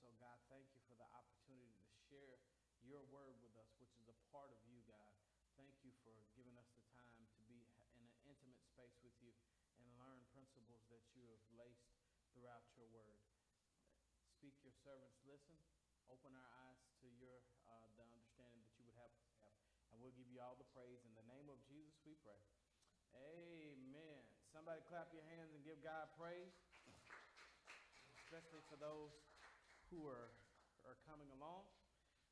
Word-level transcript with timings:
so, 0.00 0.12
God, 0.20 0.36
thank 0.52 0.68
you 0.76 0.80
for 0.84 0.96
the 1.00 1.08
opportunity 1.16 1.80
to 1.80 1.92
share 2.12 2.36
your 2.84 3.02
word 3.08 3.40
with 3.40 3.56
us, 3.56 3.72
which 3.80 3.92
is 3.96 4.06
a 4.06 4.16
part 4.28 4.52
of 4.52 4.60
you, 4.68 4.78
God. 4.84 5.12
Thank 5.56 5.72
you 5.80 5.92
for 6.04 6.12
giving 6.36 6.52
us 6.60 6.68
the 6.76 6.84
time 6.92 7.16
to 7.16 7.42
be 7.48 7.64
in 7.96 8.04
an 8.04 8.12
intimate 8.28 8.60
space 8.60 8.96
with 9.00 9.16
you 9.24 9.32
and 9.80 9.88
learn 9.96 10.20
principles 10.36 10.84
that 10.92 11.00
you 11.16 11.24
have 11.32 11.44
laced 11.56 11.96
throughout 12.36 12.68
your 12.76 12.86
word. 12.92 13.16
Speak 14.36 14.52
your 14.60 14.76
servants, 14.84 15.16
listen. 15.24 15.56
Open 16.12 16.30
our 16.36 16.50
eyes 16.68 16.78
to 17.02 17.08
your 17.18 17.40
uh, 17.66 17.88
the 17.98 18.04
understanding 18.04 18.60
that 18.62 18.76
you 18.78 18.86
would 18.86 18.94
have 19.00 19.10
have. 19.42 19.56
And 19.90 19.98
we'll 19.98 20.14
give 20.14 20.28
you 20.28 20.44
all 20.44 20.54
the 20.54 20.68
praise. 20.76 21.02
In 21.08 21.16
the 21.16 21.26
name 21.26 21.48
of 21.48 21.58
Jesus, 21.66 21.96
we 22.04 22.14
pray. 22.20 22.38
Amen. 23.16 24.20
Somebody 24.52 24.84
clap 24.92 25.08
your 25.16 25.24
hands 25.24 25.50
and 25.56 25.64
give 25.64 25.80
God 25.80 26.12
praise, 26.20 26.52
especially 28.28 28.60
for 28.68 28.76
those 28.76 29.25
who 29.90 30.06
are, 30.10 30.34
are 30.82 30.98
coming 31.06 31.30
along. 31.38 31.66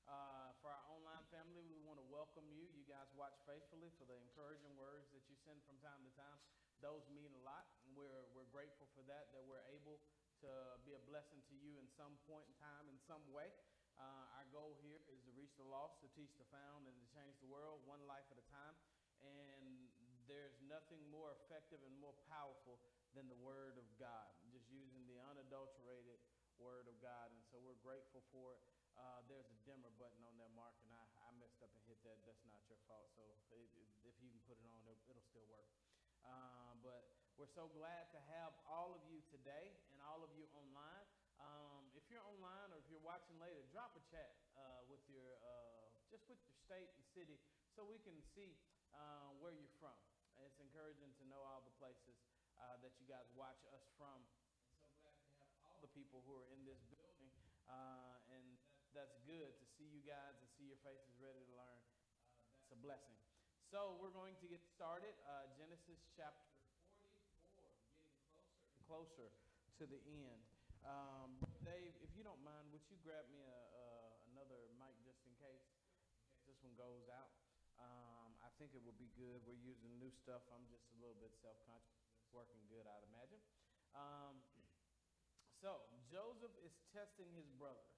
Uh, 0.05 0.53
for 0.61 0.69
our 0.69 0.85
online 0.93 1.25
family, 1.33 1.65
we 1.65 1.81
want 1.81 1.97
to 1.97 2.07
welcome 2.13 2.45
you. 2.53 2.69
You 2.77 2.85
guys 2.85 3.09
watch 3.17 3.39
faithfully 3.49 3.89
for 3.97 4.05
the 4.05 4.19
encouraging 4.21 4.75
words 4.77 5.09
that 5.17 5.25
you 5.31 5.37
send 5.41 5.63
from 5.65 5.81
time 5.81 6.03
to 6.05 6.13
time. 6.13 6.39
Those 6.85 7.07
mean 7.09 7.33
a 7.33 7.43
lot, 7.47 7.65
and 7.89 7.97
we're, 7.97 8.29
we're 8.37 8.49
grateful 8.53 8.91
for 8.93 9.01
that, 9.09 9.33
that 9.33 9.41
we're 9.49 9.65
able 9.73 10.03
to 10.45 10.51
be 10.85 10.93
a 10.93 11.03
blessing 11.09 11.41
to 11.49 11.55
you 11.57 11.81
in 11.81 11.89
some 11.97 12.21
point 12.29 12.45
in 12.45 12.55
time, 12.61 12.85
in 12.93 13.01
some 13.09 13.25
way. 13.33 13.49
Uh, 13.97 14.37
our 14.37 14.47
goal 14.53 14.77
here 14.85 15.01
is 15.09 15.23
to 15.25 15.33
reach 15.33 15.55
the 15.57 15.65
lost, 15.65 16.03
to 16.05 16.11
teach 16.13 16.35
the 16.37 16.49
found, 16.53 16.85
and 16.85 16.97
to 16.99 17.07
change 17.15 17.39
the 17.41 17.49
world 17.49 17.81
one 17.89 18.03
life 18.05 18.27
at 18.29 18.37
a 18.37 18.47
time. 18.51 18.77
And 19.25 19.89
there's 20.29 20.59
nothing 20.69 21.01
more 21.09 21.33
effective 21.41 21.81
and 21.81 21.95
more 22.03 22.13
powerful 22.29 22.77
than 23.17 23.31
the 23.31 23.39
Word 23.41 23.81
of 23.81 23.87
God, 23.97 24.29
just 24.53 24.67
using 24.69 25.07
the 25.09 25.23
unadulterated 25.33 26.21
Word 26.59 26.87
of 26.87 26.97
God. 27.03 27.31
And 27.35 27.43
so 27.51 27.59
we're 27.63 27.79
grateful 27.83 28.23
for 28.31 28.55
it. 28.55 28.63
Uh, 28.95 29.27
there's 29.27 29.51
a 29.51 29.59
dimmer 29.67 29.91
button 29.99 30.23
on 30.23 30.39
that 30.39 30.55
mark, 30.55 30.75
and 30.87 30.95
I, 30.95 31.03
I 31.27 31.35
messed 31.43 31.59
up 31.63 31.71
and 31.75 31.83
hit 31.91 31.99
that. 32.07 32.23
That's 32.23 32.45
not 32.47 32.63
your 32.71 32.79
fault. 32.87 33.11
So 33.19 33.27
it, 33.51 33.67
it, 33.75 33.91
if 34.07 34.15
you 34.23 34.31
can 34.31 34.43
put 34.47 34.55
it 34.59 34.67
on, 34.71 34.79
it'll, 34.87 35.03
it'll 35.11 35.27
still 35.35 35.47
work. 35.51 35.67
Um, 36.25 36.79
but 36.81 37.11
we're 37.35 37.51
so 37.51 37.67
glad 37.75 38.07
to 38.15 38.21
have 38.39 38.55
all 38.71 38.95
of 38.95 39.03
you 39.11 39.19
today 39.35 39.75
and 39.91 39.99
all 40.07 40.23
of 40.23 40.31
you 40.39 40.47
online. 40.55 41.07
Um, 41.43 41.91
if 41.99 42.07
you're 42.07 42.23
online 42.23 42.71
or 42.71 42.79
if 42.79 42.87
you're 42.87 43.03
watching 43.03 43.35
later, 43.43 43.67
drop 43.75 43.93
a 43.99 44.03
chat 44.09 44.39
uh, 44.55 44.87
with 44.87 45.03
your, 45.11 45.37
uh, 45.43 45.91
just 46.09 46.25
with 46.31 46.39
your 46.47 46.57
state 46.63 46.89
and 46.95 47.03
city 47.13 47.37
so 47.75 47.83
we 47.83 47.99
can 48.07 48.15
see 48.33 48.55
uh, 48.95 49.35
where 49.43 49.51
you're 49.51 49.75
from. 49.83 49.99
It's 50.39 50.63
encouraging 50.63 51.11
to 51.19 51.25
know 51.27 51.43
all 51.43 51.67
the 51.67 51.75
places 51.83 52.15
uh, 52.59 52.79
that 52.87 52.95
you 53.03 53.07
guys 53.11 53.27
watch 53.35 53.59
us 53.75 53.83
from. 53.99 54.23
And 54.71 54.79
so 54.79 54.87
glad 55.03 55.19
to 55.19 55.35
have 55.43 55.51
all 55.67 55.79
the 55.83 55.84
people 55.95 56.27
who 56.27 56.35
are 56.35 56.49
in 56.51 56.67
this 56.67 56.83
building. 56.91 57.31
Uh, 57.71 58.19
and 58.35 58.45
that's 58.91 59.15
good 59.25 59.55
to 59.55 59.67
see 59.79 59.87
you 59.87 60.03
guys 60.03 60.35
and 60.43 60.47
see 60.59 60.67
your 60.67 60.79
faces 60.83 61.15
ready 61.23 61.41
to 61.47 61.55
learn. 61.55 61.79
Uh, 62.35 62.51
that's 62.59 62.75
a 62.75 62.81
blessing. 62.83 63.15
So 63.71 63.97
we're 64.03 64.13
going 64.13 64.35
to 64.43 64.47
get 64.51 64.61
started. 64.75 65.15
Uh, 65.25 65.47
Genesis 65.55 66.03
chapter 66.19 66.47
44, 66.63 67.11
getting 67.15 67.31
closer 67.47 67.71
and 68.75 68.83
closer 68.85 69.29
to 69.79 69.85
the 69.87 70.03
end. 70.03 70.43
Um, 70.85 71.41
Dave, 71.65 71.97
if 72.05 72.13
you 72.13 72.23
don't 72.27 72.43
mind, 72.45 72.69
would 72.75 72.85
you 72.93 72.99
grab 73.01 73.25
me 73.33 73.41
a, 73.41 73.59
a, 73.73 73.87
another 74.37 74.69
mic 74.77 74.93
just 75.01 75.19
in 75.25 75.33
case, 75.41 75.65
this 76.45 76.61
one 76.61 76.77
goes 76.77 77.09
out? 77.09 77.33
Um, 77.81 78.37
I 78.45 78.53
think 78.61 78.77
it 78.77 78.85
would 78.85 79.01
be 79.01 79.11
good. 79.17 79.43
We're 79.49 79.59
using 79.59 79.97
new 79.99 80.13
stuff. 80.13 80.45
I'm 80.53 80.69
just 80.69 80.85
a 80.95 80.97
little 81.01 81.17
bit 81.19 81.33
self-conscious. 81.41 81.99
It's 82.21 82.31
working 82.31 82.61
good, 82.69 82.85
I'd 82.87 83.07
imagine. 83.11 83.41
Um, 83.97 84.39
so 85.65 85.81
Joseph 86.13 86.53
is 86.61 86.77
testing 86.93 87.33
his 87.33 87.49
brothers. 87.57 87.89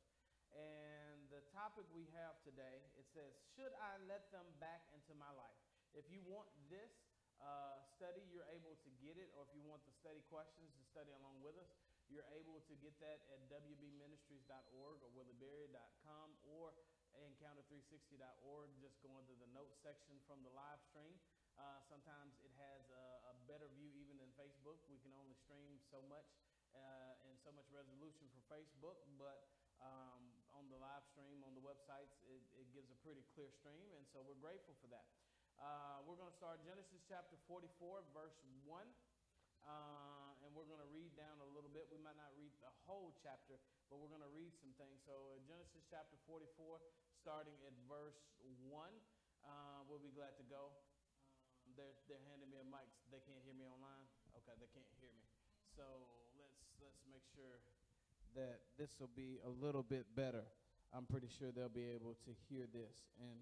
And 0.55 1.27
the 1.35 1.43
topic 1.51 1.83
we 1.91 2.07
have 2.15 2.39
today, 2.47 2.87
it 2.95 3.11
says, 3.11 3.35
should 3.59 3.75
I 3.83 3.99
let 4.07 4.31
them 4.31 4.47
back 4.63 4.87
into 4.95 5.11
my 5.19 5.29
life? 5.35 5.59
If 5.91 6.07
you 6.07 6.23
want 6.31 6.47
this 6.71 6.95
uh, 7.43 7.83
study, 7.99 8.23
you're 8.31 8.47
able 8.55 8.79
to 8.87 8.91
get 9.03 9.19
it. 9.19 9.35
Or 9.35 9.43
if 9.43 9.51
you 9.51 9.67
want 9.67 9.83
the 9.83 9.91
study 9.99 10.23
questions 10.31 10.71
to 10.79 10.83
study 10.87 11.11
along 11.19 11.43
with 11.43 11.59
us, 11.59 11.67
you're 12.07 12.31
able 12.39 12.63
to 12.71 12.75
get 12.79 12.95
that 13.03 13.27
at 13.35 13.43
wbministries.org 13.51 14.97
or 15.03 15.11
willieberry.com 15.19 16.29
or 16.47 16.71
encounter360.org. 17.19 18.67
Just 18.79 19.03
go 19.03 19.11
into 19.19 19.35
the 19.43 19.51
notes 19.51 19.75
section 19.83 20.15
from 20.31 20.39
the 20.47 20.55
live 20.55 20.79
stream. 20.87 21.19
Uh, 21.59 21.83
sometimes 21.91 22.39
it 22.47 22.55
has 22.63 22.87
a, 22.95 23.33
a, 23.33 23.35
better 23.49 23.67
view 23.75 23.89
even 23.97 24.21
than 24.21 24.29
Facebook. 24.37 24.77
We 24.93 25.01
can 25.01 25.17
only 25.17 25.33
stream 25.41 25.81
so 25.89 26.05
much 26.05 26.29
uh, 26.77 27.26
so 27.47 27.55
much 27.55 27.71
resolution 27.71 28.27
for 28.35 28.43
Facebook, 28.51 28.99
but 29.23 29.47
um, 29.79 30.19
on 30.59 30.67
the 30.67 30.75
live 30.83 31.07
stream 31.15 31.47
on 31.47 31.55
the 31.55 31.63
websites, 31.63 32.11
it, 32.27 32.43
it, 32.59 32.67
gives 32.75 32.91
a 32.91 32.99
pretty 33.07 33.23
clear 33.39 33.47
stream, 33.55 33.87
and 33.95 34.03
so 34.11 34.19
we're 34.27 34.43
grateful 34.43 34.75
for 34.83 34.91
that. 34.91 35.07
Uh, 35.63 36.03
we're 36.03 36.19
going 36.19 36.27
to 36.27 36.35
start 36.35 36.59
Genesis 36.67 37.07
chapter 37.07 37.39
44, 37.47 38.03
verse 38.11 38.35
1, 38.67 38.83
uh, 39.63 40.43
and 40.43 40.51
we're 40.59 40.67
going 40.67 40.83
to 40.83 40.91
read 40.91 41.15
down 41.15 41.39
a 41.39 41.47
little 41.55 41.71
bit. 41.71 41.87
We 41.87 42.03
might 42.03 42.19
not 42.19 42.35
read 42.35 42.51
the 42.59 42.75
whole 42.83 43.15
chapter, 43.23 43.63
but 43.87 44.03
we're 44.03 44.11
going 44.11 44.27
to 44.27 44.35
read 44.35 44.51
some 44.59 44.75
things. 44.75 44.99
So, 45.07 45.39
Genesis 45.47 45.87
chapter 45.87 46.19
44, 46.27 46.83
starting 47.23 47.55
at 47.63 47.79
verse 47.87 48.27
1, 48.43 48.75
uh, 48.75 49.87
we'll 49.87 50.03
be 50.03 50.11
glad 50.11 50.35
to 50.43 50.47
go. 50.51 50.75
Um, 51.63 51.71
they're, 51.79 51.95
they're 52.11 52.27
handing 52.27 52.51
me 52.51 52.59
a 52.59 52.67
mic. 52.67 52.91
They 53.15 53.23
can't 53.23 53.39
hear 53.47 53.55
me 53.55 53.71
online? 53.71 54.03
Okay, 54.35 54.59
they 54.59 54.71
can't 54.75 54.91
hear 54.99 55.15
me. 55.15 55.31
So 55.79 56.26
let's 56.83 57.03
make 57.11 57.25
sure 57.35 57.61
that 58.35 58.61
this 58.79 58.91
will 59.01 59.11
be 59.17 59.39
a 59.45 59.65
little 59.65 59.83
bit 59.83 60.07
better. 60.15 60.45
I'm 60.95 61.07
pretty 61.07 61.29
sure 61.39 61.49
they'll 61.55 61.69
be 61.69 61.89
able 61.95 62.17
to 62.25 62.31
hear 62.49 62.67
this, 62.73 62.97
and 63.21 63.41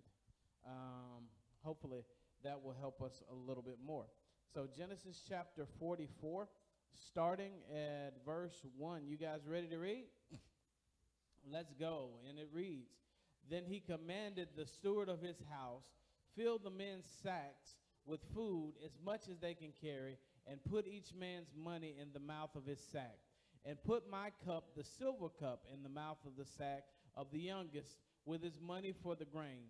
um, 0.66 1.24
hopefully 1.62 2.04
that 2.42 2.62
will 2.62 2.74
help 2.78 3.02
us 3.02 3.22
a 3.30 3.34
little 3.34 3.62
bit 3.62 3.78
more. 3.84 4.06
So, 4.52 4.66
Genesis 4.76 5.22
chapter 5.28 5.66
44, 5.80 6.48
starting 7.08 7.52
at 7.74 8.14
verse 8.24 8.64
1. 8.76 9.02
You 9.06 9.16
guys 9.16 9.40
ready 9.46 9.66
to 9.68 9.78
read? 9.78 10.04
Let's 11.52 11.72
go. 11.74 12.10
And 12.28 12.38
it 12.38 12.48
reads 12.52 12.92
Then 13.50 13.64
he 13.66 13.80
commanded 13.80 14.48
the 14.56 14.66
steward 14.66 15.08
of 15.08 15.20
his 15.20 15.36
house, 15.50 15.84
fill 16.36 16.58
the 16.58 16.70
men's 16.70 17.06
sacks 17.22 17.76
with 18.06 18.20
food 18.34 18.74
as 18.84 18.92
much 19.04 19.22
as 19.30 19.38
they 19.38 19.54
can 19.54 19.72
carry, 19.80 20.18
and 20.46 20.62
put 20.64 20.86
each 20.86 21.14
man's 21.18 21.48
money 21.56 21.94
in 22.00 22.08
the 22.12 22.20
mouth 22.20 22.54
of 22.54 22.66
his 22.66 22.80
sack 22.92 23.18
and 23.64 23.82
put 23.82 24.10
my 24.10 24.30
cup, 24.44 24.74
the 24.76 24.84
silver 24.84 25.28
cup, 25.28 25.64
in 25.72 25.82
the 25.82 25.88
mouth 25.88 26.18
of 26.26 26.36
the 26.36 26.44
sack 26.44 26.84
of 27.16 27.28
the 27.32 27.38
youngest 27.38 27.96
with 28.26 28.42
his 28.42 28.60
money 28.60 28.92
for 29.02 29.14
the 29.14 29.24
grain. 29.24 29.68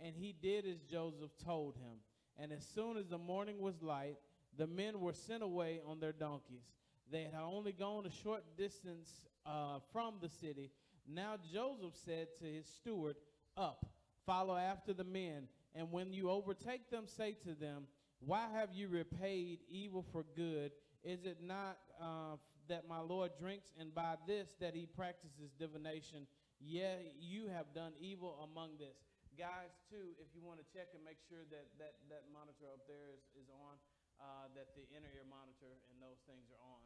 And 0.00 0.14
he 0.16 0.34
did 0.40 0.66
as 0.66 0.80
Joseph 0.90 1.30
told 1.44 1.76
him. 1.76 1.98
And 2.38 2.52
as 2.52 2.66
soon 2.74 2.96
as 2.96 3.06
the 3.06 3.18
morning 3.18 3.60
was 3.60 3.82
light, 3.82 4.16
the 4.58 4.66
men 4.66 5.00
were 5.00 5.12
sent 5.12 5.42
away 5.42 5.80
on 5.86 6.00
their 6.00 6.12
donkeys. 6.12 6.64
They 7.10 7.22
had 7.22 7.42
only 7.42 7.72
gone 7.72 8.04
a 8.04 8.10
short 8.10 8.42
distance 8.58 9.08
uh, 9.46 9.78
from 9.92 10.14
the 10.20 10.28
city. 10.28 10.70
Now 11.08 11.36
Joseph 11.52 11.94
said 12.04 12.28
to 12.40 12.44
his 12.44 12.66
steward, 12.66 13.16
Up, 13.56 13.86
follow 14.26 14.56
after 14.56 14.92
the 14.92 15.04
men, 15.04 15.46
and 15.74 15.92
when 15.92 16.12
you 16.12 16.30
overtake 16.30 16.90
them, 16.90 17.04
say 17.06 17.36
to 17.44 17.54
them, 17.54 17.84
Why 18.20 18.48
have 18.54 18.72
you 18.72 18.88
repaid 18.88 19.60
evil 19.68 20.04
for 20.12 20.24
good? 20.34 20.72
Is 21.04 21.24
it 21.24 21.38
not 21.44 21.78
uh, 22.00 22.40
that 22.68 22.88
my 22.88 22.98
Lord 23.00 23.36
drinks, 23.38 23.70
and 23.78 23.94
by 23.94 24.16
this 24.26 24.48
that 24.60 24.74
he 24.74 24.86
practices 24.86 25.52
divination? 25.60 26.26
Yeah, 26.58 26.96
you 27.20 27.52
have 27.52 27.70
done 27.76 27.92
evil 28.00 28.40
among 28.40 28.80
this. 28.80 28.96
Guys, 29.36 29.76
too, 29.92 30.16
if 30.16 30.32
you 30.32 30.40
want 30.40 30.56
to 30.64 30.66
check 30.72 30.96
and 30.96 31.04
make 31.04 31.20
sure 31.28 31.44
that 31.52 31.68
that, 31.76 32.00
that 32.08 32.24
monitor 32.32 32.72
up 32.72 32.88
there 32.88 33.12
is, 33.12 33.20
is 33.36 33.52
on, 33.52 33.76
uh, 34.16 34.48
that 34.56 34.72
the 34.72 34.88
inner 34.96 35.12
ear 35.12 35.28
monitor 35.28 35.76
and 35.92 36.00
those 36.00 36.16
things 36.24 36.48
are 36.48 36.62
on. 36.64 36.84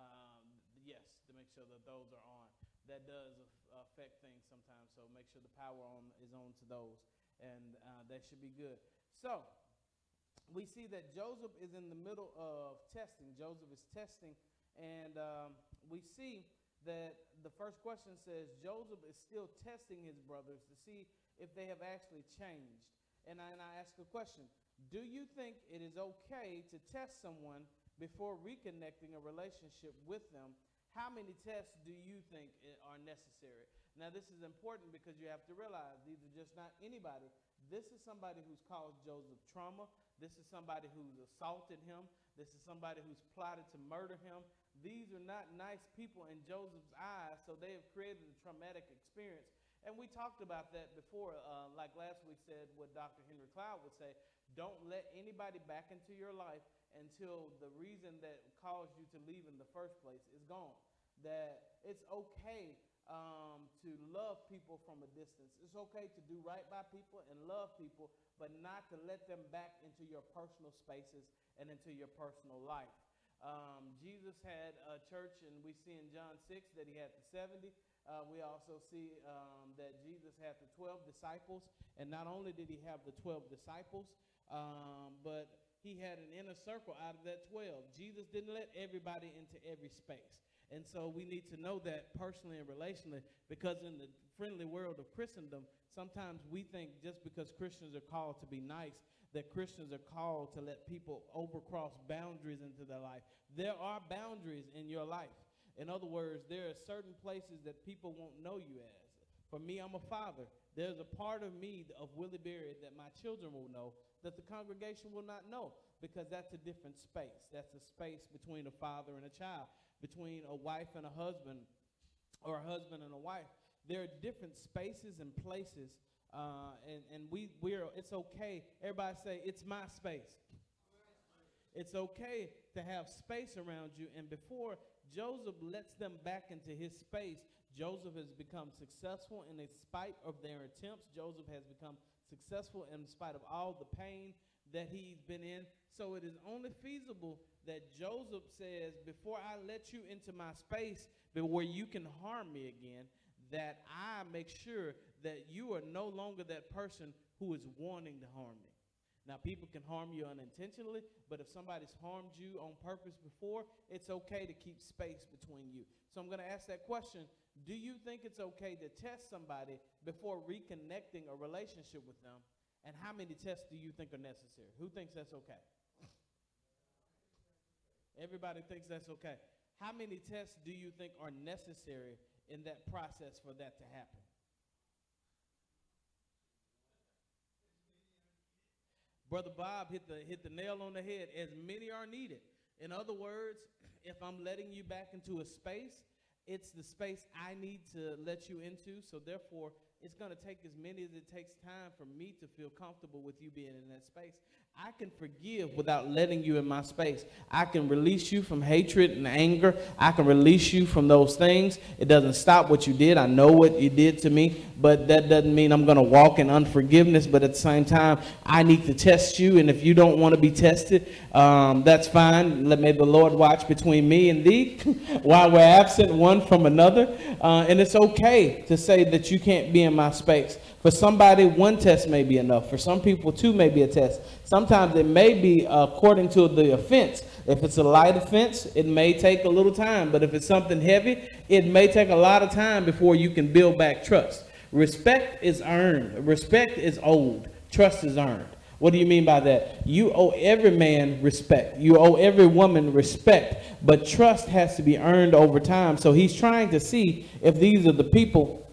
Um, 0.00 0.46
yes, 0.80 1.04
to 1.28 1.36
make 1.36 1.52
sure 1.52 1.68
that 1.68 1.84
those 1.84 2.08
are 2.16 2.24
on. 2.24 2.48
That 2.88 3.04
does 3.04 3.36
affect 3.70 4.24
things 4.24 4.48
sometimes, 4.48 4.88
so 4.96 5.04
make 5.12 5.28
sure 5.28 5.44
the 5.44 5.52
power 5.60 5.78
on 5.84 6.08
is 6.18 6.32
on 6.32 6.56
to 6.58 6.64
those, 6.66 6.98
and 7.38 7.76
uh, 7.84 8.02
that 8.08 8.24
should 8.26 8.40
be 8.40 8.50
good. 8.56 8.80
So, 9.20 9.44
we 10.50 10.66
see 10.66 10.90
that 10.90 11.14
Joseph 11.14 11.54
is 11.62 11.74
in 11.78 11.86
the 11.86 11.98
middle 11.98 12.34
of 12.34 12.82
testing. 12.90 13.30
Joseph 13.38 13.70
is 13.70 13.82
testing, 13.94 14.34
and 14.78 15.14
um, 15.18 15.54
we 15.86 16.02
see 16.02 16.42
that 16.88 17.28
the 17.44 17.52
first 17.60 17.78
question 17.84 18.16
says 18.24 18.50
Joseph 18.58 19.00
is 19.04 19.16
still 19.16 19.52
testing 19.62 20.00
his 20.02 20.16
brothers 20.24 20.64
to 20.66 20.74
see 20.74 21.06
if 21.38 21.52
they 21.54 21.68
have 21.68 21.84
actually 21.84 22.24
changed. 22.34 22.88
And 23.28 23.36
I, 23.36 23.52
and 23.52 23.60
I 23.60 23.70
ask 23.78 23.92
a 24.00 24.08
question 24.08 24.48
Do 24.88 25.04
you 25.04 25.28
think 25.36 25.60
it 25.68 25.84
is 25.84 26.00
okay 26.00 26.64
to 26.72 26.76
test 26.88 27.20
someone 27.20 27.68
before 28.00 28.40
reconnecting 28.40 29.12
a 29.12 29.20
relationship 29.20 29.92
with 30.08 30.24
them? 30.32 30.56
How 30.96 31.06
many 31.06 31.38
tests 31.46 31.78
do 31.86 31.94
you 31.94 32.18
think 32.34 32.50
are 32.82 32.98
necessary? 33.06 33.70
Now, 33.94 34.10
this 34.10 34.26
is 34.26 34.42
important 34.42 34.90
because 34.90 35.14
you 35.22 35.30
have 35.30 35.46
to 35.46 35.54
realize 35.54 36.02
these 36.02 36.18
are 36.18 36.34
just 36.34 36.50
not 36.58 36.74
anybody. 36.82 37.30
This 37.70 37.86
is 37.94 38.02
somebody 38.02 38.42
who's 38.42 38.58
caused 38.66 38.98
Joseph 39.06 39.38
trauma. 39.54 39.86
This 40.20 40.36
is 40.36 40.44
somebody 40.52 40.86
who's 40.92 41.16
assaulted 41.16 41.80
him. 41.88 42.04
This 42.36 42.52
is 42.52 42.60
somebody 42.68 43.00
who's 43.00 43.18
plotted 43.32 43.64
to 43.72 43.78
murder 43.88 44.20
him. 44.20 44.44
These 44.84 45.08
are 45.16 45.24
not 45.24 45.48
nice 45.56 45.80
people 45.96 46.28
in 46.28 46.44
Joseph's 46.44 46.92
eyes, 47.00 47.40
so 47.48 47.56
they 47.56 47.72
have 47.72 47.84
created 47.96 48.20
a 48.20 48.36
traumatic 48.44 48.84
experience. 48.92 49.48
And 49.88 49.96
we 49.96 50.12
talked 50.12 50.44
about 50.44 50.76
that 50.76 50.92
before, 50.92 51.40
uh, 51.48 51.72
like 51.72 51.96
last 51.96 52.20
week 52.28 52.36
said, 52.44 52.68
what 52.76 52.92
Dr. 52.92 53.24
Henry 53.32 53.48
Cloud 53.56 53.80
would 53.80 53.96
say 53.96 54.12
don't 54.58 54.76
let 54.84 55.08
anybody 55.16 55.62
back 55.64 55.88
into 55.88 56.12
your 56.12 56.34
life 56.34 56.60
until 56.98 57.54
the 57.62 57.70
reason 57.78 58.12
that 58.20 58.44
caused 58.60 58.92
you 58.98 59.06
to 59.14 59.18
leave 59.24 59.46
in 59.46 59.56
the 59.56 59.68
first 59.72 59.96
place 60.04 60.20
is 60.34 60.42
gone. 60.50 60.74
That 61.24 61.80
it's 61.86 62.02
okay 62.10 62.76
um, 63.08 63.59
love 64.10 64.42
people 64.50 64.82
from 64.84 65.02
a 65.02 65.10
distance. 65.14 65.54
It's 65.62 65.78
okay 65.88 66.10
to 66.12 66.22
do 66.26 66.42
right 66.42 66.66
by 66.68 66.82
people 66.90 67.22
and 67.30 67.38
love 67.46 67.74
people, 67.78 68.10
but 68.38 68.50
not 68.60 68.90
to 68.90 68.96
let 69.06 69.24
them 69.30 69.40
back 69.54 69.78
into 69.86 70.06
your 70.06 70.22
personal 70.34 70.74
spaces 70.74 71.26
and 71.58 71.70
into 71.70 71.94
your 71.94 72.10
personal 72.18 72.58
life. 72.62 72.90
Um, 73.40 73.96
Jesus 73.96 74.36
had 74.44 74.76
a 74.84 75.00
church, 75.08 75.32
and 75.48 75.64
we 75.64 75.72
see 75.72 75.96
in 75.96 76.12
John 76.12 76.36
6 76.44 76.60
that 76.76 76.84
he 76.84 77.00
had 77.00 77.08
the 77.16 77.24
70. 77.32 77.72
Uh, 78.04 78.28
we 78.28 78.44
also 78.44 78.76
see 78.92 79.16
um, 79.24 79.72
that 79.80 79.96
Jesus 80.04 80.36
had 80.36 80.60
the 80.60 80.68
12 80.76 81.08
disciples. 81.08 81.64
And 81.96 82.12
not 82.12 82.28
only 82.28 82.52
did 82.52 82.68
he 82.68 82.84
have 82.84 83.00
the 83.08 83.16
12 83.24 83.48
disciples, 83.48 84.12
um, 84.52 85.16
but 85.24 85.48
he 85.80 85.96
had 85.96 86.20
an 86.20 86.28
inner 86.36 86.56
circle 86.68 86.92
out 87.00 87.16
of 87.16 87.24
that 87.24 87.48
12. 87.48 87.96
Jesus 87.96 88.28
didn't 88.28 88.52
let 88.52 88.68
everybody 88.76 89.32
into 89.32 89.56
every 89.64 89.88
space. 89.88 90.49
And 90.72 90.84
so 90.86 91.12
we 91.14 91.24
need 91.24 91.48
to 91.50 91.60
know 91.60 91.80
that 91.84 92.14
personally 92.18 92.58
and 92.58 92.68
relationally 92.68 93.22
because 93.48 93.82
in 93.82 93.98
the 93.98 94.06
friendly 94.38 94.64
world 94.64 94.96
of 94.98 95.12
Christendom, 95.14 95.62
sometimes 95.94 96.42
we 96.50 96.62
think 96.62 96.90
just 97.02 97.24
because 97.24 97.52
Christians 97.58 97.96
are 97.96 98.06
called 98.10 98.40
to 98.40 98.46
be 98.46 98.60
nice, 98.60 98.94
that 99.34 99.52
Christians 99.52 99.92
are 99.92 100.04
called 100.14 100.54
to 100.54 100.60
let 100.60 100.86
people 100.86 101.22
overcross 101.36 101.92
boundaries 102.08 102.60
into 102.62 102.88
their 102.88 103.00
life. 103.00 103.22
There 103.56 103.74
are 103.80 104.00
boundaries 104.08 104.66
in 104.74 104.88
your 104.88 105.04
life. 105.04 105.28
In 105.76 105.88
other 105.88 106.06
words, 106.06 106.44
there 106.48 106.68
are 106.68 106.74
certain 106.86 107.14
places 107.22 107.62
that 107.64 107.84
people 107.84 108.14
won't 108.18 108.42
know 108.42 108.58
you 108.58 108.78
as. 108.78 109.10
For 109.50 109.58
me, 109.58 109.78
I'm 109.78 109.94
a 109.94 110.08
father. 110.08 110.44
There's 110.76 111.00
a 111.00 111.16
part 111.16 111.42
of 111.42 111.52
me 111.54 111.86
of 111.98 112.08
Willie 112.14 112.38
Berry 112.42 112.78
that 112.82 112.96
my 112.96 113.10
children 113.20 113.52
will 113.52 113.68
know 113.72 113.94
that 114.22 114.36
the 114.36 114.42
congregation 114.42 115.10
will 115.12 115.26
not 115.26 115.50
know 115.50 115.72
because 116.00 116.26
that's 116.30 116.52
a 116.52 116.58
different 116.58 116.98
space. 116.98 117.50
That's 117.52 117.74
a 117.74 117.80
space 117.80 118.22
between 118.32 118.66
a 118.66 118.70
father 118.70 119.12
and 119.16 119.26
a 119.26 119.34
child, 119.38 119.66
between 120.00 120.42
a 120.48 120.54
wife 120.54 120.88
and 120.96 121.04
a 121.04 121.22
husband, 121.22 121.60
or 122.42 122.56
a 122.56 122.70
husband 122.70 123.02
and 123.02 123.12
a 123.12 123.18
wife. 123.18 123.48
There 123.88 124.02
are 124.02 124.08
different 124.22 124.56
spaces 124.56 125.20
and 125.20 125.34
places 125.42 125.90
uh, 126.34 126.78
and 126.86 127.02
and 127.12 127.24
we 127.30 127.50
we're 127.60 127.86
it's 127.96 128.12
okay. 128.12 128.62
Everybody 128.82 129.16
say 129.24 129.40
it's 129.44 129.64
my 129.64 129.86
space. 129.94 130.38
It's 131.74 131.94
okay 131.94 132.50
to 132.74 132.82
have 132.82 133.08
space 133.08 133.56
around 133.56 133.92
you. 133.96 134.06
And 134.16 134.28
before 134.28 134.78
Joseph 135.14 135.54
lets 135.60 135.94
them 135.94 136.12
back 136.24 136.44
into 136.50 136.70
his 136.70 136.92
space, 136.98 137.38
Joseph 137.76 138.14
has 138.16 138.30
become 138.30 138.70
successful 138.76 139.44
in 139.48 139.56
spite 139.68 140.16
of 140.24 140.34
their 140.42 140.66
attempts. 140.66 141.06
Joseph 141.14 141.46
has 141.52 141.62
become 141.64 141.94
successful 142.28 142.86
in 142.94 143.06
spite 143.06 143.34
of 143.34 143.42
all 143.50 143.76
the 143.78 143.96
pain 143.96 144.34
that 144.72 144.88
he's 144.90 145.20
been 145.26 145.42
in. 145.42 145.66
So 145.96 146.14
it 146.14 146.24
is 146.24 146.36
only 146.46 146.70
feasible 146.82 147.38
that 147.66 147.90
Joseph 147.98 148.44
says, 148.58 148.94
Before 149.04 149.38
I 149.38 149.56
let 149.66 149.92
you 149.92 150.00
into 150.10 150.32
my 150.32 150.52
space, 150.52 151.08
where 151.34 151.64
you 151.64 151.86
can 151.86 152.06
harm 152.22 152.52
me 152.52 152.68
again, 152.68 153.04
that 153.50 153.80
I 153.90 154.22
make 154.32 154.48
sure 154.48 154.94
that 155.22 155.46
you 155.50 155.74
are 155.74 155.82
no 155.92 156.06
longer 156.06 156.44
that 156.44 156.70
person 156.70 157.12
who 157.38 157.54
is 157.54 157.62
wanting 157.76 158.20
to 158.20 158.26
harm 158.34 158.56
me. 158.62 158.70
Now, 159.28 159.36
people 159.36 159.68
can 159.70 159.82
harm 159.86 160.10
you 160.12 160.24
unintentionally, 160.24 161.02
but 161.28 161.40
if 161.40 161.48
somebody's 161.52 161.94
harmed 162.02 162.30
you 162.36 162.58
on 162.58 162.72
purpose 162.82 163.18
before, 163.22 163.64
it's 163.90 164.08
okay 164.08 164.46
to 164.46 164.52
keep 164.52 164.80
space 164.80 165.26
between 165.30 165.70
you. 165.72 165.84
So 166.12 166.20
I'm 166.20 166.26
going 166.26 166.40
to 166.40 166.50
ask 166.50 166.66
that 166.68 166.86
question 166.86 167.20
Do 167.66 167.74
you 167.74 167.94
think 168.04 168.22
it's 168.24 168.40
okay 168.40 168.76
to 168.80 168.88
test 169.00 169.28
somebody 169.30 169.78
before 170.04 170.40
reconnecting 170.48 171.28
a 171.30 171.36
relationship 171.36 172.02
with 172.06 172.20
them? 172.22 172.40
And 172.84 172.94
how 172.98 173.12
many 173.12 173.34
tests 173.34 173.64
do 173.70 173.76
you 173.76 173.92
think 173.92 174.12
are 174.14 174.18
necessary? 174.18 174.72
Who 174.78 174.88
thinks 174.88 175.12
that's 175.14 175.32
okay? 175.32 175.60
Everybody 178.22 178.60
thinks 178.68 178.86
that's 178.88 179.08
okay. 179.08 179.34
How 179.80 179.92
many 179.92 180.20
tests 180.30 180.56
do 180.64 180.72
you 180.72 180.90
think 180.98 181.12
are 181.20 181.30
necessary 181.30 182.18
in 182.48 182.64
that 182.64 182.86
process 182.90 183.40
for 183.44 183.52
that 183.54 183.78
to 183.78 183.84
happen? 183.92 184.20
Brother 189.30 189.50
Bob 189.56 189.92
hit 189.92 190.08
the 190.08 190.16
hit 190.28 190.42
the 190.42 190.50
nail 190.50 190.82
on 190.82 190.92
the 190.92 191.02
head. 191.02 191.28
As 191.40 191.50
many 191.54 191.90
are 191.90 192.04
needed. 192.04 192.40
In 192.80 192.92
other 192.92 193.12
words, 193.12 193.60
if 194.04 194.16
I'm 194.22 194.42
letting 194.42 194.72
you 194.72 194.82
back 194.82 195.10
into 195.14 195.40
a 195.40 195.44
space, 195.44 196.02
it's 196.46 196.72
the 196.72 196.82
space 196.82 197.26
I 197.34 197.54
need 197.54 197.80
to 197.92 198.16
let 198.24 198.50
you 198.50 198.58
into. 198.58 199.00
So 199.08 199.18
therefore, 199.24 199.70
it's 200.02 200.16
going 200.16 200.32
to 200.32 200.42
take 200.46 200.64
as 200.64 200.72
many 200.80 201.04
as 201.04 201.12
it 201.12 201.28
takes 201.28 201.52
time 201.60 201.92
for 201.96 202.08
me 202.08 202.34
to 202.40 202.46
feel 202.56 202.72
comfortable 202.72 203.20
with 203.20 203.36
you 203.40 203.50
being 203.50 203.76
in 203.76 203.88
that 203.92 204.04
space. 204.08 204.36
I 204.76 204.92
can 204.92 205.10
forgive 205.18 205.76
without 205.76 206.08
letting 206.08 206.42
you 206.42 206.56
in 206.56 206.66
my 206.66 206.82
space. 206.82 207.24
I 207.50 207.64
can 207.64 207.88
release 207.88 208.32
you 208.32 208.42
from 208.42 208.62
hatred 208.62 209.10
and 209.10 209.26
anger. 209.26 209.74
I 209.98 210.10
can 210.12 210.26
release 210.26 210.72
you 210.72 210.86
from 210.86 211.06
those 211.06 211.36
things. 211.36 211.78
It 211.98 212.08
doesn't 212.08 212.34
stop 212.34 212.70
what 212.70 212.86
you 212.86 212.94
did. 212.94 213.18
I 213.18 213.26
know 213.26 213.52
what 213.52 213.78
you 213.80 213.90
did 213.90 214.18
to 214.22 214.30
me, 214.30 214.64
but 214.80 215.06
that 215.08 215.28
doesn't 215.28 215.54
mean 215.54 215.72
I'm 215.72 215.84
going 215.84 215.96
to 215.96 216.02
walk 216.02 216.38
in 216.38 216.50
unforgiveness. 216.50 217.26
But 217.26 217.42
at 217.42 217.52
the 217.52 217.58
same 217.58 217.84
time, 217.84 218.20
I 218.44 218.62
need 218.62 218.84
to 218.86 218.94
test 218.94 219.38
you. 219.38 219.58
And 219.58 219.68
if 219.68 219.84
you 219.84 219.92
don't 219.92 220.18
want 220.18 220.34
to 220.34 220.40
be 220.40 220.50
tested, 220.50 221.14
um, 221.32 221.82
that's 221.82 222.08
fine. 222.08 222.68
Let 222.68 222.80
may 222.80 222.92
the 222.92 223.04
Lord 223.04 223.32
watch 223.32 223.68
between 223.68 224.08
me 224.08 224.30
and 224.30 224.44
thee 224.44 224.78
while 225.22 225.50
we're 225.50 225.58
absent 225.60 226.12
one 226.12 226.40
from 226.46 226.66
another. 226.66 227.16
Uh, 227.40 227.66
and 227.68 227.80
it's 227.80 227.94
okay 227.94 228.64
to 228.68 228.76
say 228.76 229.04
that 229.04 229.30
you 229.30 229.38
can't 229.38 229.72
be 229.72 229.82
in 229.82 229.94
my 229.94 230.10
space. 230.10 230.58
For 230.82 230.90
somebody, 230.90 231.44
one 231.44 231.78
test 231.78 232.08
may 232.08 232.22
be 232.22 232.38
enough. 232.38 232.70
For 232.70 232.78
some 232.78 233.02
people, 233.02 233.32
two 233.32 233.52
may 233.52 233.68
be 233.68 233.82
a 233.82 233.86
test. 233.86 234.22
Sometimes 234.44 234.96
it 234.96 235.04
may 235.04 235.34
be 235.34 235.66
according 235.68 236.30
to 236.30 236.48
the 236.48 236.72
offense. 236.72 237.22
If 237.46 237.62
it's 237.62 237.76
a 237.76 237.82
light 237.82 238.16
offense, 238.16 238.64
it 238.74 238.86
may 238.86 239.12
take 239.12 239.44
a 239.44 239.48
little 239.48 239.74
time. 239.74 240.10
But 240.10 240.22
if 240.22 240.32
it's 240.32 240.46
something 240.46 240.80
heavy, 240.80 241.28
it 241.50 241.66
may 241.66 241.86
take 241.86 242.08
a 242.08 242.16
lot 242.16 242.42
of 242.42 242.50
time 242.50 242.86
before 242.86 243.14
you 243.14 243.28
can 243.28 243.52
build 243.52 243.76
back 243.76 244.02
trust. 244.02 244.44
Respect 244.72 245.44
is 245.44 245.60
earned. 245.60 246.26
Respect 246.26 246.78
is 246.78 246.98
old. 247.02 247.48
Trust 247.70 248.02
is 248.02 248.16
earned. 248.16 248.48
What 248.78 248.94
do 248.94 248.98
you 248.98 249.04
mean 249.04 249.26
by 249.26 249.40
that? 249.40 249.86
You 249.86 250.10
owe 250.14 250.30
every 250.30 250.70
man 250.70 251.20
respect. 251.20 251.76
You 251.76 251.98
owe 251.98 252.14
every 252.14 252.46
woman 252.46 252.94
respect. 252.94 253.84
But 253.84 254.06
trust 254.06 254.48
has 254.48 254.76
to 254.76 254.82
be 254.82 254.96
earned 254.96 255.34
over 255.34 255.60
time. 255.60 255.98
So 255.98 256.12
he's 256.12 256.34
trying 256.34 256.70
to 256.70 256.80
see 256.80 257.28
if 257.42 257.56
these 257.56 257.86
are 257.86 257.92
the 257.92 258.04
people 258.04 258.66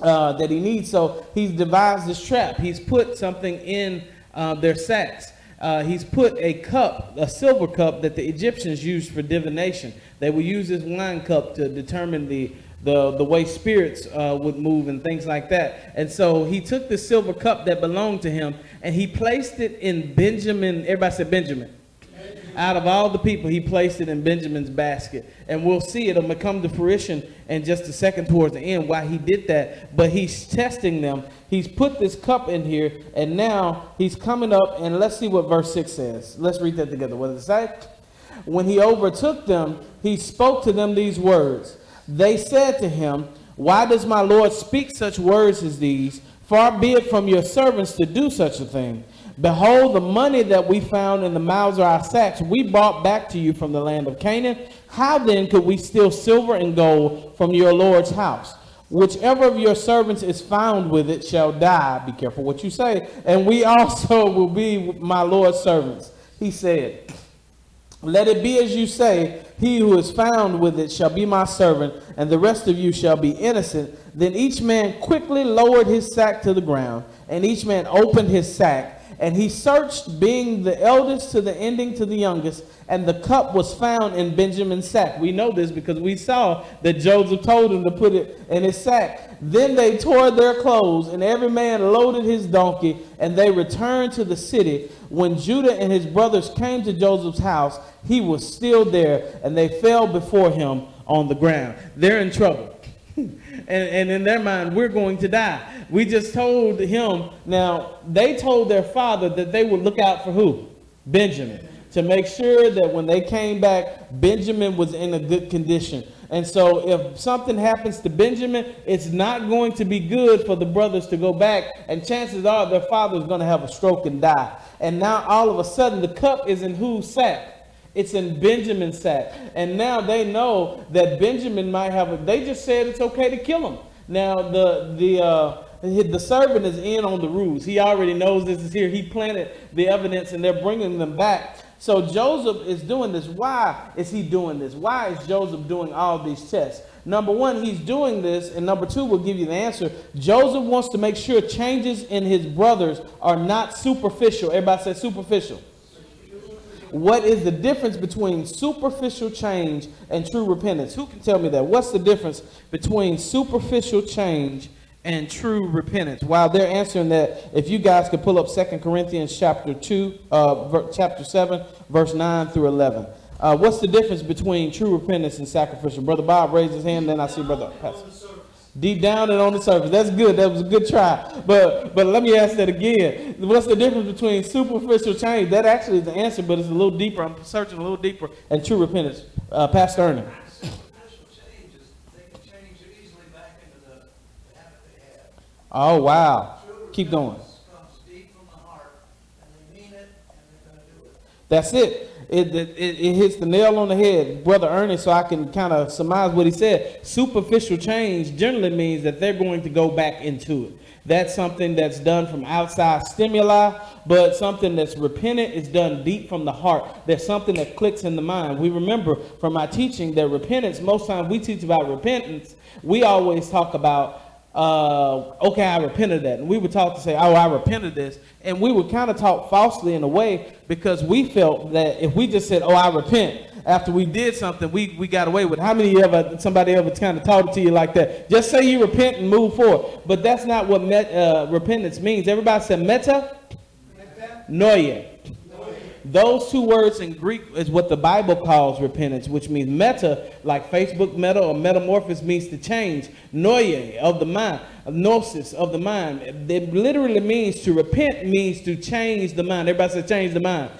uh, 0.00 0.32
that 0.34 0.50
he 0.50 0.60
needs. 0.60 0.90
So 0.90 1.26
he's 1.34 1.52
devised 1.52 2.06
this 2.06 2.24
trap. 2.24 2.56
He's 2.56 2.80
put 2.80 3.16
something 3.18 3.58
in 3.58 4.04
uh, 4.34 4.54
their 4.54 4.74
sacks. 4.74 5.32
Uh, 5.60 5.82
he's 5.82 6.04
put 6.04 6.36
a 6.38 6.54
cup, 6.54 7.14
a 7.18 7.28
silver 7.28 7.66
cup 7.66 8.00
that 8.02 8.16
the 8.16 8.26
Egyptians 8.26 8.84
used 8.84 9.12
for 9.12 9.20
divination. 9.20 9.92
They 10.18 10.30
would 10.30 10.44
use 10.44 10.68
this 10.68 10.82
wine 10.82 11.20
cup 11.20 11.54
to 11.56 11.68
determine 11.68 12.28
the 12.28 12.52
the, 12.82 13.10
the 13.10 13.24
way 13.24 13.44
spirits 13.44 14.06
uh, 14.06 14.38
would 14.40 14.56
move 14.56 14.88
and 14.88 15.04
things 15.04 15.26
like 15.26 15.50
that. 15.50 15.92
And 15.96 16.10
so 16.10 16.44
he 16.44 16.62
took 16.62 16.88
the 16.88 16.96
silver 16.96 17.34
cup 17.34 17.66
that 17.66 17.78
belonged 17.78 18.22
to 18.22 18.30
him 18.30 18.54
and 18.80 18.94
he 18.94 19.06
placed 19.06 19.60
it 19.60 19.78
in 19.80 20.14
Benjamin. 20.14 20.84
Everybody 20.84 21.14
said 21.14 21.30
Benjamin 21.30 21.76
out 22.60 22.76
of 22.76 22.86
all 22.86 23.08
the 23.08 23.18
people, 23.18 23.48
he 23.48 23.58
placed 23.58 24.02
it 24.02 24.10
in 24.10 24.22
Benjamin's 24.22 24.68
basket. 24.68 25.34
And 25.48 25.64
we'll 25.64 25.80
see 25.80 26.08
it'll 26.08 26.34
come 26.34 26.60
to 26.60 26.68
fruition 26.68 27.22
in 27.48 27.64
just 27.64 27.84
a 27.84 27.92
second 27.92 28.28
towards 28.28 28.52
the 28.52 28.60
end 28.60 28.86
why 28.86 29.06
he 29.06 29.16
did 29.16 29.46
that. 29.46 29.96
But 29.96 30.10
he's 30.10 30.46
testing 30.46 31.00
them. 31.00 31.24
He's 31.48 31.66
put 31.66 31.98
this 31.98 32.14
cup 32.14 32.50
in 32.50 32.64
here, 32.66 32.92
and 33.16 33.34
now 33.34 33.94
he's 33.96 34.14
coming 34.14 34.52
up, 34.52 34.76
and 34.78 34.98
let's 34.98 35.18
see 35.18 35.26
what 35.26 35.48
verse 35.48 35.72
6 35.72 35.90
says. 35.90 36.38
Let's 36.38 36.60
read 36.60 36.76
that 36.76 36.90
together. 36.90 37.16
What 37.16 37.28
does 37.28 37.42
it 37.42 37.46
say? 37.46 37.74
When 38.44 38.66
he 38.66 38.78
overtook 38.78 39.46
them, 39.46 39.80
he 40.02 40.18
spoke 40.18 40.62
to 40.64 40.72
them 40.72 40.94
these 40.94 41.18
words. 41.18 41.78
They 42.06 42.36
said 42.36 42.78
to 42.80 42.90
him, 42.90 43.28
Why 43.56 43.86
does 43.86 44.04
my 44.04 44.20
Lord 44.20 44.52
speak 44.52 44.94
such 44.94 45.18
words 45.18 45.62
as 45.62 45.78
these? 45.78 46.20
Far 46.46 46.78
be 46.78 46.92
it 46.92 47.08
from 47.08 47.26
your 47.26 47.42
servants 47.42 47.92
to 47.92 48.04
do 48.04 48.28
such 48.28 48.60
a 48.60 48.64
thing. 48.66 49.04
Behold, 49.40 49.94
the 49.94 50.00
money 50.00 50.42
that 50.42 50.66
we 50.66 50.80
found 50.80 51.24
in 51.24 51.34
the 51.34 51.40
mouths 51.40 51.78
of 51.78 51.84
our 51.84 52.02
sacks, 52.02 52.40
we 52.40 52.62
brought 52.62 53.04
back 53.04 53.28
to 53.30 53.38
you 53.38 53.52
from 53.52 53.72
the 53.72 53.80
land 53.80 54.06
of 54.06 54.18
Canaan. 54.18 54.58
How 54.88 55.18
then 55.18 55.48
could 55.48 55.64
we 55.64 55.76
steal 55.76 56.10
silver 56.10 56.54
and 56.54 56.74
gold 56.74 57.36
from 57.36 57.52
your 57.52 57.72
Lord's 57.72 58.10
house? 58.10 58.54
Whichever 58.90 59.44
of 59.44 59.58
your 59.58 59.76
servants 59.76 60.24
is 60.24 60.40
found 60.40 60.90
with 60.90 61.08
it 61.08 61.24
shall 61.24 61.52
die. 61.52 62.02
Be 62.04 62.12
careful 62.12 62.42
what 62.42 62.64
you 62.64 62.70
say. 62.70 63.08
And 63.24 63.46
we 63.46 63.64
also 63.64 64.28
will 64.34 64.48
be 64.48 64.92
my 64.92 65.22
Lord's 65.22 65.60
servants. 65.60 66.10
He 66.40 66.50
said, 66.50 67.12
Let 68.02 68.26
it 68.26 68.42
be 68.42 68.58
as 68.58 68.74
you 68.74 68.88
say. 68.88 69.44
He 69.60 69.78
who 69.78 69.96
is 69.96 70.10
found 70.10 70.58
with 70.58 70.80
it 70.80 70.90
shall 70.90 71.10
be 71.10 71.26
my 71.26 71.44
servant, 71.44 72.02
and 72.16 72.30
the 72.30 72.38
rest 72.38 72.66
of 72.66 72.78
you 72.78 72.92
shall 72.92 73.16
be 73.16 73.30
innocent. 73.30 73.94
Then 74.18 74.34
each 74.34 74.60
man 74.62 74.98
quickly 75.00 75.44
lowered 75.44 75.86
his 75.86 76.12
sack 76.14 76.42
to 76.42 76.54
the 76.54 76.62
ground, 76.62 77.04
and 77.28 77.44
each 77.44 77.66
man 77.66 77.86
opened 77.86 78.30
his 78.30 78.52
sack 78.52 78.99
And 79.20 79.36
he 79.36 79.50
searched, 79.50 80.18
being 80.18 80.62
the 80.62 80.82
eldest 80.82 81.32
to 81.32 81.42
the 81.42 81.54
ending 81.54 81.94
to 81.96 82.06
the 82.06 82.16
youngest, 82.16 82.64
and 82.88 83.06
the 83.06 83.20
cup 83.20 83.54
was 83.54 83.74
found 83.74 84.16
in 84.16 84.34
Benjamin's 84.34 84.88
sack. 84.88 85.20
We 85.20 85.30
know 85.30 85.52
this 85.52 85.70
because 85.70 86.00
we 86.00 86.16
saw 86.16 86.64
that 86.80 86.94
Joseph 86.94 87.42
told 87.42 87.70
him 87.70 87.84
to 87.84 87.90
put 87.90 88.14
it 88.14 88.40
in 88.48 88.62
his 88.62 88.82
sack. 88.82 89.36
Then 89.42 89.74
they 89.74 89.98
tore 89.98 90.30
their 90.30 90.62
clothes, 90.62 91.08
and 91.08 91.22
every 91.22 91.50
man 91.50 91.92
loaded 91.92 92.24
his 92.24 92.46
donkey, 92.46 92.96
and 93.18 93.36
they 93.36 93.50
returned 93.50 94.14
to 94.14 94.24
the 94.24 94.36
city. 94.36 94.90
When 95.10 95.36
Judah 95.36 95.74
and 95.74 95.92
his 95.92 96.06
brothers 96.06 96.48
came 96.56 96.82
to 96.84 96.92
Joseph's 96.94 97.40
house, 97.40 97.78
he 98.06 98.22
was 98.22 98.50
still 98.50 98.86
there, 98.86 99.38
and 99.44 99.54
they 99.54 99.68
fell 99.80 100.06
before 100.06 100.50
him 100.50 100.86
on 101.06 101.28
the 101.28 101.34
ground. 101.34 101.76
They're 101.94 102.20
in 102.20 102.30
trouble. 102.30 102.74
and, 103.16 103.40
and 103.68 104.10
in 104.10 104.24
their 104.24 104.40
mind, 104.40 104.74
we're 104.74 104.88
going 104.88 105.18
to 105.18 105.28
die. 105.28 105.84
We 105.90 106.04
just 106.04 106.32
told 106.34 106.80
him, 106.80 107.30
now, 107.46 107.98
they 108.06 108.36
told 108.36 108.68
their 108.68 108.82
father 108.82 109.28
that 109.30 109.52
they 109.52 109.64
would 109.64 109.82
look 109.82 109.98
out 109.98 110.24
for 110.24 110.32
who? 110.32 110.68
Benjamin. 111.06 111.66
To 111.92 112.02
make 112.02 112.26
sure 112.26 112.70
that 112.70 112.92
when 112.92 113.06
they 113.06 113.20
came 113.20 113.60
back, 113.60 114.08
Benjamin 114.12 114.76
was 114.76 114.94
in 114.94 115.14
a 115.14 115.18
good 115.18 115.50
condition. 115.50 116.04
And 116.30 116.46
so 116.46 116.88
if 116.88 117.18
something 117.18 117.58
happens 117.58 117.98
to 118.00 118.08
Benjamin, 118.08 118.74
it's 118.86 119.06
not 119.06 119.48
going 119.48 119.72
to 119.74 119.84
be 119.84 119.98
good 119.98 120.46
for 120.46 120.54
the 120.54 120.64
brothers 120.64 121.08
to 121.08 121.16
go 121.16 121.32
back. 121.32 121.64
And 121.88 122.06
chances 122.06 122.44
are 122.46 122.70
their 122.70 122.82
father 122.82 123.18
is 123.18 123.24
going 123.24 123.40
to 123.40 123.46
have 123.46 123.64
a 123.64 123.68
stroke 123.68 124.06
and 124.06 124.20
die. 124.20 124.56
And 124.78 125.00
now 125.00 125.24
all 125.24 125.50
of 125.50 125.58
a 125.58 125.64
sudden 125.64 126.00
the 126.00 126.08
cup 126.08 126.48
is 126.48 126.62
in 126.62 126.76
whose 126.76 127.12
sack? 127.12 127.59
It's 127.94 128.14
in 128.14 128.38
Benjamin's 128.40 129.00
sack. 129.00 129.32
And 129.54 129.76
now 129.76 130.00
they 130.00 130.30
know 130.30 130.84
that 130.90 131.18
Benjamin 131.18 131.70
might 131.70 131.92
have, 131.92 132.12
a, 132.12 132.16
they 132.16 132.44
just 132.44 132.64
said 132.64 132.86
it's 132.86 133.00
okay 133.00 133.30
to 133.30 133.36
kill 133.36 133.68
him. 133.68 133.78
Now 134.06 134.42
the, 134.42 134.94
the, 134.96 135.22
uh, 135.22 135.64
the 135.82 136.18
servant 136.18 136.66
is 136.66 136.78
in 136.78 137.04
on 137.04 137.20
the 137.20 137.28
rules. 137.28 137.64
He 137.64 137.78
already 137.80 138.14
knows 138.14 138.44
this 138.44 138.62
is 138.62 138.72
here. 138.72 138.88
He 138.88 139.02
planted 139.02 139.50
the 139.72 139.88
evidence 139.88 140.32
and 140.32 140.44
they're 140.44 140.62
bringing 140.62 140.98
them 140.98 141.16
back. 141.16 141.58
So 141.78 142.06
Joseph 142.06 142.66
is 142.66 142.82
doing 142.82 143.10
this. 143.12 143.26
Why 143.26 143.90
is 143.96 144.10
he 144.10 144.22
doing 144.22 144.58
this? 144.58 144.74
Why 144.74 145.08
is 145.08 145.26
Joseph 145.26 145.66
doing 145.66 145.92
all 145.94 146.22
these 146.22 146.50
tests? 146.50 146.86
Number 147.06 147.32
one, 147.32 147.64
he's 147.64 147.80
doing 147.80 148.20
this, 148.20 148.54
and 148.54 148.66
number 148.66 148.84
two, 148.84 149.06
we'll 149.06 149.20
give 149.20 149.38
you 149.38 149.46
the 149.46 149.54
answer. 149.54 149.90
Joseph 150.14 150.62
wants 150.62 150.90
to 150.90 150.98
make 150.98 151.16
sure 151.16 151.40
changes 151.40 152.04
in 152.04 152.24
his 152.24 152.44
brothers 152.44 153.00
are 153.22 153.36
not 153.36 153.76
superficial. 153.76 154.50
Everybody 154.52 154.82
say 154.82 154.92
superficial. 154.92 155.62
What 156.92 157.24
is 157.24 157.44
the 157.44 157.50
difference 157.50 157.96
between 157.96 158.46
superficial 158.46 159.30
change 159.30 159.88
and 160.08 160.28
true 160.30 160.44
repentance? 160.44 160.94
Who 160.94 161.06
can 161.06 161.20
tell 161.20 161.38
me 161.38 161.48
that? 161.50 161.64
What's 161.64 161.90
the 161.90 161.98
difference 161.98 162.40
between 162.70 163.18
superficial 163.18 164.02
change 164.02 164.70
and 165.04 165.30
true 165.30 165.66
repentance. 165.68 166.22
While 166.22 166.48
they're 166.48 166.68
answering 166.68 167.08
that, 167.10 167.50
if 167.54 167.68
you 167.68 167.78
guys 167.78 168.08
could 168.08 168.22
pull 168.22 168.38
up 168.38 168.48
Second 168.48 168.80
Corinthians 168.82 169.36
chapter 169.36 169.72
2, 169.74 170.18
uh, 170.30 170.82
chapter 170.92 171.24
7, 171.24 171.64
verse 171.88 172.14
9 172.14 172.48
through 172.48 172.68
11. 172.68 173.06
Uh, 173.38 173.56
what's 173.56 173.78
the 173.78 173.88
difference 173.88 174.22
between 174.22 174.70
true 174.70 174.94
repentance 174.94 175.38
and 175.38 175.48
sacrificial? 175.48 176.02
Brother 176.02 176.22
Bob 176.22 176.52
raised 176.52 176.74
his 176.74 176.84
hand, 176.84 177.08
then 177.08 177.20
I 177.20 177.26
see 177.26 177.42
Brother 177.42 177.72
Pastor. 177.80 178.39
Deep 178.78 179.02
down 179.02 179.30
and 179.30 179.40
on 179.40 179.52
the 179.52 179.60
surface. 179.60 179.90
That's 179.90 180.10
good. 180.10 180.36
That 180.36 180.50
was 180.50 180.60
a 180.60 180.64
good 180.64 180.88
try. 180.88 181.42
But 181.44 181.94
but 181.94 182.06
let 182.06 182.22
me 182.22 182.36
ask 182.36 182.56
that 182.56 182.68
again. 182.68 183.34
What's 183.38 183.66
the 183.66 183.74
difference 183.74 184.12
between 184.12 184.44
superficial 184.44 185.14
change? 185.14 185.50
That 185.50 185.66
actually 185.66 185.98
is 185.98 186.04
the 186.04 186.12
answer, 186.12 186.42
but 186.42 186.58
it's 186.58 186.68
a 186.68 186.72
little 186.72 186.96
deeper. 186.96 187.22
I'm 187.22 187.42
searching 187.42 187.78
a 187.78 187.82
little 187.82 187.96
deeper. 187.96 188.30
And 188.48 188.64
true 188.64 188.76
repentance. 188.76 189.24
Uh, 189.50 189.66
Pastor 189.66 190.02
Ernie. 190.02 190.22
Oh, 195.72 196.02
wow. 196.02 196.58
Keep 196.92 197.10
going. 197.10 197.40
That's 201.48 201.72
it. 201.72 202.09
It, 202.30 202.54
it, 202.54 202.78
it 202.78 203.14
hits 203.14 203.36
the 203.36 203.46
nail 203.46 203.76
on 203.76 203.88
the 203.88 203.96
head, 203.96 204.44
Brother 204.44 204.68
Ernest, 204.68 205.02
so 205.02 205.10
I 205.10 205.24
can 205.24 205.52
kind 205.52 205.72
of 205.72 205.90
surmise 205.90 206.30
what 206.30 206.46
he 206.46 206.52
said. 206.52 207.04
Superficial 207.04 207.76
change 207.76 208.36
generally 208.36 208.70
means 208.70 209.02
that 209.02 209.18
they're 209.18 209.34
going 209.34 209.62
to 209.62 209.68
go 209.68 209.90
back 209.90 210.22
into 210.22 210.66
it. 210.66 210.72
That's 211.04 211.34
something 211.34 211.74
that's 211.74 211.98
done 211.98 212.28
from 212.28 212.44
outside 212.44 213.04
stimuli, 213.04 213.76
but 214.06 214.36
something 214.36 214.76
that's 214.76 214.96
repentant 214.96 215.54
is 215.54 215.66
done 215.66 216.04
deep 216.04 216.28
from 216.28 216.44
the 216.44 216.52
heart. 216.52 216.88
There's 217.04 217.26
something 217.26 217.56
that 217.56 217.74
clicks 217.74 218.04
in 218.04 218.14
the 218.14 218.22
mind. 218.22 218.60
We 218.60 218.70
remember 218.70 219.16
from 219.40 219.54
my 219.54 219.66
teaching 219.66 220.14
that 220.14 220.28
repentance, 220.28 220.80
most 220.80 221.08
times 221.08 221.28
we 221.28 221.40
teach 221.40 221.64
about 221.64 221.90
repentance, 221.90 222.54
we 222.84 223.02
always 223.02 223.50
talk 223.50 223.74
about 223.74 224.29
uh, 224.54 225.34
okay, 225.42 225.62
I 225.62 225.78
repented 225.78 226.24
that. 226.24 226.40
And 226.40 226.48
we 226.48 226.58
would 226.58 226.72
talk 226.72 226.96
to 226.96 227.00
say, 227.00 227.14
oh, 227.14 227.34
I 227.34 227.50
repented 227.52 227.94
this. 227.94 228.18
And 228.42 228.60
we 228.60 228.72
would 228.72 228.90
kind 228.90 229.10
of 229.10 229.16
talk 229.16 229.48
falsely 229.48 229.94
in 229.94 230.02
a 230.02 230.08
way 230.08 230.54
because 230.66 231.04
we 231.04 231.28
felt 231.28 231.72
that 231.72 232.02
if 232.02 232.14
we 232.14 232.26
just 232.26 232.48
said, 232.48 232.62
oh, 232.62 232.74
I 232.74 232.94
repent, 232.94 233.46
after 233.66 233.92
we 233.92 234.06
did 234.06 234.34
something, 234.34 234.70
we, 234.72 234.96
we 234.98 235.06
got 235.06 235.28
away 235.28 235.44
with. 235.44 235.60
How 235.60 235.74
many 235.74 236.02
ever, 236.02 236.36
somebody 236.38 236.74
ever 236.74 236.90
kind 236.90 237.18
of 237.18 237.24
talked 237.24 237.54
to 237.54 237.60
you 237.60 237.70
like 237.70 237.94
that? 237.94 238.28
Just 238.28 238.50
say 238.50 238.62
you 238.62 238.80
repent 238.80 239.18
and 239.18 239.28
move 239.28 239.54
forward. 239.54 240.02
But 240.06 240.22
that's 240.22 240.44
not 240.44 240.66
what 240.66 240.82
met, 240.82 241.12
uh, 241.12 241.46
repentance 241.50 242.00
means. 242.00 242.26
Everybody 242.26 242.64
said 242.64 242.80
meta? 242.80 243.36
Noye. 244.48 245.19
Those 246.04 246.50
two 246.50 246.62
words 246.62 247.00
in 247.00 247.12
Greek 247.12 247.42
is 247.54 247.70
what 247.70 247.88
the 247.88 247.96
Bible 247.96 248.36
calls 248.36 248.80
repentance, 248.80 249.28
which 249.28 249.48
means 249.48 249.68
meta, 249.68 250.32
like 250.44 250.70
Facebook 250.70 251.16
meta 251.16 251.42
or 251.42 251.54
metamorphosis 251.54 252.22
means 252.22 252.48
to 252.48 252.58
change. 252.58 253.08
Noye, 253.32 253.96
of 253.98 254.18
the 254.18 254.26
mind. 254.26 254.60
Gnosis, 254.88 255.52
of 255.52 255.72
the 255.72 255.78
mind. 255.78 256.22
It 256.22 256.72
literally 256.72 257.20
means 257.20 257.60
to 257.62 257.72
repent 257.72 258.26
means 258.26 258.62
to 258.62 258.76
change 258.76 259.34
the 259.34 259.42
mind. 259.42 259.68
Everybody 259.68 259.92
says 259.92 260.08
change 260.08 260.34
the 260.34 260.40
mind 260.40 260.70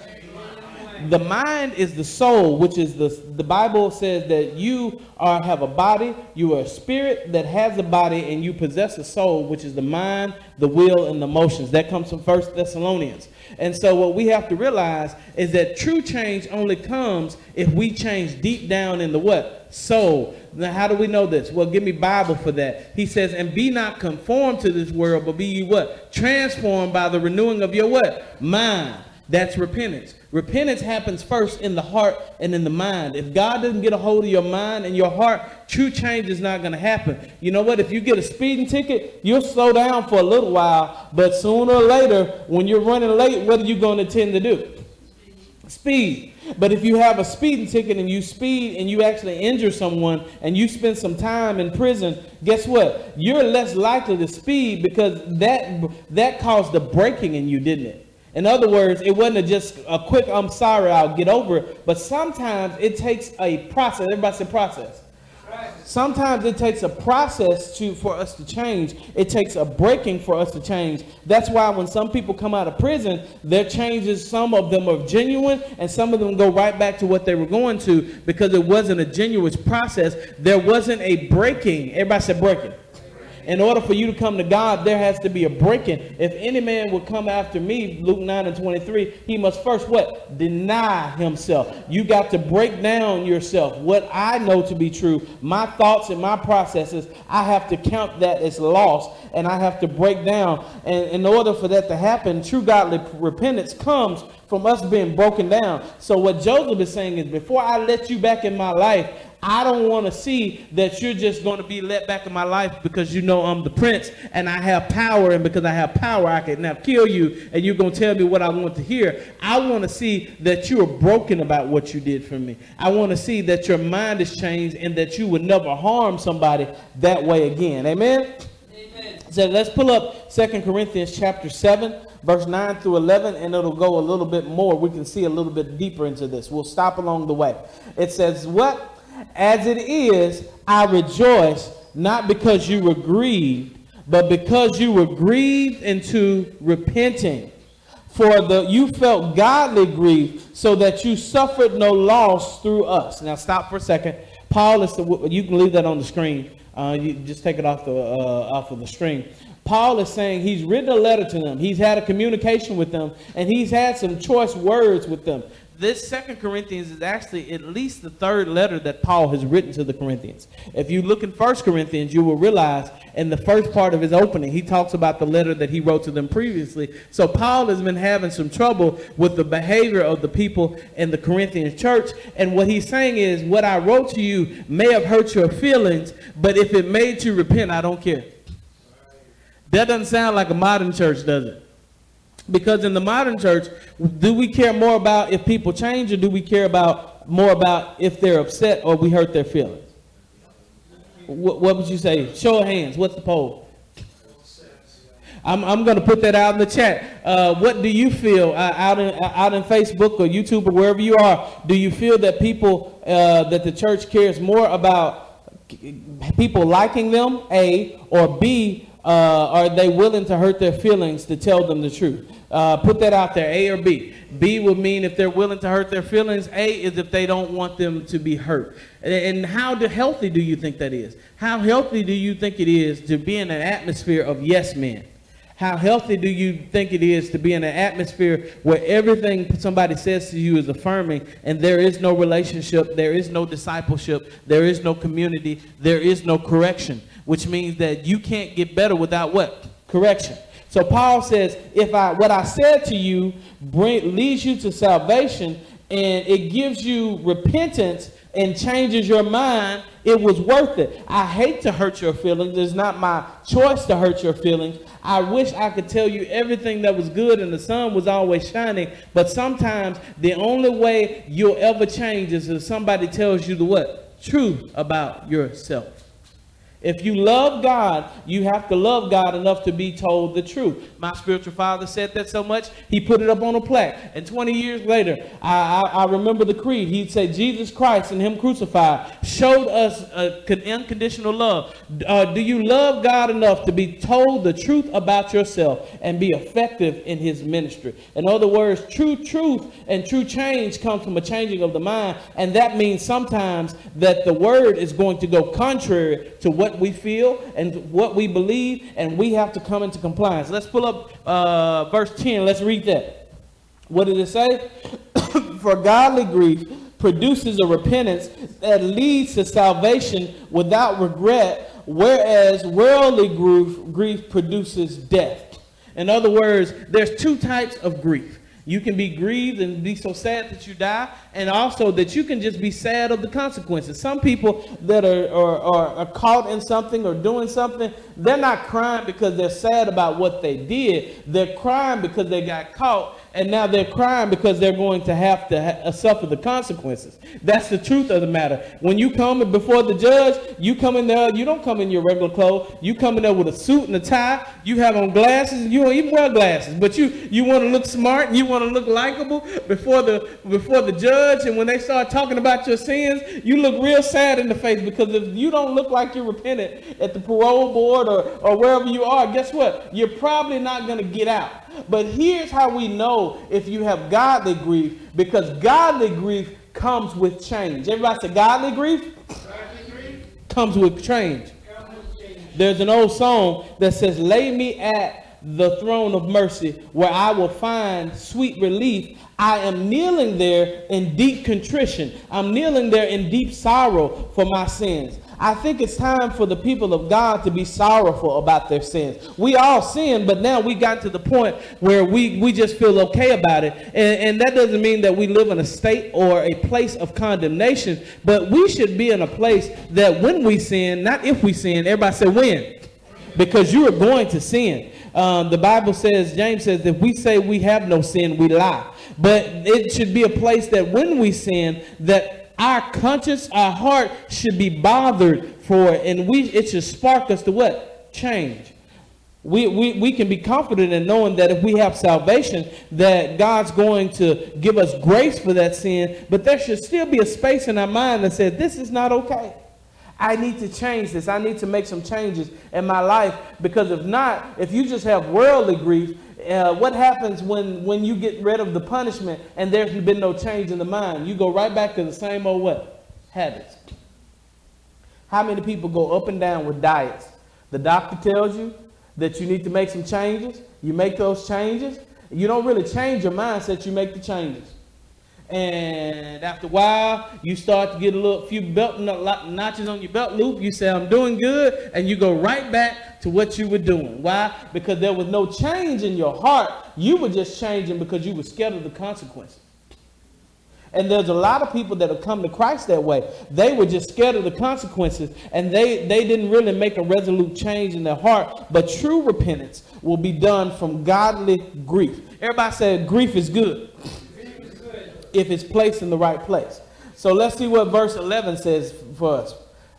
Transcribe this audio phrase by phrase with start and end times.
[1.09, 5.61] the mind is the soul, which is the the Bible says that you are have
[5.61, 9.47] a body, you are a spirit that has a body, and you possess a soul,
[9.47, 11.71] which is the mind, the will, and the emotions.
[11.71, 13.29] That comes from First Thessalonians.
[13.57, 17.91] And so what we have to realize is that true change only comes if we
[17.91, 19.67] change deep down in the what?
[19.73, 20.35] Soul.
[20.53, 21.51] Now, how do we know this?
[21.51, 22.91] Well, give me Bible for that.
[22.95, 26.11] He says, and be not conformed to this world, but be what?
[26.11, 28.41] Transformed by the renewing of your what?
[28.41, 29.03] Mind.
[29.29, 30.13] That's repentance.
[30.31, 33.17] Repentance happens first in the heart and in the mind.
[33.17, 36.39] If God doesn't get a hold of your mind and your heart, true change is
[36.39, 37.19] not going to happen.
[37.41, 37.81] You know what?
[37.81, 41.73] If you get a speeding ticket, you'll slow down for a little while, but sooner
[41.73, 44.81] or later, when you're running late, what are you going to tend to do?
[45.67, 46.33] Speed.
[46.57, 50.25] But if you have a speeding ticket and you speed and you actually injure someone
[50.41, 53.13] and you spend some time in prison, guess what?
[53.17, 58.10] You're less likely to speed because that that caused the breaking in you, didn't it?
[58.33, 61.85] In other words, it wasn't just a quick, I'm sorry, I'll get over it.
[61.85, 64.07] But sometimes it takes a process.
[64.11, 65.01] Everybody say process.
[65.83, 68.95] Sometimes it takes a process to for us to change.
[69.15, 71.03] It takes a breaking for us to change.
[71.25, 75.05] That's why when some people come out of prison, their changes, some of them are
[75.05, 78.53] genuine, and some of them go right back to what they were going to because
[78.53, 80.15] it wasn't a genuine process.
[80.39, 81.91] There wasn't a breaking.
[81.91, 82.71] Everybody said breaking
[83.45, 85.99] in order for you to come to God, there has to be a breaking.
[86.19, 90.37] If any man will come after me, Luke 9 and 23, he must first what?
[90.37, 91.75] Deny himself.
[91.89, 93.77] You got to break down yourself.
[93.77, 98.19] What I know to be true, my thoughts and my processes, I have to count
[98.19, 100.65] that as lost and I have to break down.
[100.85, 105.47] And in order for that to happen, true godly repentance comes from us being broken
[105.47, 105.81] down.
[105.99, 109.09] So what Joseph is saying is before I let you back in my life,
[109.43, 112.43] I don't want to see that you're just going to be let back in my
[112.43, 115.95] life because you know I'm the prince and I have power, and because I have
[115.95, 118.75] power, I can now kill you, and you're going to tell me what I want
[118.75, 119.23] to hear.
[119.41, 122.55] I want to see that you are broken about what you did for me.
[122.77, 126.19] I want to see that your mind is changed and that you would never harm
[126.19, 126.67] somebody
[126.99, 127.87] that way again.
[127.87, 128.35] Amen?
[128.73, 129.19] Amen.
[129.31, 133.97] So let's pull up Second Corinthians chapter 7 verse 9 through 11, and it'll go
[133.97, 134.77] a little bit more.
[134.77, 136.51] We can see a little bit deeper into this.
[136.51, 137.55] We'll stop along the way.
[137.97, 138.90] It says, What?
[139.35, 143.77] As it is, I rejoice, not because you were grieved,
[144.07, 147.51] but because you were grieved into repenting.
[148.09, 153.21] For the you felt godly grief, so that you suffered no loss through us.
[153.21, 154.17] Now stop for a second.
[154.49, 156.51] Paul is the, you can leave that on the screen.
[156.75, 159.29] Uh, you just take it off the uh, off of the screen.
[159.63, 161.57] Paul is saying he's written a letter to them.
[161.57, 165.43] He's had a communication with them, and he's had some choice words with them.
[165.81, 169.83] This Second Corinthians is actually at least the third letter that Paul has written to
[169.83, 170.47] the Corinthians.
[170.75, 174.13] If you look in First Corinthians, you will realize in the first part of his
[174.13, 176.93] opening, he talks about the letter that he wrote to them previously.
[177.09, 181.17] So Paul has been having some trouble with the behavior of the people in the
[181.17, 182.11] Corinthian church.
[182.35, 186.13] And what he's saying is, what I wrote to you may have hurt your feelings,
[186.39, 188.25] but if it made you repent, I don't care.
[189.71, 191.60] That doesn't sound like a modern church, does it?
[192.51, 193.67] Because in the modern church,
[194.19, 197.95] do we care more about if people change or do we care about more about
[197.99, 199.89] if they're upset or we hurt their feelings?
[201.27, 202.33] What, what would you say?
[202.35, 202.97] Show of hands.
[202.97, 203.69] What's the poll?
[205.43, 207.21] I'm, I'm going to put that out in the chat.
[207.25, 210.71] Uh, what do you feel uh, out in uh, out in Facebook or YouTube or
[210.71, 211.49] wherever you are?
[211.65, 215.31] Do you feel that people uh, that the church cares more about
[216.37, 221.37] people liking them, A, or B, uh, are they willing to hurt their feelings to
[221.37, 222.29] tell them the truth?
[222.51, 224.13] Uh, put that out there, A or B.
[224.37, 226.49] B would mean if they're willing to hurt their feelings.
[226.51, 228.75] A is if they don't want them to be hurt.
[229.01, 231.15] And, how healthy do you think that is?
[231.37, 235.05] How healthy do you think it is to be in an atmosphere of yes men?
[235.55, 239.95] How healthy do you think it is to be in an atmosphere where everything somebody
[239.95, 244.65] says to you is affirming and there is no relationship, there is no discipleship, there
[244.65, 247.01] is no community, there is no correction?
[247.25, 249.65] which means that you can't get better without what?
[249.87, 250.37] Correction.
[250.71, 255.59] So Paul says, if I what I said to you bring, leads you to salvation
[255.89, 261.03] and it gives you repentance and changes your mind, it was worth it.
[261.09, 262.57] I hate to hurt your feelings.
[262.57, 264.79] It's not my choice to hurt your feelings.
[265.03, 268.49] I wish I could tell you everything that was good and the sun was always
[268.49, 273.65] shining, but sometimes the only way you'll ever change is if somebody tells you the
[273.65, 274.21] what?
[274.23, 276.00] Truth about yourself.
[276.81, 280.91] If you love God, you have to love God enough to be told the truth.
[280.97, 283.97] My spiritual father said that so much, he put it up on a plaque.
[284.15, 286.87] And 20 years later, I, I, I remember the creed.
[286.87, 291.75] He'd say, Jesus Christ and him crucified showed us unconditional love.
[292.07, 296.29] Uh, do you love God enough to be told the truth about yourself and be
[296.29, 297.95] effective in his ministry?
[298.15, 302.17] In other words, true truth and true change comes from a changing of the mind.
[302.35, 306.79] And that means sometimes that the word is going to go contrary to what what
[306.79, 310.49] we feel and what we believe, and we have to come into compliance.
[310.49, 312.45] Let's pull up uh, verse 10.
[312.45, 313.33] Let's read that.
[313.87, 314.69] What did it say?
[315.59, 318.27] For godly grief produces a repentance
[318.59, 325.59] that leads to salvation without regret, whereas worldly grief, grief produces death.
[325.95, 328.39] In other words, there's two types of grief.
[328.65, 332.23] You can be grieved and be so sad that you die, and also that you
[332.23, 333.99] can just be sad of the consequences.
[333.99, 339.05] Some people that are, are, are, caught in something or doing something, they're not crying
[339.05, 341.23] because they're sad about what they did.
[341.25, 345.47] They're crying because they got caught and now they're crying because they're going to have
[345.47, 347.17] to ha- uh, suffer the consequences.
[347.41, 348.57] That's the truth of the matter.
[348.81, 352.03] When you come before the judge, you come in there, you don't come in your
[352.03, 352.73] regular clothes.
[352.81, 354.45] You come in there with a suit and a tie.
[354.65, 355.67] You have on glasses.
[355.67, 358.63] You don't even wear glasses, but you you want to look smart and you want
[358.65, 361.45] to look likable before the before the judge.
[361.45, 364.81] And when they start talking about your sins, you look real sad in the face
[364.81, 368.85] because if you don't look like you're repentant at the parole board or, or wherever
[368.85, 369.93] you are, guess what?
[369.95, 371.51] You're probably not going to get out.
[371.89, 377.43] But here's how we know if you have godly grief, because godly grief comes with
[377.43, 377.87] change.
[377.87, 379.15] Everybody say godly grief?
[379.27, 380.25] Godly grief.
[380.49, 381.51] Comes with change.
[382.55, 387.31] There's an old song that says, Lay me at the throne of mercy where I
[387.31, 389.17] will find sweet relief.
[389.41, 392.13] I am kneeling there in deep contrition.
[392.29, 395.17] I'm kneeling there in deep sorrow for my sins.
[395.39, 399.35] I think it's time for the people of God to be sorrowful about their sins.
[399.39, 402.99] We all sin, but now we got to the point where we, we just feel
[402.99, 403.73] okay about it.
[403.95, 407.15] And, and that doesn't mean that we live in a state or a place of
[407.15, 411.51] condemnation, but we should be in a place that when we sin, not if we
[411.51, 412.75] sin, everybody say when,
[413.35, 414.90] because you are going to sin.
[415.13, 418.89] Um, the Bible says, James says, if we say we have no sin, we lie.
[419.17, 424.11] But it should be a place that when we sin, that our conscience, our heart
[424.29, 428.13] should be bothered for it, and we it should spark us to what?
[428.13, 428.73] Change.
[429.43, 433.71] We, we, we can be confident in knowing that if we have salvation, that God's
[433.71, 437.67] going to give us grace for that sin, but there should still be a space
[437.67, 439.55] in our mind that says, this is not okay.
[440.21, 441.27] I need to change this.
[441.27, 445.03] I need to make some changes in my life because if not, if you just
[445.03, 446.15] have worldly grief,
[446.47, 450.31] uh, what happens when, when you get rid of the punishment and there's been no
[450.31, 451.27] change in the mind?
[451.27, 453.03] You go right back to the same old what?
[453.31, 453.77] Habits.
[455.27, 457.27] How many people go up and down with diets?
[457.71, 458.75] The doctor tells you
[459.17, 460.61] that you need to make some changes.
[460.83, 461.97] You make those changes.
[462.29, 464.71] You don't really change your mindset, you make the changes.
[465.51, 470.11] And after a while, you start to get a little few belt notches on your
[470.11, 470.61] belt loop.
[470.61, 471.91] You say, I'm doing good.
[471.93, 474.21] And you go right back to what you were doing.
[474.21, 474.55] Why?
[474.71, 476.71] Because there was no change in your heart.
[476.95, 479.59] You were just changing because you were scared of the consequences.
[480.93, 483.29] And there's a lot of people that have come to Christ that way.
[483.49, 487.55] They were just scared of the consequences and they, they didn't really make a resolute
[487.55, 488.67] change in their heart.
[488.71, 492.19] But true repentance will be done from godly grief.
[492.41, 493.89] Everybody said grief is good
[495.33, 496.81] if it's placed in the right place.
[497.15, 499.53] So let's see what verse 11 says for us.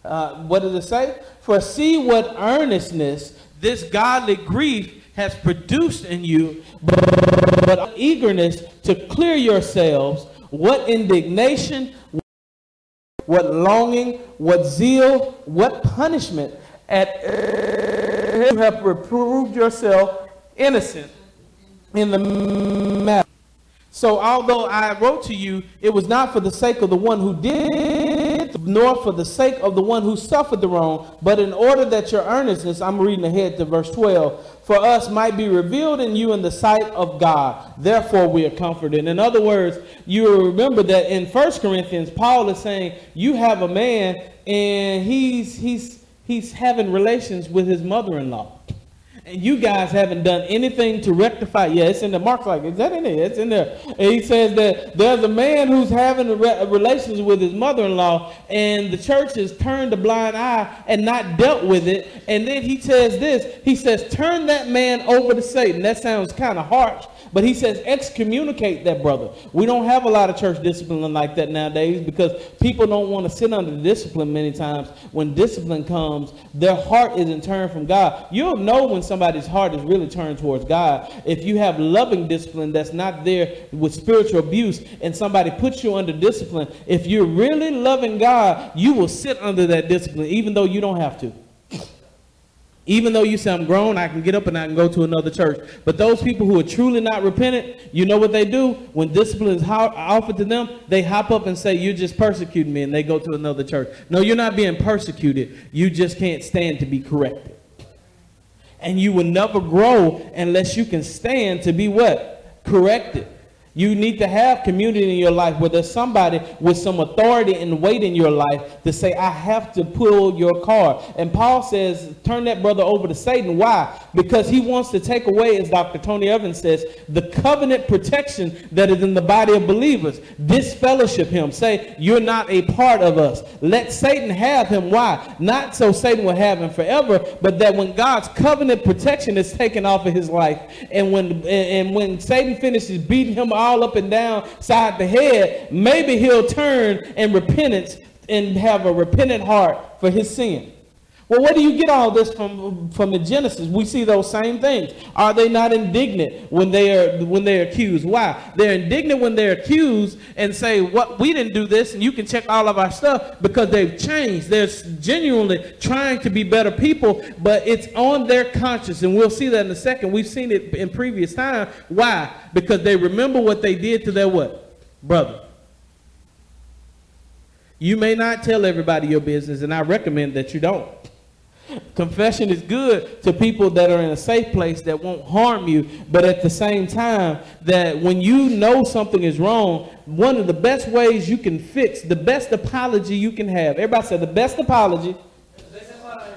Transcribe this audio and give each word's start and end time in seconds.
Uh, 0.05 0.42
what 0.45 0.62
does 0.62 0.75
it 0.75 0.83
say? 0.88 1.21
For 1.40 1.61
see 1.61 1.99
what 1.99 2.35
earnestness 2.37 3.38
this 3.61 3.85
godly 3.85 4.37
grief 4.37 5.05
has 5.14 5.35
produced 5.37 6.05
in 6.05 6.25
you, 6.25 6.64
but, 6.83 7.92
eagerness 7.97 8.62
to 8.83 8.95
clear 9.07 9.37
yourselves, 9.37 10.27
what 10.51 10.88
indignation, 10.88 11.95
what 13.27 13.55
longing, 13.55 14.18
what 14.38 14.66
zeal, 14.66 15.33
what 15.45 15.83
punishment 15.83 16.55
at 16.88 17.23
you 18.51 18.57
have 18.57 18.83
reproved 18.83 19.55
yourself 19.55 20.29
innocent 20.57 21.11
in 21.95 22.11
the 22.11 22.18
matter. 22.18 23.29
So 23.95 24.21
although 24.21 24.65
I 24.65 24.99
wrote 24.99 25.23
to 25.25 25.35
you, 25.35 25.63
it 25.83 25.93
was 25.93 26.09
not 26.09 26.33
for 26.33 26.41
the 26.41 26.51
sake 26.51 26.81
of 26.81 26.89
the 26.89 26.97
one 26.97 27.21
who 27.21 27.37
did, 27.37 28.59
nor 28.67 28.97
for 28.97 29.13
the 29.13 29.25
sake 29.25 29.57
of 29.61 29.75
the 29.75 29.83
one 29.83 30.03
who 30.03 30.17
suffered 30.17 30.63
the 30.63 30.69
wrong, 30.69 31.19
but 31.21 31.39
in 31.39 31.53
order 31.53 31.85
that 31.85 32.11
your 32.11 32.23
earnestness, 32.23 32.81
I'm 32.81 32.99
reading 32.99 33.27
ahead 33.27 33.59
to 33.59 33.67
verse 33.67 33.91
12, 33.91 34.65
for 34.65 34.77
us 34.77 35.11
might 35.11 35.37
be 35.37 35.47
revealed 35.47 36.01
in 36.01 36.17
you 36.17 36.33
in 36.33 36.41
the 36.41 36.51
sight 36.51 36.91
of 36.93 37.21
God. 37.21 37.75
Therefore 37.77 38.29
we 38.29 38.47
are 38.47 38.51
comforted. 38.51 39.07
In 39.07 39.19
other 39.19 39.43
words, 39.43 39.77
you 40.07 40.47
remember 40.47 40.83
that 40.85 41.11
in 41.11 41.27
First 41.27 41.61
Corinthians, 41.61 42.09
Paul 42.09 42.49
is 42.49 42.59
saying, 42.59 42.99
you 43.13 43.35
have 43.35 43.61
a 43.61 43.69
man 43.69 44.23
and 44.47 45.05
he's, 45.05 45.55
he's, 45.55 46.03
he's 46.25 46.51
having 46.51 46.93
relations 46.93 47.47
with 47.47 47.67
his 47.67 47.83
mother-in-law 47.83 48.62
and 49.25 49.41
you 49.41 49.57
guys 49.57 49.93
haven't 49.93 50.25
done 50.25 50.43
anything 50.43 51.01
to 51.03 51.13
rectify. 51.13 51.67
Yeah, 51.67 51.85
it's 51.85 52.03
in 52.03 52.11
the 52.11 52.19
Mark's 52.19 52.45
like, 52.45 52.65
is 52.65 52.77
that 52.79 52.93
in 52.93 53.05
there? 53.05 53.25
It's 53.25 53.39
in 53.39 53.51
there. 53.51 53.79
And 53.87 54.13
he 54.13 54.21
says 54.21 54.55
that 54.57 54.99
there's 54.99 55.23
a 55.23 55.29
man 55.29 55.69
who's 55.69 55.91
having 55.91 56.29
a 56.29 56.35
re- 56.35 56.67
relations 56.67 57.23
with 57.23 57.41
his 57.41 57.53
mother-in-law, 57.53 58.35
and 58.51 58.93
the 58.93 58.99
church 58.99 59.35
has 59.37 59.57
turned 59.57 59.93
a 59.93 59.97
blind 59.97 60.37
eye 60.37 60.83
and 60.89 61.05
not 61.05 61.37
dealt 61.37 61.65
with 61.65 61.87
it. 61.87 62.09
And 62.27 62.49
then 62.49 62.63
he 62.63 62.81
says 62.81 63.21
this. 63.21 63.63
He 63.65 63.77
says, 63.77 64.09
turn 64.13 64.47
that 64.47 64.69
man 64.69 65.03
over 65.03 65.35
to 65.35 65.43
Satan. 65.43 65.83
That 65.83 65.99
sounds 65.99 66.33
kind 66.33 66.59
of 66.59 66.67
harsh, 66.67 67.07
but 67.33 67.45
he 67.45 67.55
says, 67.55 67.83
excommunicate 67.85 68.85
that 68.85 69.03
brother. 69.03 69.31
We 69.53 69.66
don't 69.66 69.87
have 69.87 70.05
a 70.05 70.09
lot 70.09 70.29
of 70.29 70.37
church 70.37 70.62
discipline 70.62 71.12
like 71.12 71.35
that 71.37 71.51
nowadays 71.51 72.05
because 72.05 72.33
people 72.61 72.87
don't 72.87 73.09
want 73.09 73.29
to 73.29 73.35
sit 73.35 73.53
under 73.53 73.75
discipline 73.83 74.33
many 74.33 74.53
times. 74.53 74.88
When 75.12 75.35
discipline 75.35 75.85
comes, 75.85 76.33
their 76.53 76.77
heart 76.77 77.18
isn't 77.18 77.42
turned 77.42 77.73
from 77.73 77.87
God. 77.87 78.27
You'll 78.31 78.57
know 78.57 78.87
when 78.87 79.03
somebody's 79.03 79.47
heart 79.47 79.75
is 79.75 79.83
really 79.83 80.09
turned 80.09 80.38
towards 80.38 80.64
God 80.64 81.11
if 81.25 81.45
you 81.45 81.59
have 81.59 81.79
loving 81.79 82.29
discipline 82.29 82.73
that's 82.73 82.92
not 82.92 83.25
there 83.25 83.66
with 83.73 83.95
spiritual 83.95 84.40
abuse 84.40 84.83
and 85.01 85.16
somebody 85.16 85.51
puts 85.51 85.83
you 85.83 85.95
under 85.95 86.12
discipline. 86.12 86.68
If 86.87 87.07
you're 87.07 87.27
really 87.27 87.71
loving 87.71 88.18
God, 88.18 88.73
you 88.75 88.92
will 88.92 89.09
sit 89.09 89.40
under 89.40 89.66
that 89.68 89.88
discipline 89.88 90.27
even 90.27 90.55
though 90.55 90.64
you 90.64 90.81
don't 90.81 91.01
have 91.01 91.18
to. 91.21 91.33
Even 92.85 93.12
though 93.12 93.23
you 93.23 93.38
say 93.38 93.53
I'm 93.55 93.64
grown, 93.64 93.97
I 93.97 94.09
can 94.09 94.23
get 94.23 94.35
up 94.35 94.49
and 94.49 94.59
I 94.59 94.66
can 94.66 94.75
go 94.75 94.88
to 94.88 95.05
another 95.05 95.31
church. 95.31 95.61
But 95.85 95.99
those 95.99 96.21
people 96.21 96.47
who 96.49 96.59
are 96.59 96.64
truly 96.64 97.01
not 97.01 97.23
repentant, 97.23 97.77
you 97.95 98.07
know 98.07 98.18
what 98.18 98.33
they 98.33 98.45
do? 98.45 98.73
When 98.92 99.12
discipline 99.12 99.55
is 99.55 99.62
offered 99.62 100.37
to 100.38 100.45
them, 100.45 100.68
they 100.88 101.03
hop 101.03 101.31
up 101.31 101.47
and 101.47 101.57
say, 101.57 101.75
You're 101.75 101.95
just 101.95 102.16
persecuting 102.16 102.73
me, 102.73 102.83
and 102.83 102.92
they 102.92 103.05
go 103.05 103.21
to 103.21 103.35
another 103.35 103.62
church. 103.62 103.88
No, 104.11 104.21
you're 104.21 104.35
not 104.35 104.57
being 104.57 104.77
persecuted. 104.77 105.57
You 105.71 105.90
just 105.90 106.18
can't 106.18 106.42
stand 106.42 106.81
to 106.81 106.87
be 106.87 107.01
corrected. 107.01 107.57
And 108.81 108.99
you 108.99 109.12
will 109.12 109.25
never 109.25 109.61
grow 109.61 110.16
unless 110.35 110.77
you 110.77 110.85
can 110.85 111.05
stand 111.05 111.62
to 111.62 111.73
be 111.73 111.87
what? 111.87 112.62
Corrected. 112.64 113.29
You 113.75 113.95
need 113.95 114.19
to 114.19 114.27
have 114.27 114.65
community 114.65 115.11
in 115.11 115.19
your 115.19 115.31
life 115.31 115.59
where 115.59 115.71
there's 115.71 115.91
somebody 115.91 116.41
with 116.61 116.77
some 116.77 117.01
authority 117.01 117.55
and 117.55 117.81
weight 117.81 118.03
in 118.03 118.15
your 118.15 118.31
life 118.31 118.83
to 118.83 118.93
say, 118.93 119.15
I 119.15 119.31
have 119.31 119.73
to 119.75 119.85
pull 119.85 120.39
your 120.39 120.61
car. 120.63 121.03
And 121.17 121.33
Paul 121.33 121.63
says, 121.63 122.15
turn 122.23 122.45
that 122.45 122.61
brother 122.61 122.83
over 122.83 123.09
to 123.09 123.15
Satan. 123.15 123.57
Why? 123.57 123.99
Because 124.14 124.48
he 124.48 124.61
wants 124.61 124.90
to 124.90 125.01
take 125.01 125.27
away, 125.27 125.59
as 125.59 125.70
Dr. 125.70 125.98
Tony 125.98 126.29
Evans 126.29 126.61
says, 126.61 126.85
the 127.09 127.22
covenant 127.22 127.88
protection 127.88 128.68
that 128.72 128.90
is 128.90 129.03
in 129.03 129.14
the 129.14 129.22
body 129.22 129.55
of 129.55 129.66
believers. 129.66 130.20
Disfellowship 130.46 131.29
him. 131.29 131.51
Say, 131.53 131.94
you're 131.98 132.20
not 132.20 132.51
a 132.51 132.62
part 132.62 133.01
of 133.01 133.18
us. 133.18 133.42
Let 133.61 133.92
Satan 133.92 134.31
have 134.31 134.68
him. 134.68 134.90
Why? 134.90 135.35
Not 135.38 135.75
so 135.75 135.92
Satan 135.92 136.25
will 136.25 136.35
have 136.35 136.59
him 136.59 136.70
forever, 136.70 137.25
but 137.40 137.59
that 137.59 137.75
when 137.75 137.94
God's 137.94 138.29
covenant 138.29 138.85
protection 138.85 139.38
is 139.38 139.53
taken 139.53 139.87
off 139.87 140.07
of 140.07 140.12
his 140.12 140.29
life, 140.29 140.61
and 140.90 141.12
when 141.12 141.46
and 141.46 141.94
when 141.94 142.20
Satan 142.20 142.57
finishes 142.57 142.98
beating 142.98 143.35
him 143.35 143.53
all 143.53 143.83
up 143.83 143.96
and 143.96 144.11
down 144.11 144.48
side 144.61 144.98
the 144.98 145.07
head, 145.07 145.72
maybe 145.72 146.18
he'll 146.18 146.46
turn 146.46 146.98
in 147.16 147.33
repentance 147.33 147.96
and 148.29 148.57
have 148.57 148.87
a 148.87 148.92
repentant 148.92 149.44
heart 149.44 150.01
for 150.01 150.11
his 150.11 150.35
sin. 150.35 150.72
Well, 151.33 151.40
where 151.40 151.55
do 151.55 151.62
you 151.62 151.79
get 151.79 151.88
all 151.88 152.11
this 152.11 152.31
from 152.31 152.90
from 152.90 153.11
the 153.11 153.18
Genesis? 153.18 153.66
We 153.66 153.87
see 153.87 154.05
those 154.05 154.31
same 154.31 154.61
things. 154.61 154.92
Are 155.16 155.33
they 155.33 155.49
not 155.49 155.73
indignant 155.73 156.53
when 156.53 156.71
they 156.71 156.95
are 156.95 157.25
when 157.25 157.42
they're 157.42 157.66
accused? 157.71 158.05
Why? 158.05 158.37
They're 158.55 158.75
indignant 158.75 159.18
when 159.18 159.35
they're 159.35 159.53
accused 159.53 160.18
and 160.37 160.55
say, 160.55 160.83
"What 160.83 161.18
we 161.18 161.33
didn't 161.33 161.55
do 161.55 161.66
this," 161.66 161.95
and 161.95 162.03
you 162.03 162.12
can 162.12 162.27
check 162.27 162.45
all 162.51 162.68
of 162.68 162.77
our 162.77 162.90
stuff 162.90 163.40
because 163.40 163.71
they've 163.71 163.97
changed. 163.97 164.51
They're 164.51 164.66
genuinely 165.01 165.64
trying 165.81 166.21
to 166.21 166.29
be 166.29 166.42
better 166.42 166.71
people, 166.71 167.25
but 167.38 167.66
it's 167.66 167.88
on 167.97 168.27
their 168.27 168.45
conscience, 168.45 169.03
and 169.03 169.16
we'll 169.16 169.31
see 169.31 169.49
that 169.49 169.64
in 169.64 169.73
a 169.73 169.75
second. 169.75 170.12
We've 170.12 170.27
seen 170.27 170.53
it 170.53 170.75
in 170.75 170.90
previous 170.90 171.33
time. 171.33 171.68
Why? 171.88 172.29
Because 172.53 172.83
they 172.83 172.95
remember 172.95 173.40
what 173.40 173.62
they 173.62 173.75
did 173.75 174.05
to 174.05 174.12
their 174.12 174.29
what 174.29 174.75
brother. 175.03 175.40
You 177.79 177.97
may 177.97 178.14
not 178.14 178.42
tell 178.42 178.66
everybody 178.66 179.07
your 179.07 179.21
business, 179.21 179.62
and 179.62 179.73
I 179.73 179.81
recommend 179.81 180.35
that 180.35 180.53
you 180.53 180.61
don't. 180.61 180.88
Confession 181.95 182.51
is 182.51 182.63
good 182.63 183.23
to 183.23 183.33
people 183.33 183.71
that 183.71 183.91
are 183.91 184.01
in 184.01 184.11
a 184.11 184.17
safe 184.17 184.53
place 184.53 184.83
that 184.83 185.03
won't 185.03 185.25
harm 185.25 185.69
you, 185.69 185.89
but 186.11 186.25
at 186.25 186.43
the 186.43 186.51
same 186.51 186.87
time, 186.87 187.39
that 187.63 187.99
when 187.99 188.21
you 188.21 188.51
know 188.51 188.85
something 188.85 189.23
is 189.23 189.39
wrong, 189.39 189.85
one 190.07 190.37
of 190.37 190.47
the 190.47 190.53
best 190.53 190.89
ways 190.89 191.29
you 191.29 191.39
can 191.39 191.59
fix, 191.59 192.03
the 192.03 192.17
best 192.17 192.53
apology 192.53 193.17
you 193.17 193.33
can 193.33 193.49
have, 193.49 193.77
everybody 193.77 194.07
said 194.07 194.21
the 194.21 194.27
best 194.27 194.59
apology 194.59 195.17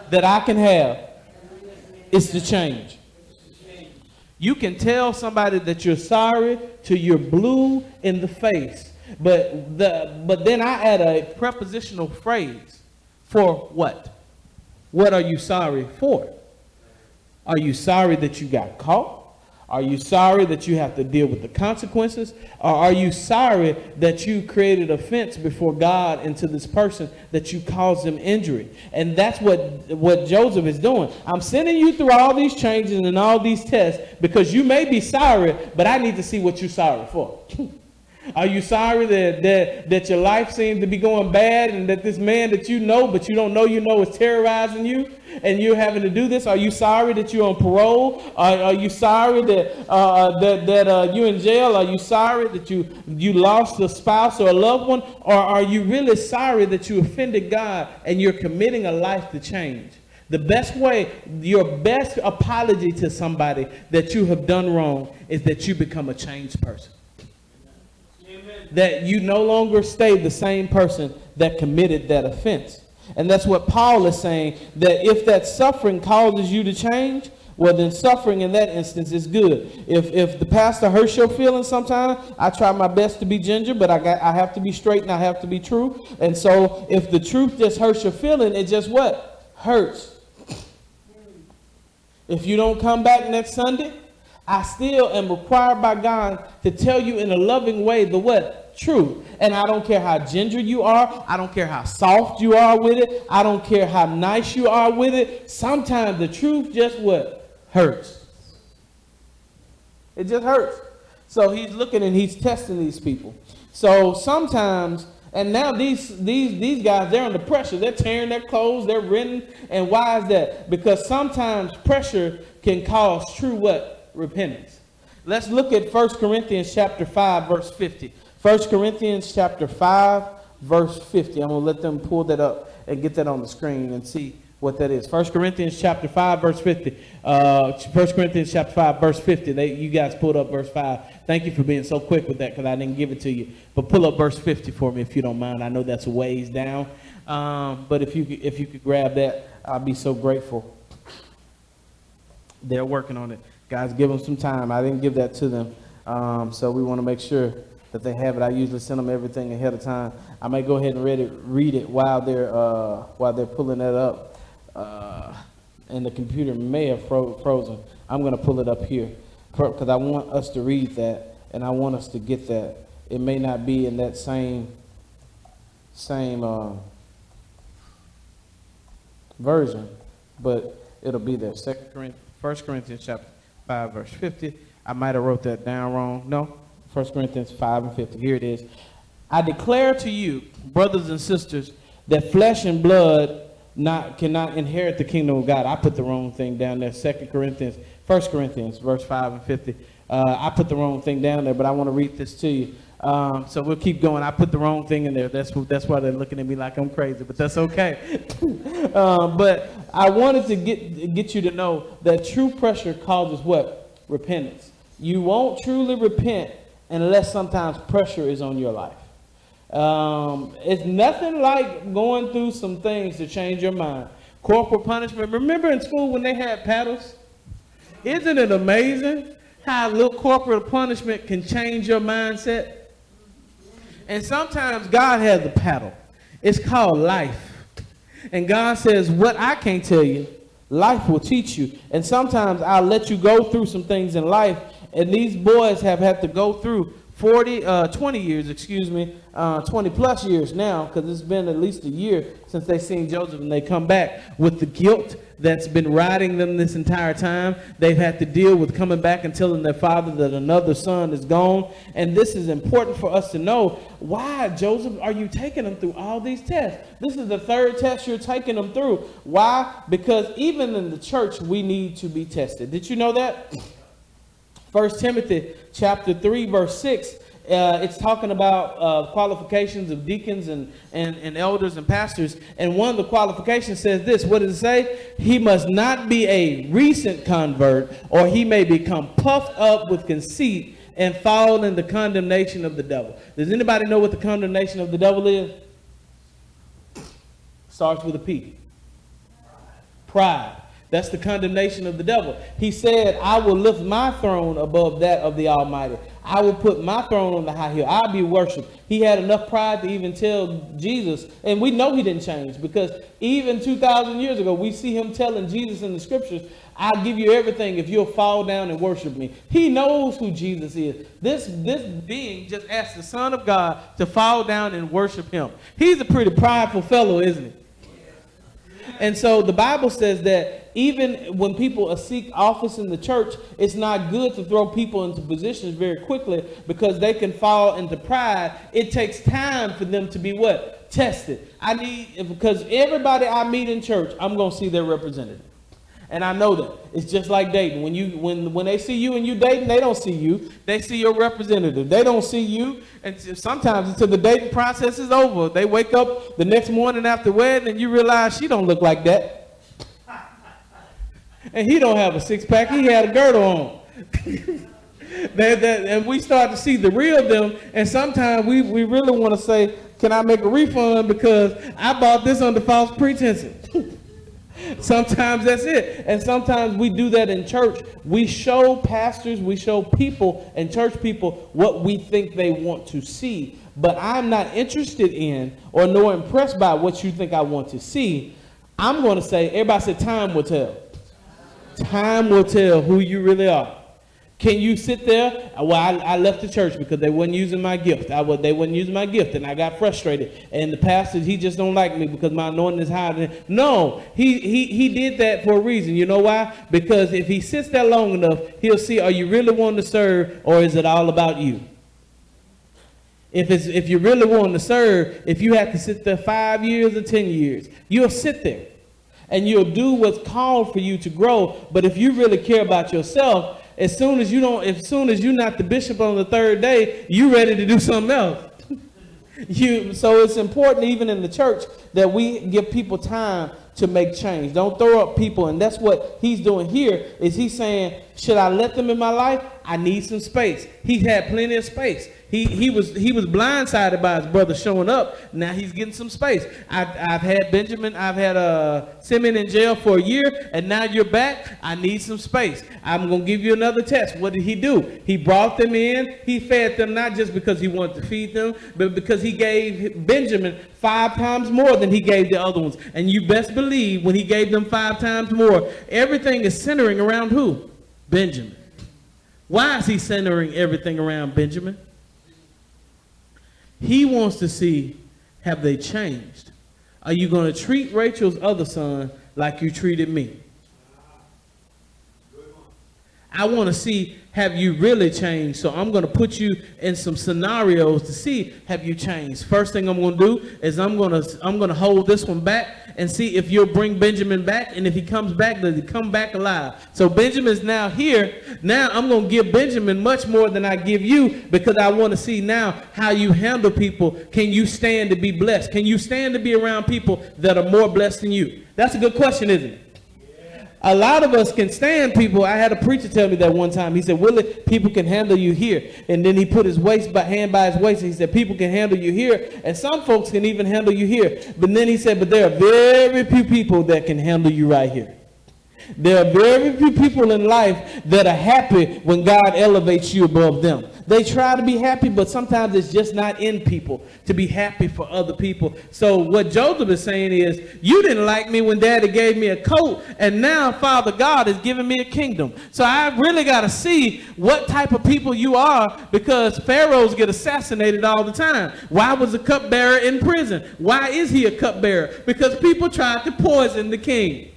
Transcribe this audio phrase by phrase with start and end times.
[0.09, 1.09] that I can have
[2.11, 2.97] is to change.
[4.37, 8.91] You can tell somebody that you're sorry till you're blue in the face.
[9.19, 12.81] But the but then I add a prepositional phrase
[13.23, 14.14] for what?
[14.95, 16.33] What are you sorry for?
[17.45, 19.27] Are you sorry that you got caught?
[19.67, 22.33] Are you sorry that you have to deal with the consequences?
[22.61, 27.51] Or are you sorry that you created offense before God and to this person that
[27.51, 28.69] you caused them injury?
[28.93, 31.11] And that's what, what Joseph is doing.
[31.25, 35.01] I'm sending you through all these changes and all these tests because you may be
[35.01, 37.43] sorry, but I need to see what you're sorry for.
[38.35, 42.01] Are you sorry that, that, that your life seems to be going bad and that
[42.01, 45.11] this man that you know, but you don't know you know, is terrorizing you
[45.43, 46.47] and you're having to do this?
[46.47, 48.23] Are you sorry that you're on parole?
[48.35, 51.75] Are, are you sorry that, uh, that, that uh, you're in jail?
[51.75, 55.03] Are you sorry that you, you lost a spouse or a loved one?
[55.21, 59.39] Or are you really sorry that you offended God and you're committing a life to
[59.39, 59.91] change?
[60.29, 61.11] The best way,
[61.41, 66.15] your best apology to somebody that you have done wrong is that you become a
[66.15, 66.91] changed person
[68.75, 72.81] that you no longer stay the same person that committed that offense.
[73.15, 77.75] And that's what Paul is saying that if that suffering causes you to change, well,
[77.75, 79.71] then suffering in that instance is good.
[79.87, 83.73] If, if the pastor hurts your feelings sometimes, I try my best to be ginger,
[83.73, 86.05] but I, got, I have to be straight and I have to be true.
[86.19, 89.53] And so if the truth just hurts your feeling, it just what?
[89.55, 90.15] Hurts.
[92.27, 93.93] If you don't come back next Sunday,
[94.47, 98.64] I still am required by God to tell you in a loving way the what?
[98.77, 99.25] Truth.
[99.39, 101.25] And I don't care how ginger you are.
[101.27, 103.25] I don't care how soft you are with it.
[103.29, 105.49] I don't care how nice you are with it.
[105.49, 107.59] Sometimes the truth just what?
[107.71, 108.25] Hurts.
[110.15, 110.79] It just hurts.
[111.27, 113.35] So he's looking and he's testing these people.
[113.73, 117.77] So sometimes, and now these these these guys, they're under pressure.
[117.77, 119.43] They're tearing their clothes, they're renting.
[119.69, 120.69] And why is that?
[120.69, 124.11] Because sometimes pressure can cause true what?
[124.13, 124.79] Repentance.
[125.25, 128.13] Let's look at 1 Corinthians chapter 5, verse 50.
[128.45, 130.23] 1 Corinthians chapter 5,
[130.61, 131.41] verse 50.
[131.41, 134.07] I'm going to let them pull that up and get that on the screen and
[134.07, 135.11] see what that is.
[135.11, 136.95] 1 Corinthians chapter 5, verse 50.
[137.23, 139.51] Uh, 1 Corinthians chapter 5, verse 50.
[139.51, 140.99] They, you guys pulled up verse 5.
[141.25, 143.47] Thank you for being so quick with that because I didn't give it to you.
[143.73, 145.63] But pull up verse 50 for me if you don't mind.
[145.63, 146.87] I know that's a ways down.
[147.25, 150.77] Um, but if you, if you could grab that, I'd be so grateful.
[152.61, 153.39] They're working on it.
[153.69, 154.71] Guys, give them some time.
[154.71, 155.75] I didn't give that to them.
[156.05, 157.51] Um, so we want to make sure
[157.95, 158.41] that they have it.
[158.41, 160.11] I usually send them everything ahead of time.
[160.41, 163.77] I may go ahead and read it, read it while they're uh, while they're pulling
[163.77, 164.37] that up,
[164.75, 165.33] uh,
[165.87, 167.79] and the computer may have fro- frozen.
[168.09, 169.09] I'm going to pull it up here
[169.53, 172.75] because I want us to read that, and I want us to get that.
[173.09, 174.67] It may not be in that same
[175.93, 176.73] same uh,
[179.39, 179.87] version,
[180.41, 181.55] but it'll be there.
[181.55, 183.27] Second Corinthians, First Corinthians chapter
[183.65, 184.53] five, verse fifty.
[184.85, 186.23] I might have wrote that down wrong.
[186.27, 186.59] No,
[186.95, 188.17] 1 Corinthians 5 and 50.
[188.17, 188.63] Here it is.
[189.29, 191.73] I declare to you, brothers and sisters,
[192.07, 193.41] that flesh and blood
[193.75, 195.65] not cannot inherit the kingdom of God.
[195.65, 196.93] I put the wrong thing down there.
[196.93, 197.75] 2 Corinthians,
[198.07, 199.75] 1 Corinthians, verse 5 and 50.
[200.09, 202.47] Uh, I put the wrong thing down there, but I want to read this to
[202.47, 202.75] you.
[203.01, 204.23] Um, so we'll keep going.
[204.23, 205.27] I put the wrong thing in there.
[205.27, 208.23] That's that's why they're looking at me like I'm crazy, but that's okay.
[208.95, 213.99] um, but I wanted to get get you to know that true pressure causes what
[214.07, 214.71] repentance.
[214.97, 216.51] You won't truly repent
[216.89, 218.97] unless sometimes pressure is on your life.
[219.71, 224.09] Um, it's nothing like going through some things to change your mind.
[224.41, 225.31] Corporal punishment.
[225.31, 227.15] Remember in school when they had paddles?
[228.03, 232.73] Isn't it amazing how little corporal punishment can change your mindset?
[234.07, 235.93] And sometimes God has a paddle.
[236.43, 237.53] It's called life.
[238.31, 240.27] And God says, What I can't tell you,
[240.69, 241.71] life will teach you.
[241.89, 244.59] And sometimes I'll let you go through some things in life
[244.95, 249.61] and these boys have had to go through 40, uh, 20 years, excuse me, uh,
[249.61, 253.39] 20 plus years now, because it's been at least a year since they seen Joseph
[253.39, 257.55] and they come back with the guilt that's been riding them this entire time.
[257.79, 261.23] They've had to deal with coming back and telling their father that another son is
[261.23, 261.73] gone.
[261.93, 263.79] And this is important for us to know.
[263.99, 266.85] Why, Joseph, are you taking them through all these tests?
[266.99, 268.97] This is the third test you're taking them through.
[269.23, 269.83] Why?
[269.89, 272.71] Because even in the church, we need to be tested.
[272.71, 273.55] Did you know that?
[274.75, 277.13] First Timothy chapter 3, verse 6,
[277.49, 282.35] uh, it's talking about uh, qualifications of deacons and, and, and elders and pastors.
[282.57, 285.13] And one of the qualifications says this what does it say?
[285.17, 290.77] He must not be a recent convert, or he may become puffed up with conceit
[290.97, 293.17] and fall in the condemnation of the devil.
[293.37, 295.53] Does anybody know what the condemnation of the devil is?
[297.69, 298.57] Starts with a P.
[300.05, 300.63] Pride.
[300.91, 302.39] That's the condemnation of the devil.
[302.57, 305.97] He said, I will lift my throne above that of the Almighty.
[306.23, 307.85] I will put my throne on the high hill.
[307.87, 308.69] I'll be worshiped.
[308.87, 312.91] He had enough pride to even tell Jesus, and we know he didn't change because
[313.19, 316.43] even 2,000 years ago, we see him telling Jesus in the scriptures,
[316.77, 319.33] I'll give you everything if you'll fall down and worship me.
[319.49, 321.07] He knows who Jesus is.
[321.21, 325.51] This, this being just asked the Son of God to fall down and worship him.
[325.77, 327.64] He's a pretty prideful fellow, isn't he?
[328.99, 333.75] And so the Bible says that even when people seek office in the church, it's
[333.75, 338.51] not good to throw people into positions very quickly because they can fall into pride.
[338.73, 340.91] It takes time for them to be what?
[340.91, 341.47] Tested.
[341.61, 345.41] I need, because everybody I meet in church, I'm going to see their representative.
[346.09, 346.71] And I know that.
[346.93, 347.81] It's just like dating.
[347.81, 350.51] When you when when they see you and you dating, they don't see you.
[350.65, 351.89] They see your representative.
[351.89, 352.83] They don't see you.
[353.03, 357.31] And sometimes until the dating process is over, they wake up the next morning after
[357.31, 359.59] wedding and you realize she don't look like that.
[361.53, 362.69] and he don't have a six pack.
[362.69, 363.79] He had a girdle on.
[365.35, 367.57] they, and we start to see the real them.
[367.73, 371.99] And sometimes we, we really want to say, can I make a refund because I
[371.99, 373.64] bought this under false pretenses.
[374.79, 376.05] Sometimes that's it.
[376.07, 377.81] And sometimes we do that in church.
[378.03, 383.01] We show pastors, we show people and church people what we think they want to
[383.01, 383.59] see.
[383.77, 387.79] But I'm not interested in or nor impressed by what you think I want to
[387.79, 388.35] see.
[388.77, 390.77] I'm going to say, everybody said time will tell.
[391.77, 393.84] Time will tell who you really are.
[394.45, 395.49] Can you sit there?
[395.59, 398.11] Well, I, I, left the church because they wasn't using my gift.
[398.11, 400.47] I they wasn't using my gift, and I got frustrated.
[400.51, 403.13] And the pastor, he just don't like me because my anointing is higher.
[403.13, 403.35] than.
[403.47, 405.95] No, he he he did that for a reason.
[405.95, 406.53] You know why?
[406.69, 410.39] Because if he sits there long enough, he'll see: Are you really wanting to serve,
[410.43, 411.61] or is it all about you?
[413.31, 416.63] If it's if you really want to serve, if you have to sit there five
[416.63, 418.67] years or ten years, you'll sit there,
[419.27, 421.67] and you'll do what's called for you to grow.
[421.71, 425.19] But if you really care about yourself as soon as you don't, as soon as
[425.19, 428.51] you're not the bishop on the third day, you ready to do something else.
[429.47, 434.15] you, so it's important even in the church that we give people time to make
[434.15, 434.53] change.
[434.53, 435.47] Don't throw up people.
[435.47, 439.09] And that's what he's doing here is he saying, should I let them in my
[439.09, 439.43] life?
[439.65, 440.67] I need some space.
[440.83, 442.07] He had plenty of space.
[442.35, 445.15] He, he was he was blindsided by his brother showing up.
[445.31, 446.45] Now he's getting some space.
[446.69, 450.83] I've, I've had Benjamin, I've had uh, Simeon in jail for a year, and now
[450.83, 451.57] you're back.
[451.63, 452.61] I need some space.
[452.83, 454.17] I'm going to give you another test.
[454.17, 454.99] What did he do?
[455.05, 456.17] He brought them in.
[456.25, 460.05] He fed them not just because he wanted to feed them, but because he gave
[460.05, 462.75] Benjamin five times more than he gave the other ones.
[462.93, 467.29] And you best believe when he gave them five times more, everything is centering around
[467.29, 467.69] who?
[468.09, 468.57] Benjamin.
[469.47, 471.77] Why is he centering everything around Benjamin?
[473.79, 474.97] He wants to see
[475.41, 476.51] have they changed?
[477.03, 480.39] Are you going to treat Rachel's other son like you treated me?
[483.35, 485.57] I want to see have you really changed.
[485.59, 489.45] So I'm going to put you in some scenarios to see have you changed.
[489.45, 492.25] First thing I'm going to do is I'm going to I'm going to hold this
[492.25, 492.67] one back
[492.97, 494.75] and see if you'll bring Benjamin back.
[494.75, 496.85] And if he comes back, does he come back alive?
[496.91, 498.41] So Benjamin's now here.
[498.61, 502.11] Now I'm going to give Benjamin much more than I give you because I want
[502.11, 504.11] to see now how you handle people.
[504.33, 505.71] Can you stand to be blessed?
[505.71, 508.65] Can you stand to be around people that are more blessed than you?
[508.75, 509.84] That's a good question, isn't it?
[510.87, 512.45] A lot of us can stand people.
[512.45, 513.95] I had a preacher tell me that one time.
[513.95, 515.91] He said, Willie, people can handle you here.
[516.07, 518.03] And then he put his waist by, hand by his waist.
[518.03, 519.49] And he said, people can handle you here.
[519.63, 521.41] And some folks can even handle you here.
[521.57, 524.91] But then he said, but there are very few people that can handle you right
[524.91, 525.17] here.
[525.97, 530.61] There are very few people in life that are happy when God elevates you above
[530.61, 530.87] them.
[531.07, 534.87] They try to be happy, but sometimes it's just not in people to be happy
[534.87, 535.75] for other people.
[535.91, 539.61] So what Joseph is saying is, you didn't like me when daddy gave me a
[539.61, 542.53] coat, and now Father God is giving me a kingdom.
[542.71, 547.29] So I really got to see what type of people you are because pharaohs get
[547.29, 548.71] assassinated all the time.
[548.89, 550.67] Why was the cupbearer in prison?
[550.79, 552.23] Why is he a cupbearer?
[552.25, 554.54] Because people tried to poison the king.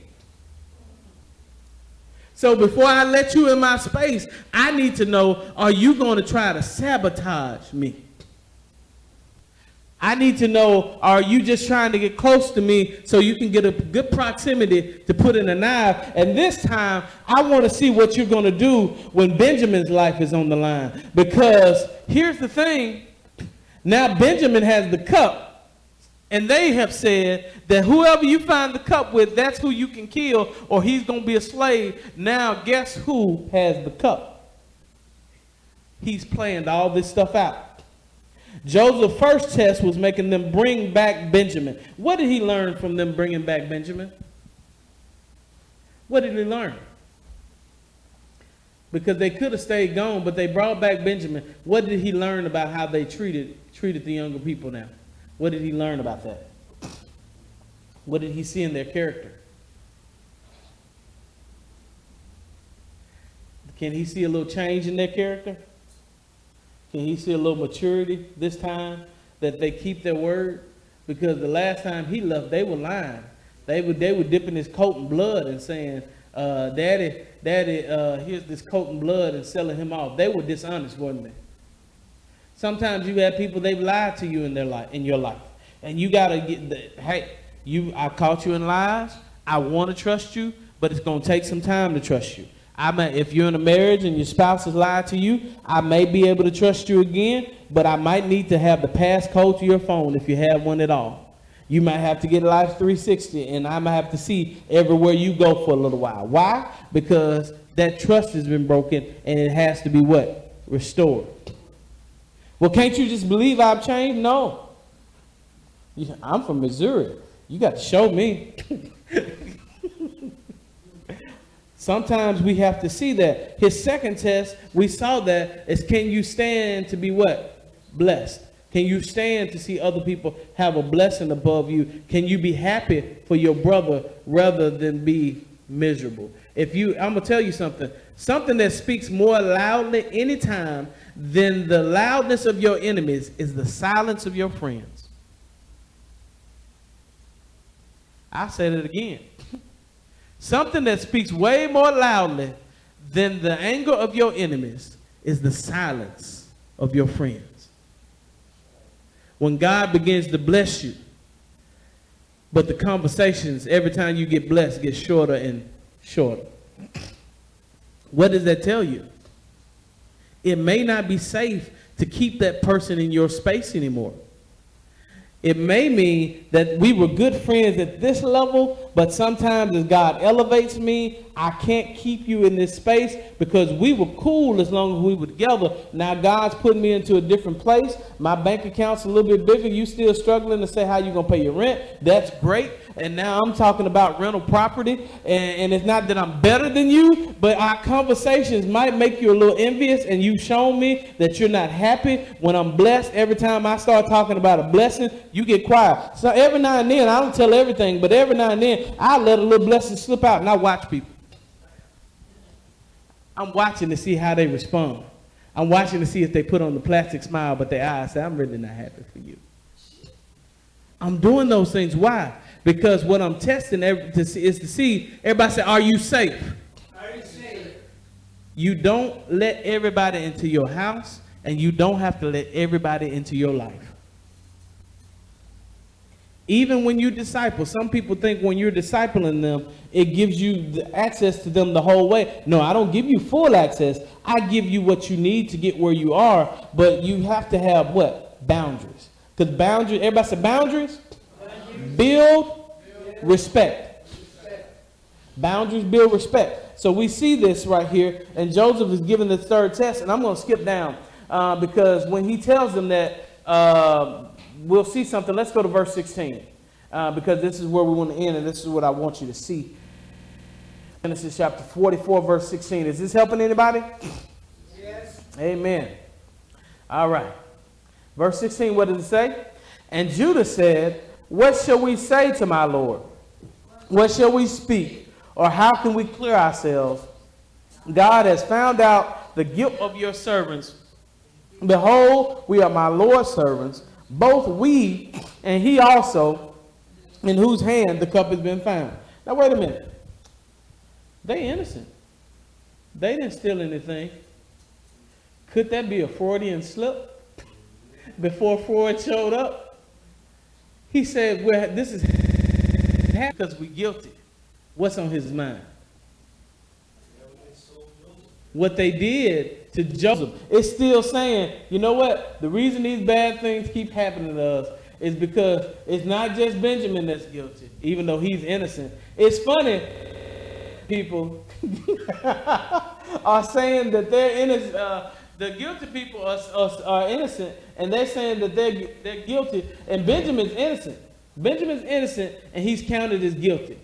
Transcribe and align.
So 2.39 2.55
before 2.55 2.85
I 2.85 3.03
let 3.03 3.35
you 3.35 3.51
in 3.51 3.59
my 3.59 3.77
space, 3.79 4.25
I 4.55 4.71
need 4.71 4.95
to 4.95 5.05
know, 5.05 5.51
are 5.57 5.73
you 5.73 5.97
going 5.97 6.19
to 6.19 6.25
try 6.25 6.53
to 6.53 6.63
sabotage 6.63 7.73
me? 7.73 8.01
I 10.01 10.15
need 10.15 10.39
to 10.39 10.47
know, 10.47 11.01
are 11.03 11.21
you 11.21 11.43
just 11.43 11.67
trying 11.67 11.91
to 11.91 11.99
get 11.99 12.17
close 12.17 12.53
to 12.53 12.61
me 12.61 13.01
so 13.05 13.19
you 13.19 13.35
can 13.35 13.51
get 13.51 13.67
a 13.67 13.73
good 13.73 14.13
proximity 14.13 15.03
to 15.09 15.15
put 15.15 15.35
in 15.35 15.49
a 15.49 15.55
knife? 15.57 16.13
And 16.15 16.39
this 16.39 16.63
time, 16.63 17.03
I 17.27 17.43
want 17.43 17.65
to 17.65 17.71
see 17.71 17.91
what 17.91 18.17
you're 18.17 18.25
going 18.25 18.45
to 18.45 18.57
do 18.57 18.87
when 19.11 19.37
Benjamin's 19.37 19.91
life 19.91 20.21
is 20.21 20.33
on 20.33 20.49
the 20.49 20.55
line. 20.55 21.11
Because 21.17 21.91
here's 22.07 22.39
the 22.39 22.47
thing. 22.47 23.03
Now 23.83 24.17
Benjamin 24.17 24.63
has 24.63 24.89
the 24.93 24.99
cup, 24.99 25.48
and 26.31 26.49
they 26.49 26.73
have 26.73 26.93
said 26.93 27.53
that 27.69 27.85
whoever 27.85 28.25
you 28.25 28.39
find 28.41 28.75
the 28.75 28.79
cup 28.79 29.13
with, 29.13 29.35
that's 29.35 29.59
who 29.59 29.71
you 29.71 29.89
can 29.89 30.07
kill, 30.07 30.53
or 30.69 30.83
he's 30.83 31.05
going 31.05 31.21
to 31.21 31.27
be 31.27 31.37
a 31.37 31.41
slave. 31.41 32.13
Now, 32.17 32.63
guess 32.63 32.97
who 32.97 33.49
has 33.51 33.83
the 33.85 33.91
cup? 33.91 34.59
He's 36.03 36.25
planned 36.25 36.69
all 36.69 36.91
this 36.91 37.09
stuff 37.09 37.35
out. 37.35 37.83
Joseph's 38.65 39.19
first 39.19 39.55
test 39.55 39.83
was 39.83 39.97
making 39.97 40.31
them 40.31 40.53
bring 40.53 40.93
back 40.93 41.33
Benjamin. 41.33 41.79
What 41.97 42.17
did 42.17 42.29
he 42.29 42.41
learn 42.41 42.77
from 42.77 42.97
them 42.97 43.15
bringing 43.15 43.43
back 43.43 43.69
Benjamin? 43.69 44.13
What 46.09 46.21
did 46.21 46.37
he 46.37 46.45
learn? 46.45 46.75
Because 48.91 49.19
they 49.19 49.31
could 49.31 49.53
have 49.53 49.61
stayed 49.61 49.95
gone, 49.95 50.25
but 50.25 50.35
they 50.35 50.47
brought 50.47 50.81
back 50.81 51.05
Benjamin. 51.05 51.55
What 51.65 51.87
did 51.87 52.01
he 52.01 52.13
learn 52.13 52.47
about 52.47 52.73
how 52.73 52.87
they 52.87 53.05
treated 53.05 53.59
treated 53.73 54.05
the 54.05 54.15
younger 54.15 54.39
people 54.39 54.71
now? 54.71 54.89
What 55.39 55.53
did 55.53 55.63
he 55.63 55.73
learn 55.73 56.01
about 56.01 56.25
that? 56.25 56.49
What 58.05 58.21
did 58.21 58.33
he 58.33 58.43
see 58.43 58.63
in 58.63 58.75
their 58.75 58.85
character? 58.85 59.33
Can 63.79 63.93
he 63.93 64.05
see 64.05 64.25
a 64.25 64.29
little 64.29 64.51
change 64.51 64.87
in 64.87 64.97
their 64.97 65.09
character? 65.09 65.57
Can 66.91 67.01
he 67.01 67.17
see 67.17 67.33
a 67.33 67.39
little 67.39 67.57
maturity 67.57 68.27
this 68.37 68.57
time 68.57 69.05
that 69.41 69.61
they 69.61 69.71
keep 69.71 70.03
their 70.03 70.17
word? 70.17 70.65
Because 71.07 71.39
the 71.39 71.49
last 71.49 71.85
time 71.85 72.07
he 72.07 72.21
left, 72.21 72.51
they 72.51 72.65
were 72.65 72.77
lying. 72.77 73.23
They 73.67 73.81
were, 73.81 73.93
they 73.93 74.13
were 74.13 74.25
dipping 74.25 74.57
his 74.57 74.67
coat 74.67 74.97
in 74.97 75.09
blood 75.09 75.47
and 75.47 75.61
saying, 75.61 76.03
uh, 76.35 76.71
Daddy, 76.71 77.25
Daddy, 77.45 77.87
uh, 77.87 78.17
here's 78.19 78.45
this 78.45 78.63
coat 78.63 78.89
in 78.89 78.99
blood 78.99 79.35
and 79.35 79.45
selling 79.47 79.77
him 79.77 79.93
off. 79.93 80.17
They 80.17 80.29
were 80.29 80.43
dishonest, 80.43 80.99
weren't 80.99 81.25
they? 81.25 81.33
Sometimes 82.59 83.07
you 83.07 83.15
have 83.21 83.37
people, 83.37 83.61
they've 83.61 83.79
lied 83.79 84.17
to 84.17 84.27
you 84.27 84.43
in 84.43 84.53
their 84.53 84.65
life, 84.65 84.93
in 84.93 85.05
your 85.05 85.17
life. 85.17 85.41
And 85.81 86.01
you 86.01 86.11
got 86.11 86.31
to 86.31 86.41
get 86.41 86.69
the, 86.69 87.01
hey, 87.01 87.37
you, 87.63 87.93
I 87.95 88.09
caught 88.09 88.45
you 88.45 88.55
in 88.55 88.67
lies. 88.67 89.13
I 89.47 89.59
want 89.59 89.97
to 89.97 90.03
trust 90.03 90.35
you, 90.35 90.53
but 90.81 90.91
it's 90.91 91.01
to 91.01 91.21
take 91.21 91.45
some 91.45 91.61
time 91.61 91.95
to 91.95 92.01
trust 92.01 92.37
you. 92.37 92.49
I 92.75 92.91
may, 92.91 93.13
if 93.13 93.33
you're 93.33 93.47
in 93.47 93.55
a 93.55 93.61
marriage 93.61 94.03
and 94.03 94.17
your 94.17 94.27
spouse 94.27 94.65
has 94.65 94.75
lied 94.75 95.07
to 95.07 95.17
you, 95.17 95.41
I 95.65 95.81
may 95.83 96.05
be 96.05 96.27
able 96.29 96.43
to 96.43 96.51
trust 96.51 96.89
you 96.89 97.01
again, 97.01 97.47
but 97.71 97.87
I 97.87 97.95
might 97.95 98.27
need 98.27 98.49
to 98.49 98.59
have 98.59 98.83
the 98.83 98.89
passcode 98.89 99.61
to 99.61 99.65
your 99.65 99.79
phone 99.79 100.17
if 100.17 100.29
you 100.29 100.35
have 100.35 100.63
one 100.63 100.81
at 100.81 100.91
all. 100.91 101.39
You 101.69 101.81
might 101.81 101.99
have 101.99 102.19
to 102.23 102.27
get 102.27 102.43
Life 102.43 102.71
360, 102.71 103.51
and 103.51 103.69
I 103.69 103.79
might 103.79 103.95
have 103.95 104.11
to 104.11 104.19
see 104.19 104.61
everywhere 104.69 105.13
you 105.13 105.33
go 105.33 105.65
for 105.65 105.75
a 105.75 105.77
little 105.77 106.01
while. 106.01 106.27
Why? 106.27 106.69
Because 106.93 107.53
that 107.77 108.01
trust 108.01 108.33
has 108.33 108.49
been 108.49 108.67
broken, 108.67 109.15
and 109.25 109.39
it 109.39 109.53
has 109.53 109.81
to 109.83 109.91
be 109.91 110.01
what? 110.01 110.57
Restored. 110.67 111.29
Well, 112.59 112.71
can't 112.71 112.97
you 112.99 113.09
just 113.09 113.29
believe 113.29 113.61
I've 113.61 113.85
changed? 113.85 114.21
No. 114.21 114.69
I'm 116.23 116.45
from 116.45 116.61
Missouri. 116.61 117.17
You 117.49 117.59
got 117.59 117.77
to 117.77 117.83
show 117.83 118.11
me. 118.11 118.55
Sometimes 121.77 122.43
we 122.43 122.57
have 122.57 122.81
to 122.81 122.91
see 122.91 123.13
that. 123.15 123.59
His 123.59 123.83
second 123.83 124.19
test, 124.19 124.57
we 124.75 124.89
saw 124.89 125.21
that, 125.21 125.65
is 125.69 125.83
can 125.83 126.11
you 126.11 126.23
stand 126.23 126.89
to 126.89 126.97
be 126.97 127.11
what? 127.11 127.73
Blessed. 127.95 128.43
Can 128.73 128.85
you 128.85 129.01
stand 129.01 129.53
to 129.53 129.59
see 129.59 129.81
other 129.81 130.01
people 130.01 130.37
have 130.55 130.77
a 130.77 130.83
blessing 130.83 131.31
above 131.31 131.71
you? 131.71 132.03
Can 132.09 132.27
you 132.27 132.39
be 132.39 132.53
happy 132.53 133.17
for 133.27 133.37
your 133.37 133.55
brother 133.55 134.05
rather 134.27 134.69
than 134.69 135.05
be 135.05 135.45
miserable? 135.69 136.31
If 136.55 136.75
you, 136.75 136.99
I'm 136.99 137.15
to 137.15 137.21
tell 137.21 137.41
you 137.41 137.53
something. 137.53 137.91
Something 138.17 138.59
that 138.59 138.73
speaks 138.73 139.09
more 139.09 139.41
loudly 139.41 140.07
anytime 140.13 140.89
than 141.19 141.67
the 141.67 141.83
loudness 141.83 142.47
of 142.47 142.63
your 142.63 142.79
enemies 142.79 143.33
is 143.39 143.53
the 143.55 143.67
silence 143.67 144.25
of 144.25 144.37
your 144.37 144.49
friends. 144.49 145.09
I 148.31 148.47
said 148.47 148.73
it 148.73 148.85
again. 148.85 149.19
Something 150.39 150.85
that 150.85 151.01
speaks 151.01 151.33
way 151.33 151.67
more 151.67 151.91
loudly 151.91 152.55
than 153.13 153.43
the 153.43 153.59
anger 153.59 153.93
of 153.93 154.15
your 154.15 154.33
enemies 154.35 154.97
is 155.25 155.43
the 155.43 155.51
silence 155.51 156.49
of 156.79 156.95
your 156.95 157.09
friends. 157.09 157.69
When 159.39 159.57
God 159.57 159.93
begins 159.93 160.29
to 160.29 160.39
bless 160.39 160.85
you, 160.85 160.95
but 162.53 162.69
the 162.69 162.75
conversations 162.75 163.67
every 163.67 163.91
time 163.91 164.15
you 164.15 164.25
get 164.25 164.49
blessed 164.49 164.83
get 164.83 164.95
shorter 164.95 165.35
and 165.35 165.69
shorter. 166.01 166.43
What 168.13 168.31
does 168.31 168.45
that 168.45 168.63
tell 168.63 168.85
you? 168.85 169.05
It 170.43 170.57
may 170.57 170.85
not 170.85 171.09
be 171.09 171.19
safe 171.19 171.71
to 171.99 172.07
keep 172.07 172.39
that 172.41 172.63
person 172.63 172.99
in 172.99 173.11
your 173.11 173.29
space 173.29 173.75
anymore. 173.75 174.15
It 175.43 175.57
may 175.57 175.89
mean 175.89 176.47
that 176.51 176.79
we 176.79 176.93
were 176.93 177.07
good 177.07 177.35
friends 177.35 177.79
at 177.79 178.01
this 178.01 178.23
level, 178.23 178.88
but 178.99 179.13
sometimes 179.13 179.77
as 179.77 179.85
God 179.85 180.21
elevates 180.23 180.77
me, 180.77 181.25
I 181.37 181.51
can't 181.51 181.97
keep 181.97 182.27
you 182.27 182.45
in 182.45 182.57
this 182.57 182.75
space 182.75 183.15
because 183.39 183.73
we 183.73 183.93
were 183.93 184.13
cool 184.19 184.61
as 184.61 184.73
long 184.73 184.97
as 184.97 185.03
we 185.05 185.15
were 185.15 185.29
together. 185.29 185.71
Now 185.93 186.17
God's 186.17 186.57
putting 186.57 186.83
me 186.83 186.91
into 186.91 187.15
a 187.15 187.21
different 187.21 187.61
place. 187.61 187.97
My 188.19 188.35
bank 188.35 188.65
account's 188.65 189.05
a 189.05 189.09
little 189.09 189.31
bit 189.31 189.47
bigger. 189.47 189.69
You 189.69 189.87
still 189.87 190.13
struggling 190.15 190.61
to 190.63 190.67
say 190.67 190.85
how 190.85 190.97
you 190.97 191.13
gonna 191.13 191.29
pay 191.29 191.45
your 191.45 191.53
rent. 191.53 191.81
That's 192.03 192.33
great. 192.41 192.73
And 192.97 193.15
now 193.15 193.39
I'm 193.39 193.55
talking 193.55 193.87
about 193.87 194.19
rental 194.19 194.41
property. 194.41 195.09
And, 195.25 195.61
and 195.61 195.73
it's 195.73 195.85
not 195.85 196.09
that 196.09 196.19
I'm 196.19 196.41
better 196.41 196.69
than 196.69 196.89
you, 196.89 197.37
but 197.41 197.57
our 197.57 197.81
conversations 197.85 198.67
might 198.67 198.97
make 198.97 199.23
you 199.23 199.31
a 199.31 199.39
little 199.39 199.57
envious. 199.59 200.07
And 200.07 200.21
you've 200.21 200.41
shown 200.41 200.81
me 200.81 201.09
that 201.19 201.39
you're 201.39 201.49
not 201.49 201.71
happy 201.71 202.17
when 202.41 202.57
I'm 202.57 202.77
blessed. 202.77 203.13
Every 203.15 203.37
time 203.37 203.65
I 203.65 203.77
start 203.77 204.07
talking 204.09 204.39
about 204.39 204.59
a 204.59 204.65
blessing, 204.65 205.09
you 205.31 205.45
get 205.45 205.65
quiet. 205.65 206.19
So 206.19 206.31
every 206.31 206.59
now 206.59 206.81
and 206.81 206.91
then, 206.91 207.09
I 207.09 207.21
don't 207.21 207.33
tell 207.33 207.55
everything, 207.55 208.01
but 208.01 208.11
every 208.11 208.35
now 208.35 208.51
and 208.51 208.61
then, 208.61 208.88
I 208.99 209.19
let 209.19 209.39
a 209.39 209.43
little 209.43 209.67
blessing 209.67 209.97
slip 209.97 210.25
out 210.25 210.41
and 210.41 210.49
I 210.49 210.57
watch 210.57 210.89
people. 210.91 211.11
I'm 213.37 213.53
watching 213.53 213.91
to 213.91 213.97
see 213.97 214.17
how 214.17 214.35
they 214.35 214.47
respond. 214.47 215.05
I'm 215.55 215.69
watching 215.69 216.01
to 216.01 216.07
see 216.07 216.23
if 216.23 216.33
they 216.33 216.43
put 216.43 216.61
on 216.61 216.75
the 216.75 216.81
plastic 216.81 217.23
smile, 217.23 217.57
but 217.57 217.71
their 217.71 217.89
eyes 217.89 218.13
say, 218.13 218.23
I'm 218.23 218.37
really 218.37 218.59
not 218.59 218.73
happy 218.73 219.05
for 219.13 219.19
you. 219.19 219.37
I'm 221.01 221.19
doing 221.19 221.49
those 221.49 221.73
things. 221.73 221.95
Why? 221.95 222.33
Because 222.65 223.05
what 223.05 223.23
I'm 223.23 223.39
testing 223.39 223.81
to 223.81 224.25
see, 224.25 224.45
is 224.45 224.59
to 224.59 224.69
see, 224.69 225.15
everybody 225.23 225.53
say, 225.53 225.63
are 225.63 225.81
you 225.81 225.99
safe? 225.99 226.55
Are 226.99 227.17
you 227.17 227.23
safe? 227.23 227.69
You 228.57 228.75
don't 228.75 229.33
let 229.33 229.63
everybody 229.63 230.25
into 230.25 230.49
your 230.49 230.69
house, 230.69 231.21
and 231.45 231.61
you 231.61 231.71
don't 231.71 232.01
have 232.01 232.19
to 232.21 232.27
let 232.27 232.49
everybody 232.53 233.13
into 233.13 233.37
your 233.37 233.53
life. 233.53 233.93
Even 236.51 236.83
when 236.83 236.99
you 236.99 237.11
disciple, 237.11 237.67
some 237.67 237.91
people 237.91 238.17
think 238.17 238.41
when 238.41 238.57
you're 238.57 238.73
discipling 238.73 239.43
them, 239.43 239.69
it 239.93 240.07
gives 240.07 240.41
you 240.41 240.83
access 240.95 241.43
to 241.43 241.51
them 241.51 241.75
the 241.75 241.83
whole 241.83 242.09
way. 242.09 242.43
No, 242.47 242.63
I 242.63 242.73
don't 242.73 242.91
give 242.91 243.05
you 243.05 243.21
full 243.21 243.55
access. 243.55 244.01
I 244.25 244.41
give 244.49 244.65
you 244.65 244.81
what 244.81 245.11
you 245.11 245.19
need 245.19 245.51
to 245.51 245.59
get 245.59 245.77
where 245.77 245.93
you 245.93 246.15
are, 246.15 246.67
but 246.73 247.03
you 247.03 247.23
have 247.25 247.51
to 247.51 247.59
have 247.59 247.91
what? 247.91 248.47
Boundaries. 248.47 249.11
Because 249.37 249.55
boundaries, 249.55 250.01
everybody 250.01 250.29
say 250.29 250.37
boundaries? 250.37 250.99
boundaries. 251.39 251.97
Build, 251.97 252.71
respect. 253.23 254.09
respect. 254.11 254.73
Boundaries 255.37 255.85
build 255.85 256.13
respect. 256.15 256.81
So 256.81 256.93
we 256.93 257.09
see 257.09 257.37
this 257.37 257.67
right 257.67 257.89
here, 257.89 258.27
and 258.37 258.53
Joseph 258.53 258.89
is 258.91 259.01
given 259.01 259.29
the 259.29 259.37
third 259.37 259.75
test, 259.75 260.01
and 260.01 260.11
I'm 260.11 260.23
going 260.23 260.35
to 260.35 260.41
skip 260.41 260.65
down 260.65 260.97
uh, 261.29 261.57
because 261.57 262.07
when 262.07 262.25
he 262.25 262.41
tells 262.41 262.73
them 262.73 262.89
that, 262.89 263.29
uh, 263.45 264.29
we'll 264.59 264.85
see 264.85 265.05
something. 265.05 265.35
Let's 265.35 265.53
go 265.53 265.63
to 265.63 265.69
verse 265.69 265.95
16 265.95 266.47
uh, 266.93 267.11
because 267.13 267.41
this 267.41 267.61
is 267.61 267.67
where 267.67 267.85
we 267.85 267.95
want 267.95 268.11
to 268.11 268.17
end, 268.17 268.37
and 268.37 268.47
this 268.47 268.61
is 268.61 268.69
what 268.69 268.85
I 268.85 268.91
want 268.91 269.21
you 269.21 269.27
to 269.27 269.35
see. 269.35 269.77
Genesis 271.03 271.37
chapter 271.37 271.63
44, 271.63 272.23
verse 272.23 272.49
16. 272.49 272.87
Is 272.87 272.99
this 272.99 273.13
helping 273.13 273.41
anybody? 273.41 273.83
Yes. 274.77 275.23
Amen. 275.39 275.97
All 276.91 277.09
right. 277.09 277.33
Verse 278.17 278.41
16, 278.41 278.75
what 278.75 278.89
does 278.89 279.05
it 279.05 279.09
say? 279.09 279.47
And 279.91 280.11
Judah 280.11 280.45
said, 280.45 281.03
What 281.29 281.57
shall 281.57 281.79
we 281.79 281.97
say 281.97 282.33
to 282.39 282.47
my 282.47 282.65
Lord? 282.65 283.03
What 283.89 284.11
shall 284.11 284.33
we 284.33 284.47
speak? 284.47 285.09
Or 285.35 285.49
how 285.49 285.73
can 285.83 285.95
we 285.95 286.05
clear 286.05 286.35
ourselves? 286.35 287.07
God 287.93 288.27
has 288.27 288.43
found 288.43 288.81
out 288.81 289.35
the 289.37 289.45
guilt 289.45 289.75
of 289.79 289.97
your 289.97 290.13
servants. 290.13 290.75
Behold, 291.65 292.45
we 292.49 292.61
are 292.61 292.69
my 292.69 292.89
Lord's 292.89 293.31
servants 293.31 293.85
both 294.11 294.49
we 294.49 295.13
and 295.43 295.63
he 295.63 295.79
also, 295.79 296.55
in 297.23 297.37
whose 297.37 297.61
hand 297.61 298.01
the 298.01 298.07
cup 298.07 298.29
has 298.29 298.41
been 298.41 298.61
found. 298.61 298.97
Now, 299.27 299.35
wait 299.35 299.53
a 299.53 299.57
minute. 299.57 299.93
They 301.25 301.49
innocent. 301.49 301.89
They 302.95 303.17
didn't 303.17 303.33
steal 303.33 303.61
anything. 303.61 304.11
Could 305.51 305.71
that 305.71 305.89
be 305.89 306.01
a 306.01 306.09
Freudian 306.09 306.63
slip 306.63 307.23
before 308.21 308.59
Freud 308.59 309.01
showed 309.01 309.33
up? 309.33 309.79
He 310.91 311.05
said, 311.05 311.45
well, 311.45 311.69
this 311.75 311.93
is 311.93 312.03
because 313.13 313.59
we're 313.59 313.71
guilty. 313.71 314.13
What's 314.75 314.97
on 314.97 315.11
his 315.11 315.31
mind? 315.31 315.61
What 318.53 318.77
they 318.77 318.91
did 318.93 319.68
to 319.79 319.97
Joseph. 319.97 320.31
It's 320.51 320.71
still 320.71 321.03
saying, 321.05 321.61
you 321.71 321.79
know 321.79 321.93
what? 321.93 322.41
The 322.41 322.49
reason 322.49 322.83
these 322.83 323.07
bad 323.07 323.41
things 323.41 323.71
keep 323.71 323.93
happening 323.93 324.35
to 324.35 324.43
us 324.43 324.69
is 324.99 325.15
because 325.15 325.67
it's 325.87 326.05
not 326.05 326.35
just 326.35 326.61
Benjamin 326.61 327.07
that's 327.07 327.27
guilty, 327.27 327.71
even 327.83 328.05
though 328.05 328.19
he's 328.19 328.43
innocent. 328.43 328.93
It's 329.17 329.39
funny, 329.39 329.81
people 330.89 331.47
are 332.25 333.45
saying 333.45 333.93
that 333.93 334.11
they're 334.11 334.37
innocent. 334.39 334.75
Uh, 334.75 335.11
the 335.39 335.51
guilty 335.51 335.87
people 335.87 336.27
are, 336.27 336.41
are, 336.57 336.71
are, 336.85 337.09
innocent, 337.09 337.55
and 337.77 337.93
they're 337.93 338.07
saying 338.07 338.41
that 338.41 338.57
they're, 338.57 338.89
they're 339.05 339.25
guilty, 339.25 339.65
and 339.87 340.05
Benjamin's 340.05 340.53
innocent. 340.53 340.99
Benjamin's 341.37 341.85
innocent, 341.85 342.35
and 342.53 342.65
he's 342.65 342.83
counted 342.83 343.23
as 343.23 343.35
guilty. 343.35 343.79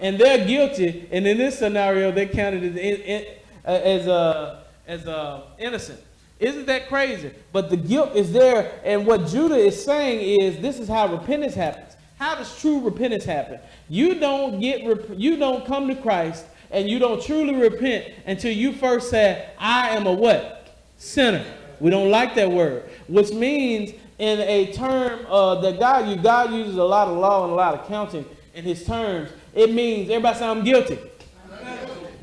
And 0.00 0.18
they're 0.18 0.46
guilty, 0.46 1.06
and 1.12 1.26
in 1.26 1.36
this 1.36 1.58
scenario, 1.58 2.10
they're 2.10 2.28
counted 2.28 2.78
as, 2.78 3.26
as, 3.66 4.08
uh, 4.08 4.62
as 4.86 5.06
uh, 5.06 5.42
innocent. 5.58 6.00
Isn't 6.38 6.66
that 6.66 6.88
crazy? 6.88 7.32
But 7.52 7.70
the 7.70 7.76
guilt 7.76 8.14
is 8.14 8.32
there, 8.32 8.80
and 8.84 9.06
what 9.06 9.26
Judah 9.26 9.56
is 9.56 9.82
saying 9.82 10.40
is 10.40 10.60
this 10.60 10.78
is 10.78 10.88
how 10.88 11.10
repentance 11.10 11.54
happens. 11.54 11.96
How 12.18 12.34
does 12.34 12.58
true 12.60 12.80
repentance 12.80 13.24
happen? 13.24 13.58
You 13.88 14.18
don't 14.18 14.60
get 14.60 14.82
you 15.18 15.36
don't 15.36 15.66
come 15.66 15.88
to 15.88 15.94
Christ 15.94 16.44
and 16.70 16.88
you 16.88 16.98
don't 16.98 17.22
truly 17.22 17.54
repent 17.54 18.12
until 18.26 18.52
you 18.52 18.72
first 18.72 19.10
say, 19.10 19.48
I 19.58 19.90
am 19.90 20.06
a 20.06 20.12
what? 20.12 20.76
Sinner. 20.98 21.44
We 21.78 21.90
don't 21.90 22.10
like 22.10 22.34
that 22.36 22.50
word, 22.50 22.88
which 23.06 23.32
means 23.32 23.92
in 24.18 24.40
a 24.40 24.72
term 24.72 25.26
uh, 25.28 25.60
that 25.60 25.78
God, 25.78 26.08
you, 26.08 26.16
God 26.16 26.52
uses 26.52 26.76
a 26.76 26.84
lot 26.84 27.08
of 27.08 27.18
law 27.18 27.44
and 27.44 27.52
a 27.52 27.54
lot 27.54 27.74
of 27.74 27.86
counting 27.86 28.24
in 28.54 28.64
his 28.64 28.84
terms. 28.84 29.30
It 29.54 29.72
means 29.72 30.08
everybody 30.08 30.38
say 30.38 30.46
I'm 30.46 30.64
guilty. 30.64 30.98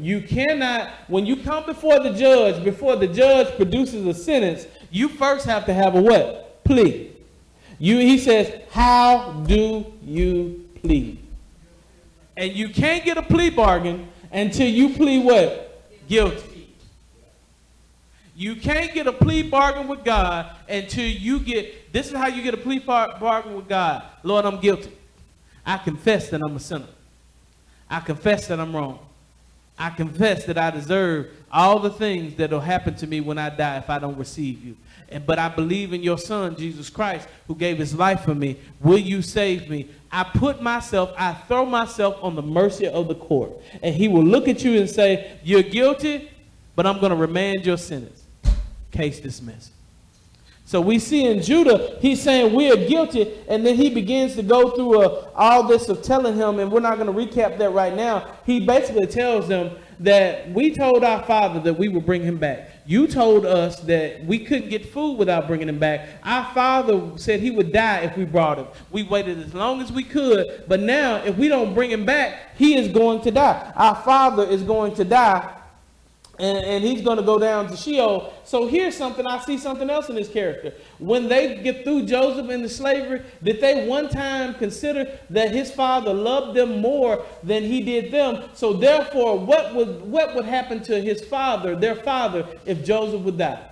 You 0.03 0.21
cannot, 0.21 0.89
when 1.07 1.25
you 1.25 1.37
come 1.37 1.65
before 1.65 1.97
the 1.99 2.11
judge, 2.11 2.61
before 2.61 2.97
the 2.97 3.07
judge 3.07 3.55
produces 3.55 4.05
a 4.05 4.13
sentence, 4.13 4.67
you 4.91 5.07
first 5.07 5.45
have 5.45 5.65
to 5.67 5.73
have 5.73 5.95
a 5.95 6.01
what? 6.01 6.63
Plea. 6.65 7.09
You, 7.79 7.99
he 7.99 8.17
says, 8.17 8.63
how 8.71 9.31
do 9.47 9.85
you 10.03 10.67
plead? 10.81 11.19
And 12.35 12.51
you 12.51 12.67
can't 12.67 13.05
get 13.05 13.17
a 13.17 13.21
plea 13.21 13.49
bargain 13.49 14.09
until 14.29 14.67
you 14.67 14.89
plead 14.89 15.23
what? 15.23 15.85
Guilty. 16.09 16.75
You 18.35 18.57
can't 18.57 18.93
get 18.93 19.07
a 19.07 19.13
plea 19.13 19.43
bargain 19.43 19.87
with 19.87 20.03
God 20.03 20.53
until 20.67 21.05
you 21.05 21.39
get, 21.39 21.93
this 21.93 22.07
is 22.07 22.17
how 22.17 22.27
you 22.27 22.43
get 22.43 22.53
a 22.53 22.57
plea 22.57 22.79
bargain 22.79 23.55
with 23.55 23.69
God. 23.69 24.03
Lord, 24.21 24.43
I'm 24.43 24.59
guilty. 24.59 24.91
I 25.65 25.77
confess 25.77 26.29
that 26.29 26.41
I'm 26.41 26.57
a 26.57 26.59
sinner. 26.59 26.87
I 27.89 28.01
confess 28.01 28.47
that 28.47 28.59
I'm 28.59 28.75
wrong. 28.75 28.99
I 29.77 29.89
confess 29.89 30.45
that 30.45 30.57
I 30.57 30.71
deserve 30.71 31.31
all 31.51 31.79
the 31.79 31.89
things 31.89 32.35
that 32.35 32.51
will 32.51 32.59
happen 32.59 32.95
to 32.95 33.07
me 33.07 33.21
when 33.21 33.37
I 33.37 33.49
die 33.49 33.77
if 33.77 33.89
I 33.89 33.99
don't 33.99 34.17
receive 34.17 34.63
you. 34.63 34.77
And, 35.09 35.25
but 35.25 35.39
I 35.39 35.49
believe 35.49 35.93
in 35.93 36.01
your 36.01 36.17
son, 36.17 36.55
Jesus 36.55 36.89
Christ, 36.89 37.27
who 37.47 37.55
gave 37.55 37.77
his 37.77 37.93
life 37.93 38.21
for 38.21 38.35
me. 38.35 38.59
Will 38.79 38.97
you 38.97 39.21
save 39.21 39.69
me? 39.69 39.89
I 40.11 40.23
put 40.23 40.61
myself, 40.61 41.13
I 41.17 41.33
throw 41.33 41.65
myself 41.65 42.17
on 42.21 42.35
the 42.35 42.41
mercy 42.41 42.87
of 42.87 43.07
the 43.07 43.15
court. 43.15 43.51
And 43.81 43.95
he 43.95 44.07
will 44.07 44.23
look 44.23 44.47
at 44.47 44.63
you 44.63 44.79
and 44.79 44.89
say, 44.89 45.39
You're 45.43 45.63
guilty, 45.63 46.31
but 46.75 46.85
I'm 46.85 46.99
going 46.99 47.11
to 47.11 47.15
remand 47.15 47.65
your 47.65 47.77
sentence. 47.77 48.23
Case 48.91 49.19
dismissed. 49.19 49.71
So 50.65 50.79
we 50.79 50.97
see 50.97 51.25
in 51.25 51.41
Judah, 51.41 51.97
he's 51.99 52.21
saying 52.21 52.53
we 52.53 52.71
are 52.71 52.77
guilty, 52.77 53.33
and 53.49 53.65
then 53.65 53.75
he 53.75 53.89
begins 53.89 54.35
to 54.35 54.43
go 54.43 54.71
through 54.71 55.01
uh, 55.01 55.29
all 55.35 55.63
this 55.63 55.89
of 55.89 56.01
telling 56.01 56.35
him, 56.35 56.59
and 56.59 56.71
we're 56.71 56.79
not 56.79 56.97
going 56.97 57.13
to 57.13 57.13
recap 57.13 57.57
that 57.57 57.71
right 57.71 57.93
now. 57.93 58.37
He 58.45 58.65
basically 58.65 59.07
tells 59.07 59.47
them 59.49 59.75
that 59.99 60.49
we 60.51 60.73
told 60.73 61.03
our 61.03 61.23
father 61.23 61.59
that 61.59 61.77
we 61.77 61.89
would 61.89 62.05
bring 62.05 62.23
him 62.23 62.37
back. 62.37 62.69
You 62.85 63.07
told 63.07 63.45
us 63.45 63.81
that 63.81 64.25
we 64.25 64.39
couldn't 64.39 64.69
get 64.69 64.85
food 64.85 65.17
without 65.17 65.47
bringing 65.47 65.69
him 65.69 65.79
back. 65.79 66.09
Our 66.23 66.53
father 66.53 67.17
said 67.17 67.41
he 67.41 67.51
would 67.51 67.71
die 67.71 67.99
if 67.99 68.17
we 68.17 68.25
brought 68.25 68.57
him. 68.57 68.67
We 68.89 69.03
waited 69.03 69.39
as 69.39 69.53
long 69.53 69.81
as 69.81 69.91
we 69.91 70.03
could, 70.03 70.63
but 70.67 70.79
now 70.79 71.17
if 71.17 71.37
we 71.37 71.49
don't 71.49 71.73
bring 71.73 71.91
him 71.91 72.05
back, 72.05 72.55
he 72.57 72.75
is 72.77 72.87
going 72.87 73.21
to 73.21 73.31
die. 73.31 73.71
Our 73.75 73.95
father 73.95 74.43
is 74.43 74.63
going 74.63 74.95
to 74.95 75.03
die 75.03 75.59
and, 76.43 76.57
and 76.57 76.83
he's 76.83 77.01
going 77.01 77.15
to 77.15 77.23
go 77.23 77.39
down 77.39 77.69
to 77.69 77.77
Sheol. 77.77 78.33
So 78.43 78.67
here's 78.67 78.97
something, 78.97 79.25
I 79.25 79.39
see 79.39 79.57
something 79.57 79.89
else 79.89 80.09
in 80.09 80.17
his 80.17 80.27
character. 80.27 80.73
When 80.99 81.29
they 81.29 81.63
get 81.63 81.85
threw 81.85 82.05
Joseph 82.05 82.49
into 82.49 82.67
slavery, 82.67 83.21
did 83.41 83.61
they 83.61 83.87
one 83.87 84.09
time 84.09 84.53
consider 84.55 85.17
that 85.29 85.51
his 85.51 85.71
father 85.71 86.13
loved 86.13 86.57
them 86.57 86.81
more 86.81 87.25
than 87.43 87.63
he 87.63 87.81
did 87.81 88.11
them? 88.11 88.43
So 88.55 88.73
therefore, 88.73 89.39
what 89.39 89.73
would, 89.73 90.01
what 90.01 90.35
would 90.35 90.43
happen 90.43 90.83
to 90.83 91.01
his 91.01 91.23
father, 91.23 91.77
their 91.77 91.95
father, 91.95 92.45
if 92.65 92.83
Joseph 92.83 93.21
would 93.21 93.37
die? 93.37 93.65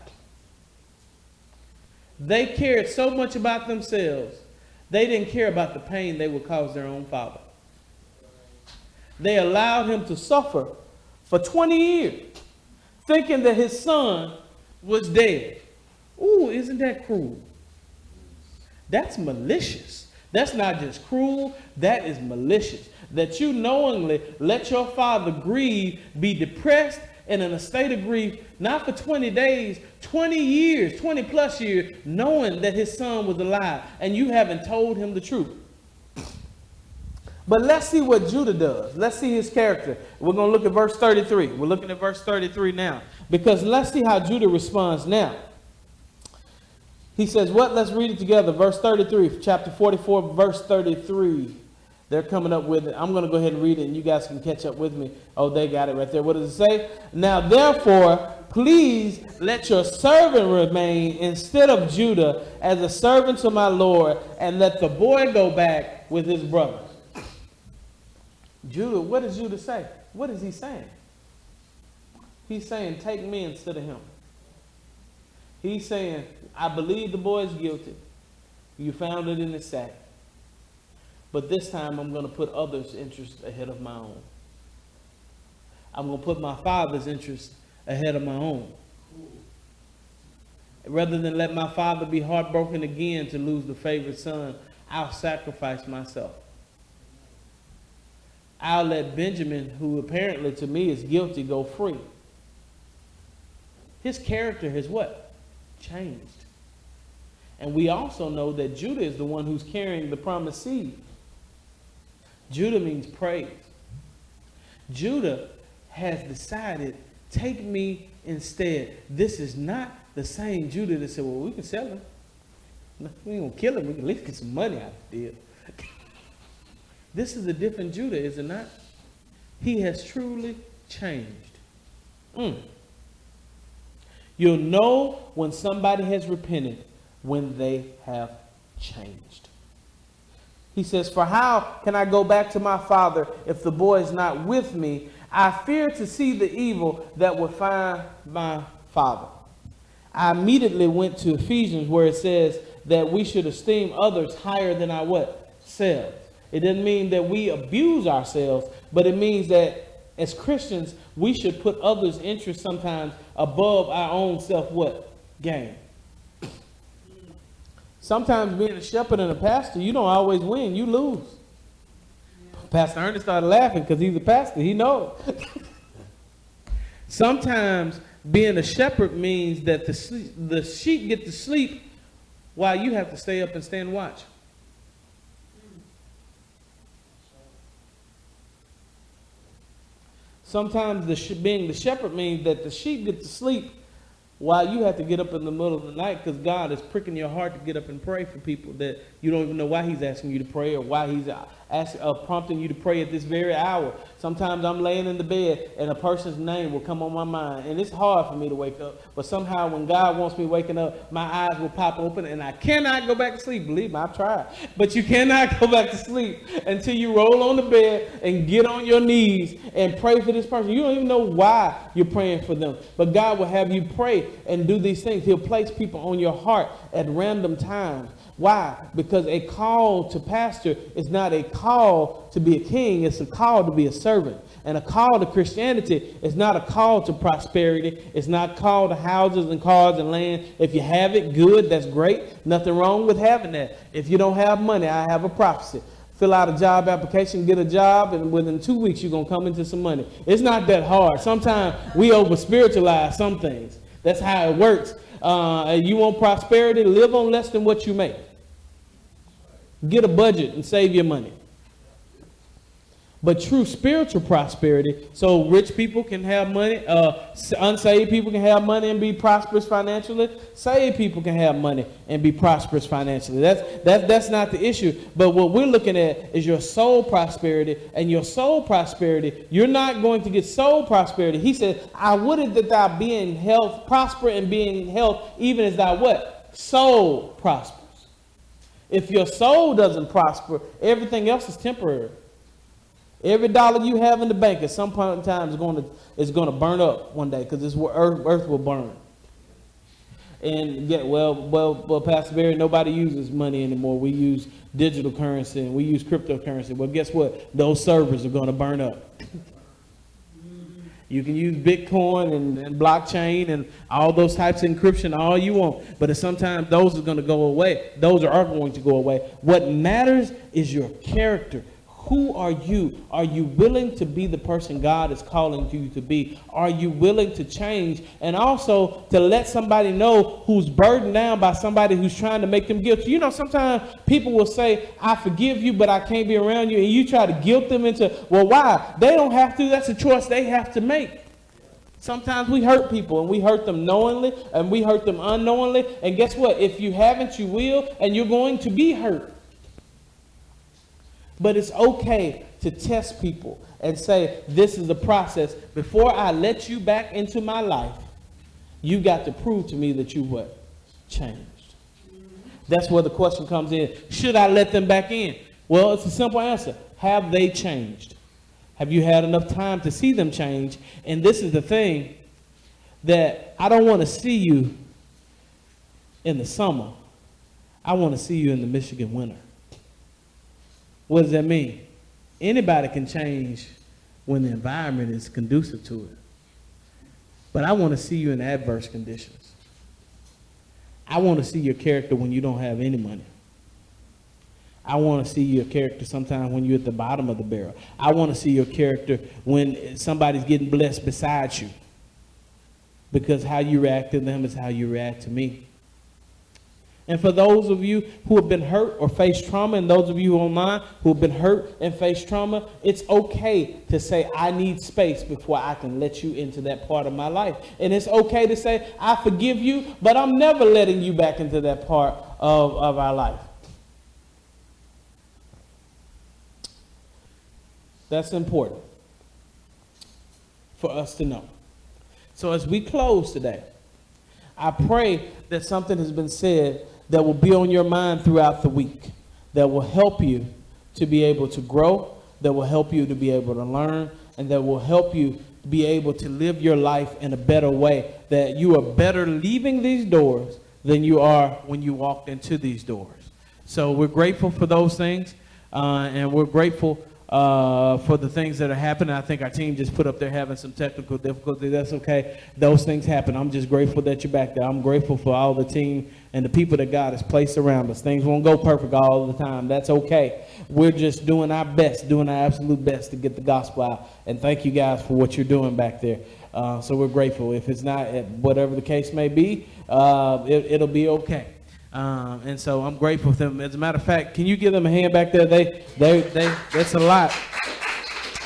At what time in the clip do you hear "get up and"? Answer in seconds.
197.61-198.03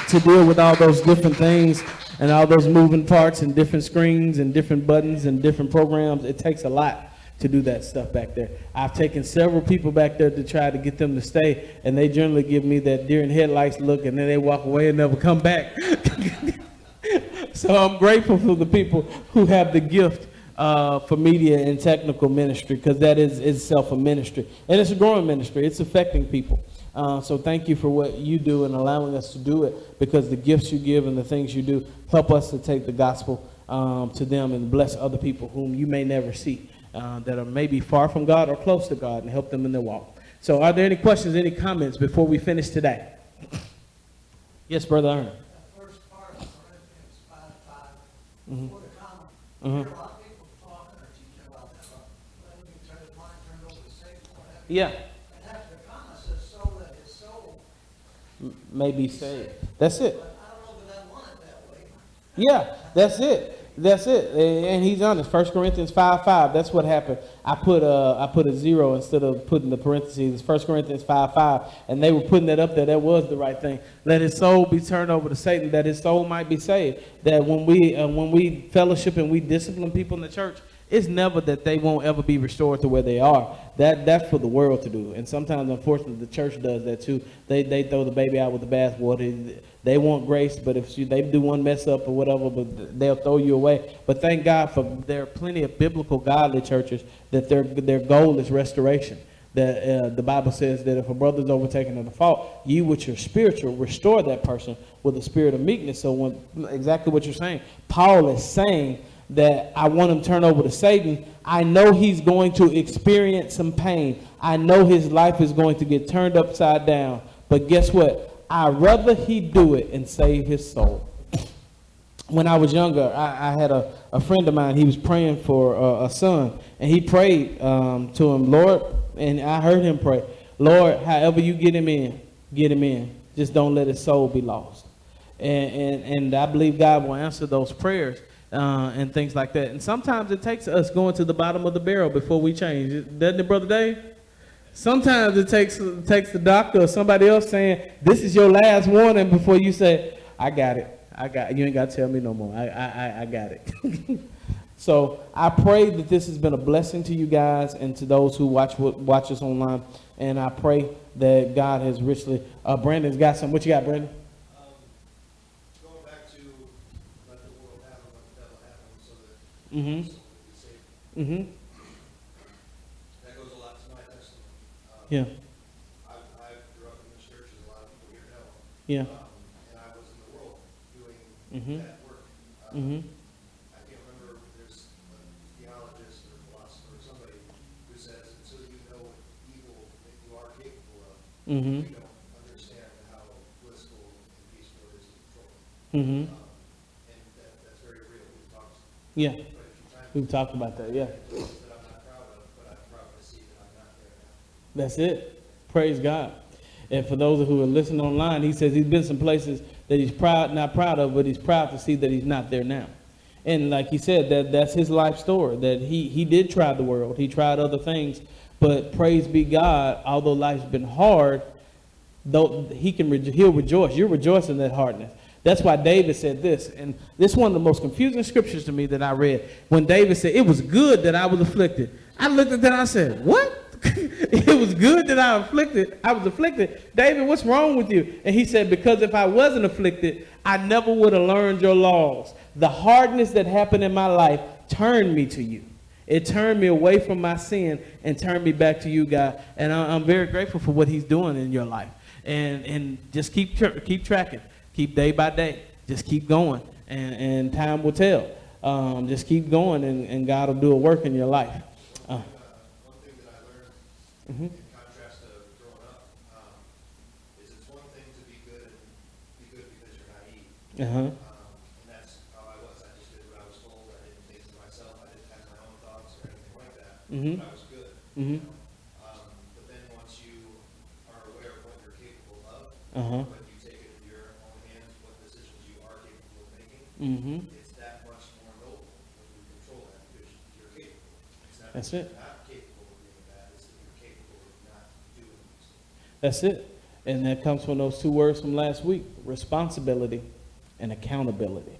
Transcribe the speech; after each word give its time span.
to 0.07 0.19
deal 0.19 0.45
with 0.45 0.59
all 0.59 0.75
those 0.75 1.01
different 1.01 1.35
things 1.35 1.83
and 2.19 2.31
all 2.31 2.47
those 2.47 2.67
moving 2.67 3.05
parts 3.05 3.41
and 3.41 3.53
different 3.53 3.83
screens 3.83 4.39
and 4.39 4.53
different 4.53 4.87
buttons 4.87 5.25
and 5.25 5.41
different 5.41 5.69
programs. 5.69 6.25
It 6.25 6.39
takes 6.39 6.63
a 6.63 6.69
lot 6.69 7.11
to 7.39 7.47
do 7.47 7.61
that 7.61 7.83
stuff 7.83 8.13
back 8.13 8.33
there. 8.33 8.49
I've 8.73 8.93
taken 8.93 9.23
several 9.23 9.61
people 9.61 9.91
back 9.91 10.17
there 10.17 10.29
to 10.29 10.43
try 10.43 10.71
to 10.71 10.77
get 10.77 10.97
them 10.97 11.15
to 11.15 11.21
stay, 11.21 11.69
and 11.83 11.97
they 11.97 12.07
generally 12.07 12.43
give 12.43 12.63
me 12.63 12.79
that 12.79 13.07
deer 13.07 13.21
in 13.23 13.29
headlights 13.29 13.79
look, 13.79 14.05
and 14.05 14.17
then 14.17 14.27
they 14.27 14.37
walk 14.37 14.65
away 14.65 14.89
and 14.89 14.97
never 14.97 15.15
come 15.15 15.39
back. 15.39 15.75
so 17.53 17.75
I'm 17.75 17.97
grateful 17.97 18.37
for 18.37 18.55
the 18.55 18.65
people 18.65 19.01
who 19.33 19.45
have 19.45 19.73
the 19.73 19.81
gift 19.81 20.27
uh, 20.57 20.99
for 20.99 21.17
media 21.17 21.59
and 21.59 21.79
technical 21.79 22.29
ministry 22.29 22.77
because 22.77 22.99
that 22.99 23.17
is 23.17 23.39
itself 23.39 23.91
a 23.91 23.97
ministry. 23.97 24.47
And 24.69 24.79
it's 24.79 24.91
a 24.91 24.95
growing 24.95 25.27
ministry, 25.27 25.65
it's 25.65 25.81
affecting 25.81 26.25
people. 26.25 26.63
Uh, 26.95 27.19
so 27.19 27.37
thank 27.37 27.67
you 27.67 27.75
for 27.75 27.89
what 27.89 28.17
you 28.17 28.39
do 28.39 28.63
and 28.63 28.73
allowing 28.73 29.15
us 29.17 29.33
to 29.33 29.37
do 29.37 29.65
it 29.65 29.99
because 29.99 30.29
the 30.29 30.37
gifts 30.37 30.71
you 30.71 30.79
give 30.79 31.07
and 31.07 31.17
the 31.17 31.23
things 31.25 31.53
you 31.53 31.61
do 31.61 31.85
help 32.09 32.31
us 32.31 32.49
to 32.51 32.57
take 32.57 32.85
the 32.85 32.91
gospel 32.93 33.45
um, 33.67 34.11
to 34.11 34.23
them 34.23 34.53
and 34.53 34.71
bless 34.71 34.95
other 34.95 35.17
people 35.17 35.49
whom 35.49 35.75
you 35.75 35.87
may 35.87 36.05
never 36.05 36.31
see 36.31 36.69
uh, 36.95 37.19
that 37.19 37.37
are 37.37 37.45
maybe 37.45 37.79
far 37.79 38.07
from 38.07 38.25
God 38.25 38.49
or 38.49 38.55
close 38.55 38.87
to 38.87 38.95
God 38.95 39.23
and 39.23 39.29
help 39.29 39.51
them 39.51 39.65
in 39.65 39.71
their 39.71 39.81
walk. 39.81 40.17
So 40.41 40.61
are 40.63 40.71
there 40.71 40.85
any 40.85 40.95
questions, 40.95 41.35
any 41.35 41.51
comments 41.51 41.97
before 41.97 42.25
we 42.25 42.37
finish 42.37 42.69
today? 42.69 43.07
yes, 44.67 44.85
Brother 44.85 45.09
Aaron. 45.09 45.31
First 45.77 46.09
part 46.09 46.29
of 46.29 46.37
Corinthians 46.37 47.17
5, 47.29 47.39
5, 48.47 48.51
mm-hmm. 48.51 49.67
Mm-hmm. 49.67 49.89
Yeah. 54.67 54.91
Maybe 58.71 59.07
saved. 59.07 59.49
That's 59.77 59.99
it. 59.99 60.21
Yeah, 62.37 62.75
that's 62.93 63.19
it. 63.19 63.64
That's 63.77 64.07
it. 64.07 64.33
And 64.33 64.83
he's 64.83 65.01
honest. 65.01 65.29
First 65.29 65.51
Corinthians 65.51 65.91
5 65.91 66.23
5. 66.23 66.53
That's 66.53 66.71
what 66.71 66.85
happened. 66.85 67.17
I 67.43 67.55
put 67.55 67.83
a, 67.83 68.15
I 68.19 68.27
put 68.27 68.47
a 68.47 68.55
zero 68.55 68.95
instead 68.95 69.21
of 69.21 69.45
putting 69.47 69.69
the 69.69 69.77
parentheses. 69.77 70.41
First 70.41 70.65
Corinthians 70.65 71.03
5 71.03 71.33
5. 71.33 71.61
And 71.89 72.01
they 72.01 72.13
were 72.13 72.21
putting 72.21 72.45
that 72.45 72.59
up 72.59 72.73
there. 72.73 72.85
That 72.85 73.01
was 73.01 73.27
the 73.29 73.35
right 73.35 73.59
thing. 73.59 73.79
Let 74.05 74.21
his 74.21 74.37
soul 74.37 74.65
be 74.65 74.79
turned 74.79 75.11
over 75.11 75.27
to 75.27 75.35
Satan, 75.35 75.71
that 75.71 75.85
his 75.85 75.99
soul 75.99 76.25
might 76.25 76.47
be 76.47 76.57
saved. 76.57 77.03
That 77.23 77.43
when 77.43 77.65
we 77.65 77.95
uh, 77.95 78.07
when 78.07 78.31
we 78.31 78.69
fellowship 78.71 79.17
and 79.17 79.29
we 79.29 79.41
discipline 79.41 79.91
people 79.91 80.15
in 80.15 80.21
the 80.21 80.29
church, 80.29 80.57
it's 80.89 81.07
never 81.07 81.41
that 81.41 81.63
they 81.63 81.79
won't 81.79 82.05
ever 82.05 82.21
be 82.21 82.37
restored 82.37 82.81
to 82.81 82.87
where 82.87 83.01
they 83.01 83.19
are. 83.19 83.57
That 83.77 84.05
that's 84.05 84.29
for 84.29 84.37
the 84.37 84.47
world 84.47 84.83
to 84.83 84.89
do. 84.89 85.13
And 85.13 85.27
sometimes, 85.27 85.69
unfortunately, 85.69 86.23
the 86.23 86.31
church 86.31 86.61
does 86.61 86.85
that 86.85 87.01
too. 87.01 87.21
They 87.47 87.63
they 87.63 87.83
throw 87.83 88.03
the 88.03 88.11
baby 88.11 88.39
out 88.39 88.51
with 88.51 88.61
the 88.61 88.67
bathwater. 88.67 89.59
They 89.83 89.97
want 89.97 90.27
grace, 90.27 90.57
but 90.57 90.77
if 90.77 90.97
you, 90.97 91.05
they 91.05 91.21
do 91.21 91.41
one 91.41 91.63
mess 91.63 91.87
up 91.87 92.07
or 92.07 92.15
whatever, 92.15 92.49
but 92.49 92.99
they'll 92.99 93.15
throw 93.15 93.37
you 93.37 93.55
away. 93.55 93.95
But 94.05 94.21
thank 94.21 94.43
God 94.43 94.67
for 94.71 94.83
there 95.07 95.23
are 95.23 95.27
plenty 95.27 95.63
of 95.63 95.77
biblical 95.79 96.19
godly 96.19 96.61
churches 96.61 97.03
that 97.31 97.49
their 97.49 97.63
their 97.63 97.99
goal 97.99 98.37
is 98.39 98.51
restoration. 98.51 99.17
That 99.55 99.83
uh, 99.83 100.09
the 100.09 100.23
Bible 100.23 100.51
says 100.51 100.83
that 100.83 100.97
if 100.97 101.09
a 101.09 101.13
brother's 101.13 101.49
overtaken 101.49 101.97
in 101.97 102.05
a 102.05 102.11
fault, 102.11 102.61
you 102.65 102.83
with 102.83 103.07
your 103.07 103.15
spiritual 103.15 103.75
restore 103.75 104.21
that 104.21 104.43
person 104.43 104.75
with 105.01 105.17
a 105.17 105.21
spirit 105.21 105.53
of 105.53 105.61
meekness. 105.61 106.01
So 106.01 106.11
when 106.11 106.67
exactly 106.69 107.11
what 107.11 107.23
you're 107.25 107.33
saying, 107.33 107.61
Paul 107.87 108.29
is 108.35 108.43
saying 108.43 109.03
that 109.31 109.73
I 109.75 109.87
want 109.87 110.11
him 110.11 110.21
turned 110.21 110.45
over 110.45 110.63
to 110.63 110.71
Satan, 110.71 111.25
I 111.43 111.63
know 111.63 111.91
he's 111.91 112.21
going 112.21 112.53
to 112.53 112.77
experience 112.77 113.55
some 113.55 113.71
pain. 113.71 114.25
I 114.41 114.57
know 114.57 114.85
his 114.85 115.11
life 115.11 115.41
is 115.41 115.51
going 115.51 115.77
to 115.77 115.85
get 115.85 116.07
turned 116.07 116.37
upside 116.37 116.85
down. 116.85 117.21
But 117.49 117.67
guess 117.67 117.91
what? 117.91 118.45
I'd 118.49 118.79
rather 118.79 119.13
he 119.13 119.39
do 119.39 119.75
it 119.75 119.89
and 119.91 120.07
save 120.07 120.47
his 120.47 120.71
soul. 120.71 121.09
When 122.27 122.47
I 122.47 122.57
was 122.57 122.73
younger, 122.73 123.11
I, 123.15 123.49
I 123.49 123.61
had 123.61 123.71
a, 123.71 123.93
a 124.11 124.19
friend 124.19 124.47
of 124.47 124.53
mine. 124.53 124.75
He 124.75 124.85
was 124.85 124.97
praying 124.97 125.43
for 125.43 126.03
a 126.03 126.09
son, 126.09 126.57
and 126.79 126.89
he 126.89 127.01
prayed 127.01 127.61
um, 127.61 128.11
to 128.13 128.33
him, 128.33 128.49
Lord, 128.49 128.81
and 129.15 129.39
I 129.41 129.61
heard 129.61 129.83
him 129.83 129.99
pray, 129.99 130.23
Lord, 130.57 130.99
however 130.99 131.39
you 131.39 131.53
get 131.53 131.75
him 131.75 131.87
in, 131.87 132.19
get 132.53 132.71
him 132.71 132.83
in. 132.83 133.15
Just 133.35 133.53
don't 133.53 133.75
let 133.75 133.87
his 133.87 134.01
soul 134.01 134.27
be 134.27 134.41
lost. 134.41 134.85
And, 135.39 135.73
and, 135.73 136.03
and 136.03 136.33
I 136.33 136.45
believe 136.45 136.79
God 136.79 137.03
will 137.03 137.15
answer 137.15 137.45
those 137.45 137.71
prayers 137.71 138.19
uh, 138.51 138.91
and 138.95 139.13
things 139.13 139.35
like 139.35 139.53
that. 139.53 139.71
And 139.71 139.81
sometimes 139.81 140.31
it 140.31 140.41
takes 140.41 140.67
us 140.67 140.89
going 140.89 141.15
to 141.15 141.25
the 141.25 141.33
bottom 141.33 141.65
of 141.65 141.73
the 141.73 141.79
barrel 141.79 142.09
before 142.09 142.41
we 142.41 142.53
change. 142.53 143.05
Doesn't 143.17 143.39
it, 143.39 143.47
Brother 143.47 143.67
Dave? 143.67 143.97
Sometimes 144.73 145.37
it 145.37 145.47
takes 145.47 145.79
takes 146.05 146.33
the 146.33 146.39
doctor 146.39 146.81
or 146.81 146.87
somebody 146.87 147.29
else 147.29 147.49
saying, 147.49 147.91
"This 148.01 148.21
is 148.21 148.35
your 148.35 148.51
last 148.51 148.87
warning," 148.87 149.29
before 149.29 149.55
you 149.55 149.71
say, 149.71 150.17
"I 150.37 150.49
got 150.49 150.75
it. 150.75 150.99
I 151.15 151.29
got. 151.29 151.55
You 151.55 151.63
ain't 151.63 151.73
got 151.73 151.89
to 151.89 151.95
tell 151.95 152.09
me 152.09 152.19
no 152.19 152.33
more. 152.33 152.53
I 152.53 152.67
I 152.67 153.21
I 153.21 153.25
got 153.25 153.51
it." 153.51 153.71
so 154.77 155.21
I 155.33 155.49
pray 155.49 155.89
that 155.91 156.09
this 156.09 156.27
has 156.27 156.37
been 156.37 156.53
a 156.53 156.57
blessing 156.57 157.03
to 157.03 157.15
you 157.15 157.25
guys 157.25 157.73
and 157.73 157.95
to 157.95 158.05
those 158.05 158.35
who 158.35 158.47
watch 158.47 158.77
watch 158.77 159.31
us 159.31 159.41
online. 159.41 159.81
And 160.17 160.37
I 160.37 160.49
pray 160.49 160.89
that 161.15 161.55
God 161.55 161.81
has 161.81 162.01
richly. 162.01 162.43
Uh, 162.65 162.75
Brandon's 162.75 163.15
got 163.15 163.37
some. 163.37 163.53
What 163.53 163.65
you 163.65 163.71
got, 163.71 163.85
Brandon? 163.85 164.09
Mm-hmm. 169.75 170.07
Mm-hmm. 171.19 171.51
That 173.27 173.35
goes 173.35 173.51
a 173.51 173.59
lot 173.59 173.75
to 173.75 173.87
my 173.91 174.07
testimony. 174.07 174.55
Um, 174.87 175.03
yeah. 175.11 175.27
I, 176.07 176.15
I 176.15 176.63
grew 176.79 176.87
up 176.87 177.03
in 177.03 177.11
this 177.11 177.27
church, 177.27 177.51
as 177.51 177.59
a 177.59 177.67
lot 177.67 177.83
of 177.83 177.91
people 177.91 178.15
here 178.15 178.23
know. 178.31 178.55
Yeah. 178.87 179.03
Um, 179.03 179.35
and 179.67 179.83
I 179.83 179.91
was 179.99 180.07
in 180.07 180.17
the 180.23 180.31
world 180.31 180.63
doing 180.95 181.19
mm-hmm. 181.51 181.83
that 181.83 181.99
work. 182.07 182.23
Um, 182.71 182.71
mm-hmm. 182.71 182.99
I 183.75 183.83
can't 183.83 183.99
remember 184.07 184.39
if 184.39 184.47
there's 184.55 184.95
a 185.11 185.19
theologist 185.59 186.31
or 186.31 186.39
philosopher 186.47 186.95
or 186.95 187.03
somebody 187.03 187.35
who 187.35 187.99
says 187.99 188.31
until 188.31 188.63
you 188.71 188.79
know 188.87 189.11
what 189.11 189.19
evil 189.51 189.91
that 190.07 190.15
you 190.23 190.39
are 190.39 190.55
capable 190.55 191.03
of, 191.03 191.19
mm-hmm. 191.51 191.83
you 191.83 191.99
don't 191.99 192.15
understand 192.39 192.95
how 193.11 193.27
blissful 193.59 194.07
and 194.07 194.39
peaceful 194.55 194.87
it 194.95 195.03
is 195.03 195.11
to 195.11 195.19
control. 195.19 195.51
Mm-hmm. 195.91 196.31
Um, 196.31 196.47
and 197.11 197.19
that, 197.43 197.59
that's 197.59 197.83
very 197.83 198.07
real. 198.07 198.23
We've 198.23 198.55
talked 198.55 198.79
yeah. 199.19 199.54
We've 200.15 200.29
talked 200.29 200.55
about 200.55 200.77
that, 200.77 200.93
yeah. 200.93 201.07
That's 204.73 204.97
it. 204.97 205.43
Praise 205.67 205.99
God. 205.99 206.31
And 206.89 207.05
for 207.05 207.17
those 207.17 207.45
who 207.45 207.61
are 207.61 207.65
listening 207.65 207.99
online, 207.99 208.41
he 208.41 208.53
says 208.53 208.73
he's 208.73 208.85
been 208.85 209.03
some 209.03 209.17
places 209.17 209.61
that 209.89 209.99
he's 209.99 210.11
proud, 210.11 210.53
not 210.53 210.73
proud 210.73 210.99
of, 210.99 211.13
but 211.13 211.25
he's 211.25 211.37
proud 211.37 211.71
to 211.71 211.79
see 211.79 211.95
that 211.95 212.09
he's 212.09 212.23
not 212.23 212.49
there 212.49 212.63
now. 212.63 212.87
And 213.43 213.69
like 213.69 213.89
he 213.89 213.97
said, 213.97 214.29
that 214.29 214.53
that's 214.53 214.73
his 214.73 214.89
life 214.89 215.17
story. 215.17 215.57
That 215.57 215.81
he 215.81 216.07
he 216.07 216.23
did 216.23 216.49
try 216.49 216.73
the 216.73 216.83
world, 216.83 217.17
he 217.17 217.27
tried 217.27 217.59
other 217.59 217.77
things, 217.77 218.21
but 218.59 218.93
praise 218.93 219.27
be 219.27 219.43
God. 219.43 220.01
Although 220.05 220.33
life's 220.33 220.63
been 220.63 220.85
hard, 220.85 221.41
though 222.25 222.63
he 222.69 222.91
can 222.93 223.11
he'll 223.11 223.51
rejoice. 223.51 223.95
You're 223.95 224.07
rejoicing 224.07 224.57
that 224.57 224.71
hardness. 224.71 225.11
That's 225.45 225.61
why 225.61 225.75
David 225.75 226.15
said 226.15 226.41
this. 226.41 226.69
And 226.69 226.95
this 227.19 227.31
is 227.31 227.37
one 227.37 227.45
of 227.45 227.53
the 227.53 227.59
most 227.59 227.81
confusing 227.81 228.23
scriptures 228.23 228.65
to 228.65 228.71
me 228.71 228.87
that 228.87 229.03
I 229.03 229.11
read. 229.11 229.47
When 229.69 229.85
David 229.85 230.17
said, 230.17 230.33
It 230.33 230.43
was 230.43 230.59
good 230.59 231.03
that 231.03 231.13
I 231.13 231.27
was 231.27 231.39
afflicted. 231.39 231.99
I 232.17 232.29
looked 232.29 232.51
at 232.51 232.61
that 232.61 232.71
and 232.71 232.81
I 232.81 232.85
said, 232.85 233.23
What? 233.23 233.61
it 233.83 234.59
was 234.59 234.73
good 234.73 235.05
that 235.05 235.19
I 235.19 235.37
afflicted. 235.37 235.99
I 236.03 236.13
was 236.13 236.25
afflicted. 236.25 236.81
David, 236.95 237.27
what's 237.27 237.45
wrong 237.45 237.75
with 237.75 237.91
you? 237.91 238.19
And 238.25 238.33
he 238.33 238.43
said, 238.43 238.71
Because 238.71 239.03
if 239.03 239.13
I 239.13 239.27
wasn't 239.27 239.65
afflicted, 239.65 240.27
I 240.43 240.57
never 240.57 240.91
would 240.91 241.13
have 241.13 241.21
learned 241.21 241.61
your 241.61 241.75
laws. 241.75 242.33
The 242.55 242.67
hardness 242.69 243.29
that 243.33 243.45
happened 243.45 243.83
in 243.83 243.93
my 243.93 244.07
life 244.07 244.41
turned 244.67 245.13
me 245.13 245.27
to 245.27 245.43
you. 245.43 245.63
It 246.07 246.25
turned 246.25 246.59
me 246.59 246.67
away 246.67 246.97
from 246.97 247.21
my 247.21 247.37
sin 247.37 247.79
and 248.03 248.17
turned 248.17 248.43
me 248.43 248.51
back 248.51 248.79
to 248.79 248.89
you, 248.89 249.05
God. 249.05 249.39
And 249.57 249.71
I'm 249.71 250.05
very 250.05 250.25
grateful 250.25 250.59
for 250.59 250.71
what 250.71 250.87
He's 250.87 251.03
doing 251.03 251.37
in 251.37 251.51
your 251.51 251.65
life. 251.65 251.89
And 252.23 252.65
and 252.65 252.97
just 253.11 253.31
keep 253.31 253.55
keep 253.85 254.03
tracking 254.03 254.41
keep 254.75 254.93
day 254.95 255.11
by 255.11 255.29
day. 255.29 255.63
Just 255.87 256.05
keep 256.05 256.27
going. 256.27 256.61
and, 256.87 257.15
and 257.15 257.53
time 257.53 257.81
will 257.83 257.91
tell. 257.91 258.27
Um, 258.63 259.07
just 259.07 259.27
keep 259.27 259.49
going, 259.49 259.83
and, 259.83 260.07
and 260.07 260.27
God 260.27 260.49
will 260.49 260.55
do 260.55 260.71
a 260.71 260.75
work 260.75 261.05
in 261.05 261.13
your 261.15 261.27
life. 261.27 261.53
Uh, 262.09 262.17
One 262.17 262.25
thing 263.05 263.13
that 263.21 263.29
I 263.29 263.37
learned 263.45 264.41
in 264.41 264.49
contrast 264.73 265.21
to 265.21 265.29
growing 265.61 265.85
up, 265.85 266.09
is 267.41 267.49
it's 267.53 267.65
one 267.69 267.85
thing 267.93 268.09
to 268.09 268.23
be 268.25 268.37
good 268.45 268.73
and 268.73 268.77
be 269.37 269.45
good 269.53 269.65
because 269.69 269.93
you're 269.97 270.09
naive. 270.17 270.49
Uh-huh. 270.81 270.99
Um, 270.99 271.13
and 271.13 271.89
that's 271.93 272.25
how 272.33 272.49
I 272.49 272.57
was. 272.65 272.81
I 272.81 272.89
just 272.97 273.13
did 273.13 273.29
what 273.29 273.37
I 273.41 273.45
was 273.49 273.57
told. 273.61 273.85
I 273.93 274.01
didn't 274.09 274.25
think 274.33 274.41
for 274.49 274.57
myself. 274.65 274.97
I 274.97 275.13
didn't 275.13 275.29
have 275.29 275.45
my 275.45 275.59
own 275.69 275.77
thoughts 275.85 276.17
or 276.25 276.33
anything 276.33 276.57
like 276.57 276.73
that. 276.81 276.93
But 277.05 277.45
I 277.45 277.53
was 277.53 277.65
good. 277.69 277.89
Mhm. 278.17 278.41
you 278.41 278.41
know? 278.41 279.05
Um, 279.05 279.29
but 279.53 279.65
then 279.69 279.81
once 279.93 280.13
you 280.25 280.57
are 281.13 281.21
aware 281.37 281.53
of 281.53 281.69
what 281.69 281.77
you're 281.85 281.97
capable 282.01 282.41
of, 282.49 282.73
Uh-huh. 282.97 283.29
when 283.29 283.45
you 283.45 283.57
take 283.61 283.77
it 283.85 283.93
into 283.93 284.09
your 284.09 284.33
own 284.41 284.57
hands, 284.65 284.89
what 285.05 285.13
decisions 285.21 285.61
you 285.69 285.77
are 285.85 286.01
capable 286.01 286.49
of 286.49 286.51
making, 286.57 286.84
Mm-hmm. 287.01 287.39
it's 287.59 287.71
that 287.73 288.01
much 288.07 288.23
more 288.39 288.53
noble 288.61 288.83
when 289.19 289.27
you 289.35 289.43
control 289.59 289.87
that 289.91 290.01
because 290.13 290.31
you're 290.57 290.69
capable. 290.69 291.11
It's 291.49 291.59
not 291.61 291.73
That's 291.73 291.89
that 291.91 291.97
it. 291.97 292.11
you're 292.11 292.19
not 292.19 292.47
capable 292.47 292.85
of 292.87 292.97
being 293.03 293.23
bad, 293.27 293.47
it's 293.53 293.65
that 293.65 293.75
you're 293.83 294.09
capable 294.09 294.39
of 294.39 294.55
not 294.71 294.85
doing 295.15 295.39
these. 295.59 295.69
That's 296.21 296.43
it. 296.43 296.71
And 297.05 297.25
that 297.25 297.43
comes 297.43 297.65
from 297.65 297.77
those 297.77 298.01
two 298.01 298.11
words 298.11 298.39
from 298.41 298.55
last 298.55 298.83
week 298.83 299.03
responsibility 299.25 300.21
and 300.79 300.91
accountability 300.91 301.77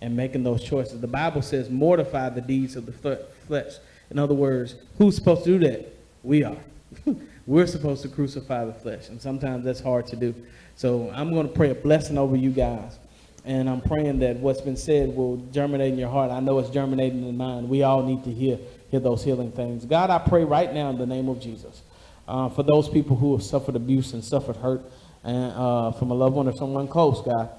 and 0.00 0.16
making 0.16 0.42
those 0.42 0.62
choices. 0.62 1.00
The 1.00 1.06
Bible 1.06 1.42
says, 1.42 1.70
mortify 1.70 2.30
the 2.30 2.40
deeds 2.40 2.76
of 2.76 2.86
the 2.86 3.18
flesh. 3.46 3.72
In 4.10 4.18
other 4.18 4.34
words, 4.34 4.74
who's 4.98 5.14
supposed 5.14 5.44
to 5.44 5.58
do 5.58 5.68
that? 5.68 5.94
We 6.22 6.44
are. 6.44 6.56
We're 7.46 7.66
supposed 7.66 8.02
to 8.02 8.08
crucify 8.08 8.64
the 8.64 8.72
flesh. 8.74 9.08
And 9.08 9.20
sometimes 9.20 9.64
that's 9.64 9.80
hard 9.80 10.06
to 10.08 10.16
do. 10.16 10.34
So 10.76 11.10
I'm 11.14 11.32
going 11.32 11.46
to 11.48 11.54
pray 11.54 11.70
a 11.70 11.74
blessing 11.74 12.18
over 12.18 12.36
you 12.36 12.50
guys. 12.50 12.98
And 13.44 13.68
I'm 13.68 13.82
praying 13.82 14.20
that 14.20 14.36
what's 14.36 14.62
been 14.62 14.76
said 14.76 15.14
will 15.14 15.36
germinate 15.52 15.92
in 15.92 15.98
your 15.98 16.08
heart. 16.08 16.30
I 16.30 16.40
know 16.40 16.58
it's 16.58 16.70
germinating 16.70 17.28
in 17.28 17.36
mine. 17.36 17.68
We 17.68 17.82
all 17.82 18.02
need 18.02 18.24
to 18.24 18.32
hear, 18.32 18.58
hear 18.90 19.00
those 19.00 19.22
healing 19.22 19.52
things. 19.52 19.84
God, 19.84 20.08
I 20.08 20.18
pray 20.18 20.44
right 20.44 20.72
now 20.72 20.90
in 20.90 20.96
the 20.96 21.06
name 21.06 21.28
of 21.28 21.40
Jesus 21.40 21.82
uh, 22.26 22.48
for 22.48 22.62
those 22.62 22.88
people 22.88 23.16
who 23.16 23.32
have 23.32 23.42
suffered 23.42 23.76
abuse 23.76 24.14
and 24.14 24.24
suffered 24.24 24.56
hurt 24.56 24.82
and, 25.22 25.52
uh, 25.52 25.92
from 25.92 26.10
a 26.10 26.14
loved 26.14 26.36
one 26.36 26.48
or 26.48 26.54
someone 26.54 26.88
close, 26.88 27.20
God, 27.20 27.50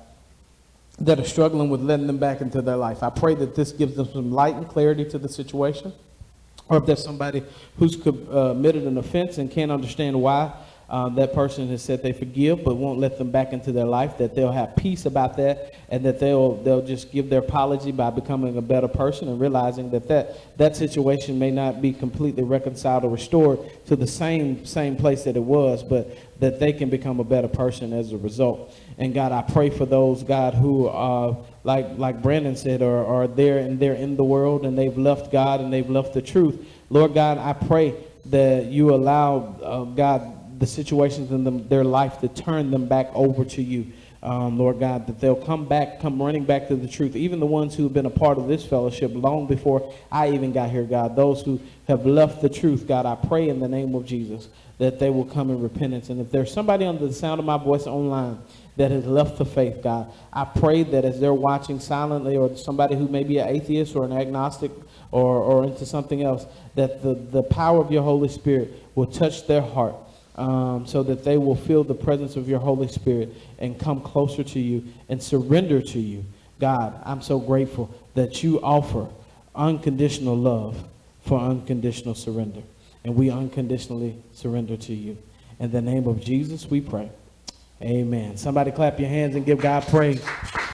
that 1.00 1.20
are 1.20 1.26
struggling 1.26 1.70
with 1.70 1.82
letting 1.82 2.08
them 2.08 2.18
back 2.18 2.42
into 2.42 2.62
their 2.62 2.78
life. 2.78 3.04
I 3.04 3.12
pray 3.12 3.36
that 3.36 3.56
this 3.56 3.72
gives 3.72 3.96
them 3.96 4.08
some 4.12 4.32
light 4.32 4.56
and 4.56 4.68
clarity 4.68 5.06
to 5.06 5.20
the 5.20 5.30
situation. 5.30 5.94
Or 6.68 6.78
if 6.78 6.88
there's 6.88 7.04
somebody 7.04 7.44
who's 7.78 7.96
committed 7.96 8.88
an 8.88 8.98
offense 8.98 9.38
and 9.38 9.52
can't 9.52 9.72
understand 9.72 10.20
why 10.20 10.52
uh, 10.90 11.10
that 11.10 11.34
person 11.34 11.68
has 11.70 11.82
said 11.82 12.04
they 12.04 12.14
forgive 12.14 12.64
but 12.64 12.76
won't 12.76 13.00
let 13.00 13.18
them 13.18 13.32
back 13.32 13.54
into 13.54 13.72
their 13.72 13.86
life, 13.86 14.18
that 14.18 14.36
they'll 14.36 14.52
have 14.52 14.76
peace 14.76 15.06
about 15.06 15.38
that 15.38 15.74
and 15.90 16.04
that 16.06 16.20
they'll, 16.20 16.56
they'll 16.64 16.86
just 16.86 17.12
give 17.12 17.30
their 17.30 17.40
apology 17.40 17.92
by 17.92 18.10
becoming 18.10 18.58
a 18.58 18.62
better 18.62 18.88
person 18.88 19.28
and 19.28 19.40
realizing 19.40 19.90
that 19.92 20.08
that, 20.08 20.58
that 20.58 20.76
situation 20.76 21.40
may 21.40 21.52
not 21.52 21.82
be 21.82 21.92
completely 21.92 22.44
reconciled 22.44 23.04
or 23.04 23.10
restored 23.10 23.60
to 23.86 23.96
the 23.96 24.08
same, 24.08 24.66
same 24.66 24.96
place 24.96 25.24
that 25.24 25.36
it 25.36 25.44
was, 25.44 25.84
but 25.84 26.18
that 26.40 26.60
they 26.60 26.74
can 26.74 26.90
become 26.90 27.20
a 27.20 27.24
better 27.24 27.48
person 27.48 27.94
as 27.94 28.12
a 28.12 28.18
result. 28.18 28.76
And 28.98 29.14
God, 29.14 29.32
I 29.32 29.42
pray 29.42 29.70
for 29.70 29.86
those, 29.86 30.24
God, 30.24 30.54
who 30.54 30.88
uh, 30.88 31.36
like 31.64 31.98
like 31.98 32.22
Brandon 32.22 32.56
said, 32.56 32.82
are, 32.82 33.06
are 33.06 33.28
there 33.28 33.58
and 33.58 33.80
they're 33.80 33.94
in 33.94 34.16
the 34.16 34.24
world 34.24 34.66
and 34.66 34.78
they've 34.78 34.98
left 34.98 35.32
God 35.32 35.60
and 35.60 35.74
they've 35.74 35.90
left 35.90 36.14
the 36.14 36.22
truth. 36.22 36.66
Lord 36.90 37.14
God, 37.14 37.38
I 37.38 37.54
pray 37.54 37.96
that 38.28 38.66
you 38.66 38.94
allow, 38.94 39.56
uh, 39.62 39.84
God, 39.84 40.35
the 40.58 40.68
situations 40.68 41.32
in 41.32 41.44
them, 41.44 41.68
their 41.68 41.84
life 41.84 42.20
to 42.22 42.28
turn 42.28 42.72
them 42.72 42.88
back 42.88 43.10
over 43.14 43.46
to 43.46 43.62
you. 43.62 43.92
Um, 44.24 44.58
Lord 44.58 44.80
God, 44.80 45.06
that 45.06 45.20
they'll 45.20 45.36
come 45.36 45.68
back, 45.68 46.00
come 46.00 46.20
running 46.20 46.46
back 46.46 46.68
to 46.70 46.76
the 46.76 46.88
truth. 46.88 47.16
Even 47.16 47.40
the 47.40 47.46
ones 47.46 47.76
who 47.76 47.84
have 47.84 47.94
been 47.94 48.08
a 48.08 48.10
part 48.12 48.40
of 48.40 48.48
this 48.48 48.66
fellowship 48.66 49.12
long 49.14 49.46
before 49.46 49.94
I 50.12 50.30
even 50.32 50.52
got 50.52 50.72
here, 50.72 50.84
God, 50.84 51.16
those 51.16 51.44
who 51.44 51.60
have 51.88 52.08
left 52.08 52.42
the 52.42 52.50
truth, 52.50 52.88
God, 52.88 53.06
I 53.06 53.14
pray 53.14 53.50
in 53.50 53.60
the 53.60 53.68
name 53.68 53.94
of 53.94 54.04
Jesus 54.06 54.50
that 54.78 55.00
they 55.00 55.10
will 55.10 55.26
come 55.26 55.50
in 55.52 55.62
repentance. 55.62 56.10
And 56.10 56.20
if 56.20 56.32
there's 56.32 56.52
somebody 56.52 56.86
under 56.86 57.06
the 57.06 57.14
sound 57.14 57.40
of 57.40 57.46
my 57.46 57.58
voice 57.58 57.86
online 57.86 58.40
that 58.78 58.92
has 58.92 59.06
left 59.06 59.38
the 59.38 59.46
faith, 59.46 59.82
God, 59.82 60.12
I 60.34 60.44
pray 60.44 60.84
that 60.84 61.06
as 61.06 61.20
they're 61.20 61.34
watching 61.34 61.80
silently, 61.80 62.36
or 62.36 62.56
somebody 62.58 62.96
who 62.96 63.08
may 63.08 63.24
be 63.24 63.38
an 63.38 63.48
atheist 63.48 63.96
or 63.96 64.06
an 64.06 64.12
agnostic 64.12 64.72
or, 65.12 65.38
or 65.38 65.64
into 65.64 65.86
something 65.86 66.24
else, 66.24 66.46
that 66.76 67.02
the, 67.02 67.14
the 67.14 67.44
power 67.44 67.80
of 67.80 67.92
your 67.92 68.04
Holy 68.04 68.28
Spirit 68.28 68.74
will 68.96 69.06
touch 69.06 69.48
their 69.48 69.62
heart 69.62 69.96
um, 70.36 70.86
so 70.86 71.04
that 71.04 71.24
they 71.24 71.38
will 71.38 71.56
feel 71.56 71.84
the 71.84 71.94
presence 71.94 72.36
of 72.36 72.50
your 72.50 72.60
Holy 72.60 72.88
Spirit 72.88 73.34
and 73.60 73.80
come 73.80 74.02
closer 74.02 74.44
to 74.44 74.60
you 74.60 74.84
and 75.10 75.22
surrender 75.22 75.82
to 75.82 76.00
you. 76.00 76.26
God, 76.60 77.00
I'm 77.04 77.22
so 77.22 77.40
grateful 77.40 77.94
that 78.14 78.44
you 78.44 78.62
offer 78.62 79.08
unconditional 79.56 80.38
love 80.38 80.82
for 81.24 81.40
unconditional 81.40 82.16
surrender. 82.16 82.62
And 83.04 83.16
we 83.16 83.30
unconditionally 83.30 84.16
surrender 84.34 84.78
to 84.78 84.94
you. 84.94 85.18
In 85.60 85.72
the 85.72 85.82
name 85.82 86.08
of 86.08 86.22
Jesus, 86.22 86.66
we 86.66 86.82
pray. 86.82 87.10
Amen. 87.82 88.38
Somebody 88.38 88.72
clap 88.72 89.00
your 89.00 89.10
hands 89.10 89.36
and 89.36 89.46
give 89.46 89.60
God 89.60 89.84
praise. 89.88 90.24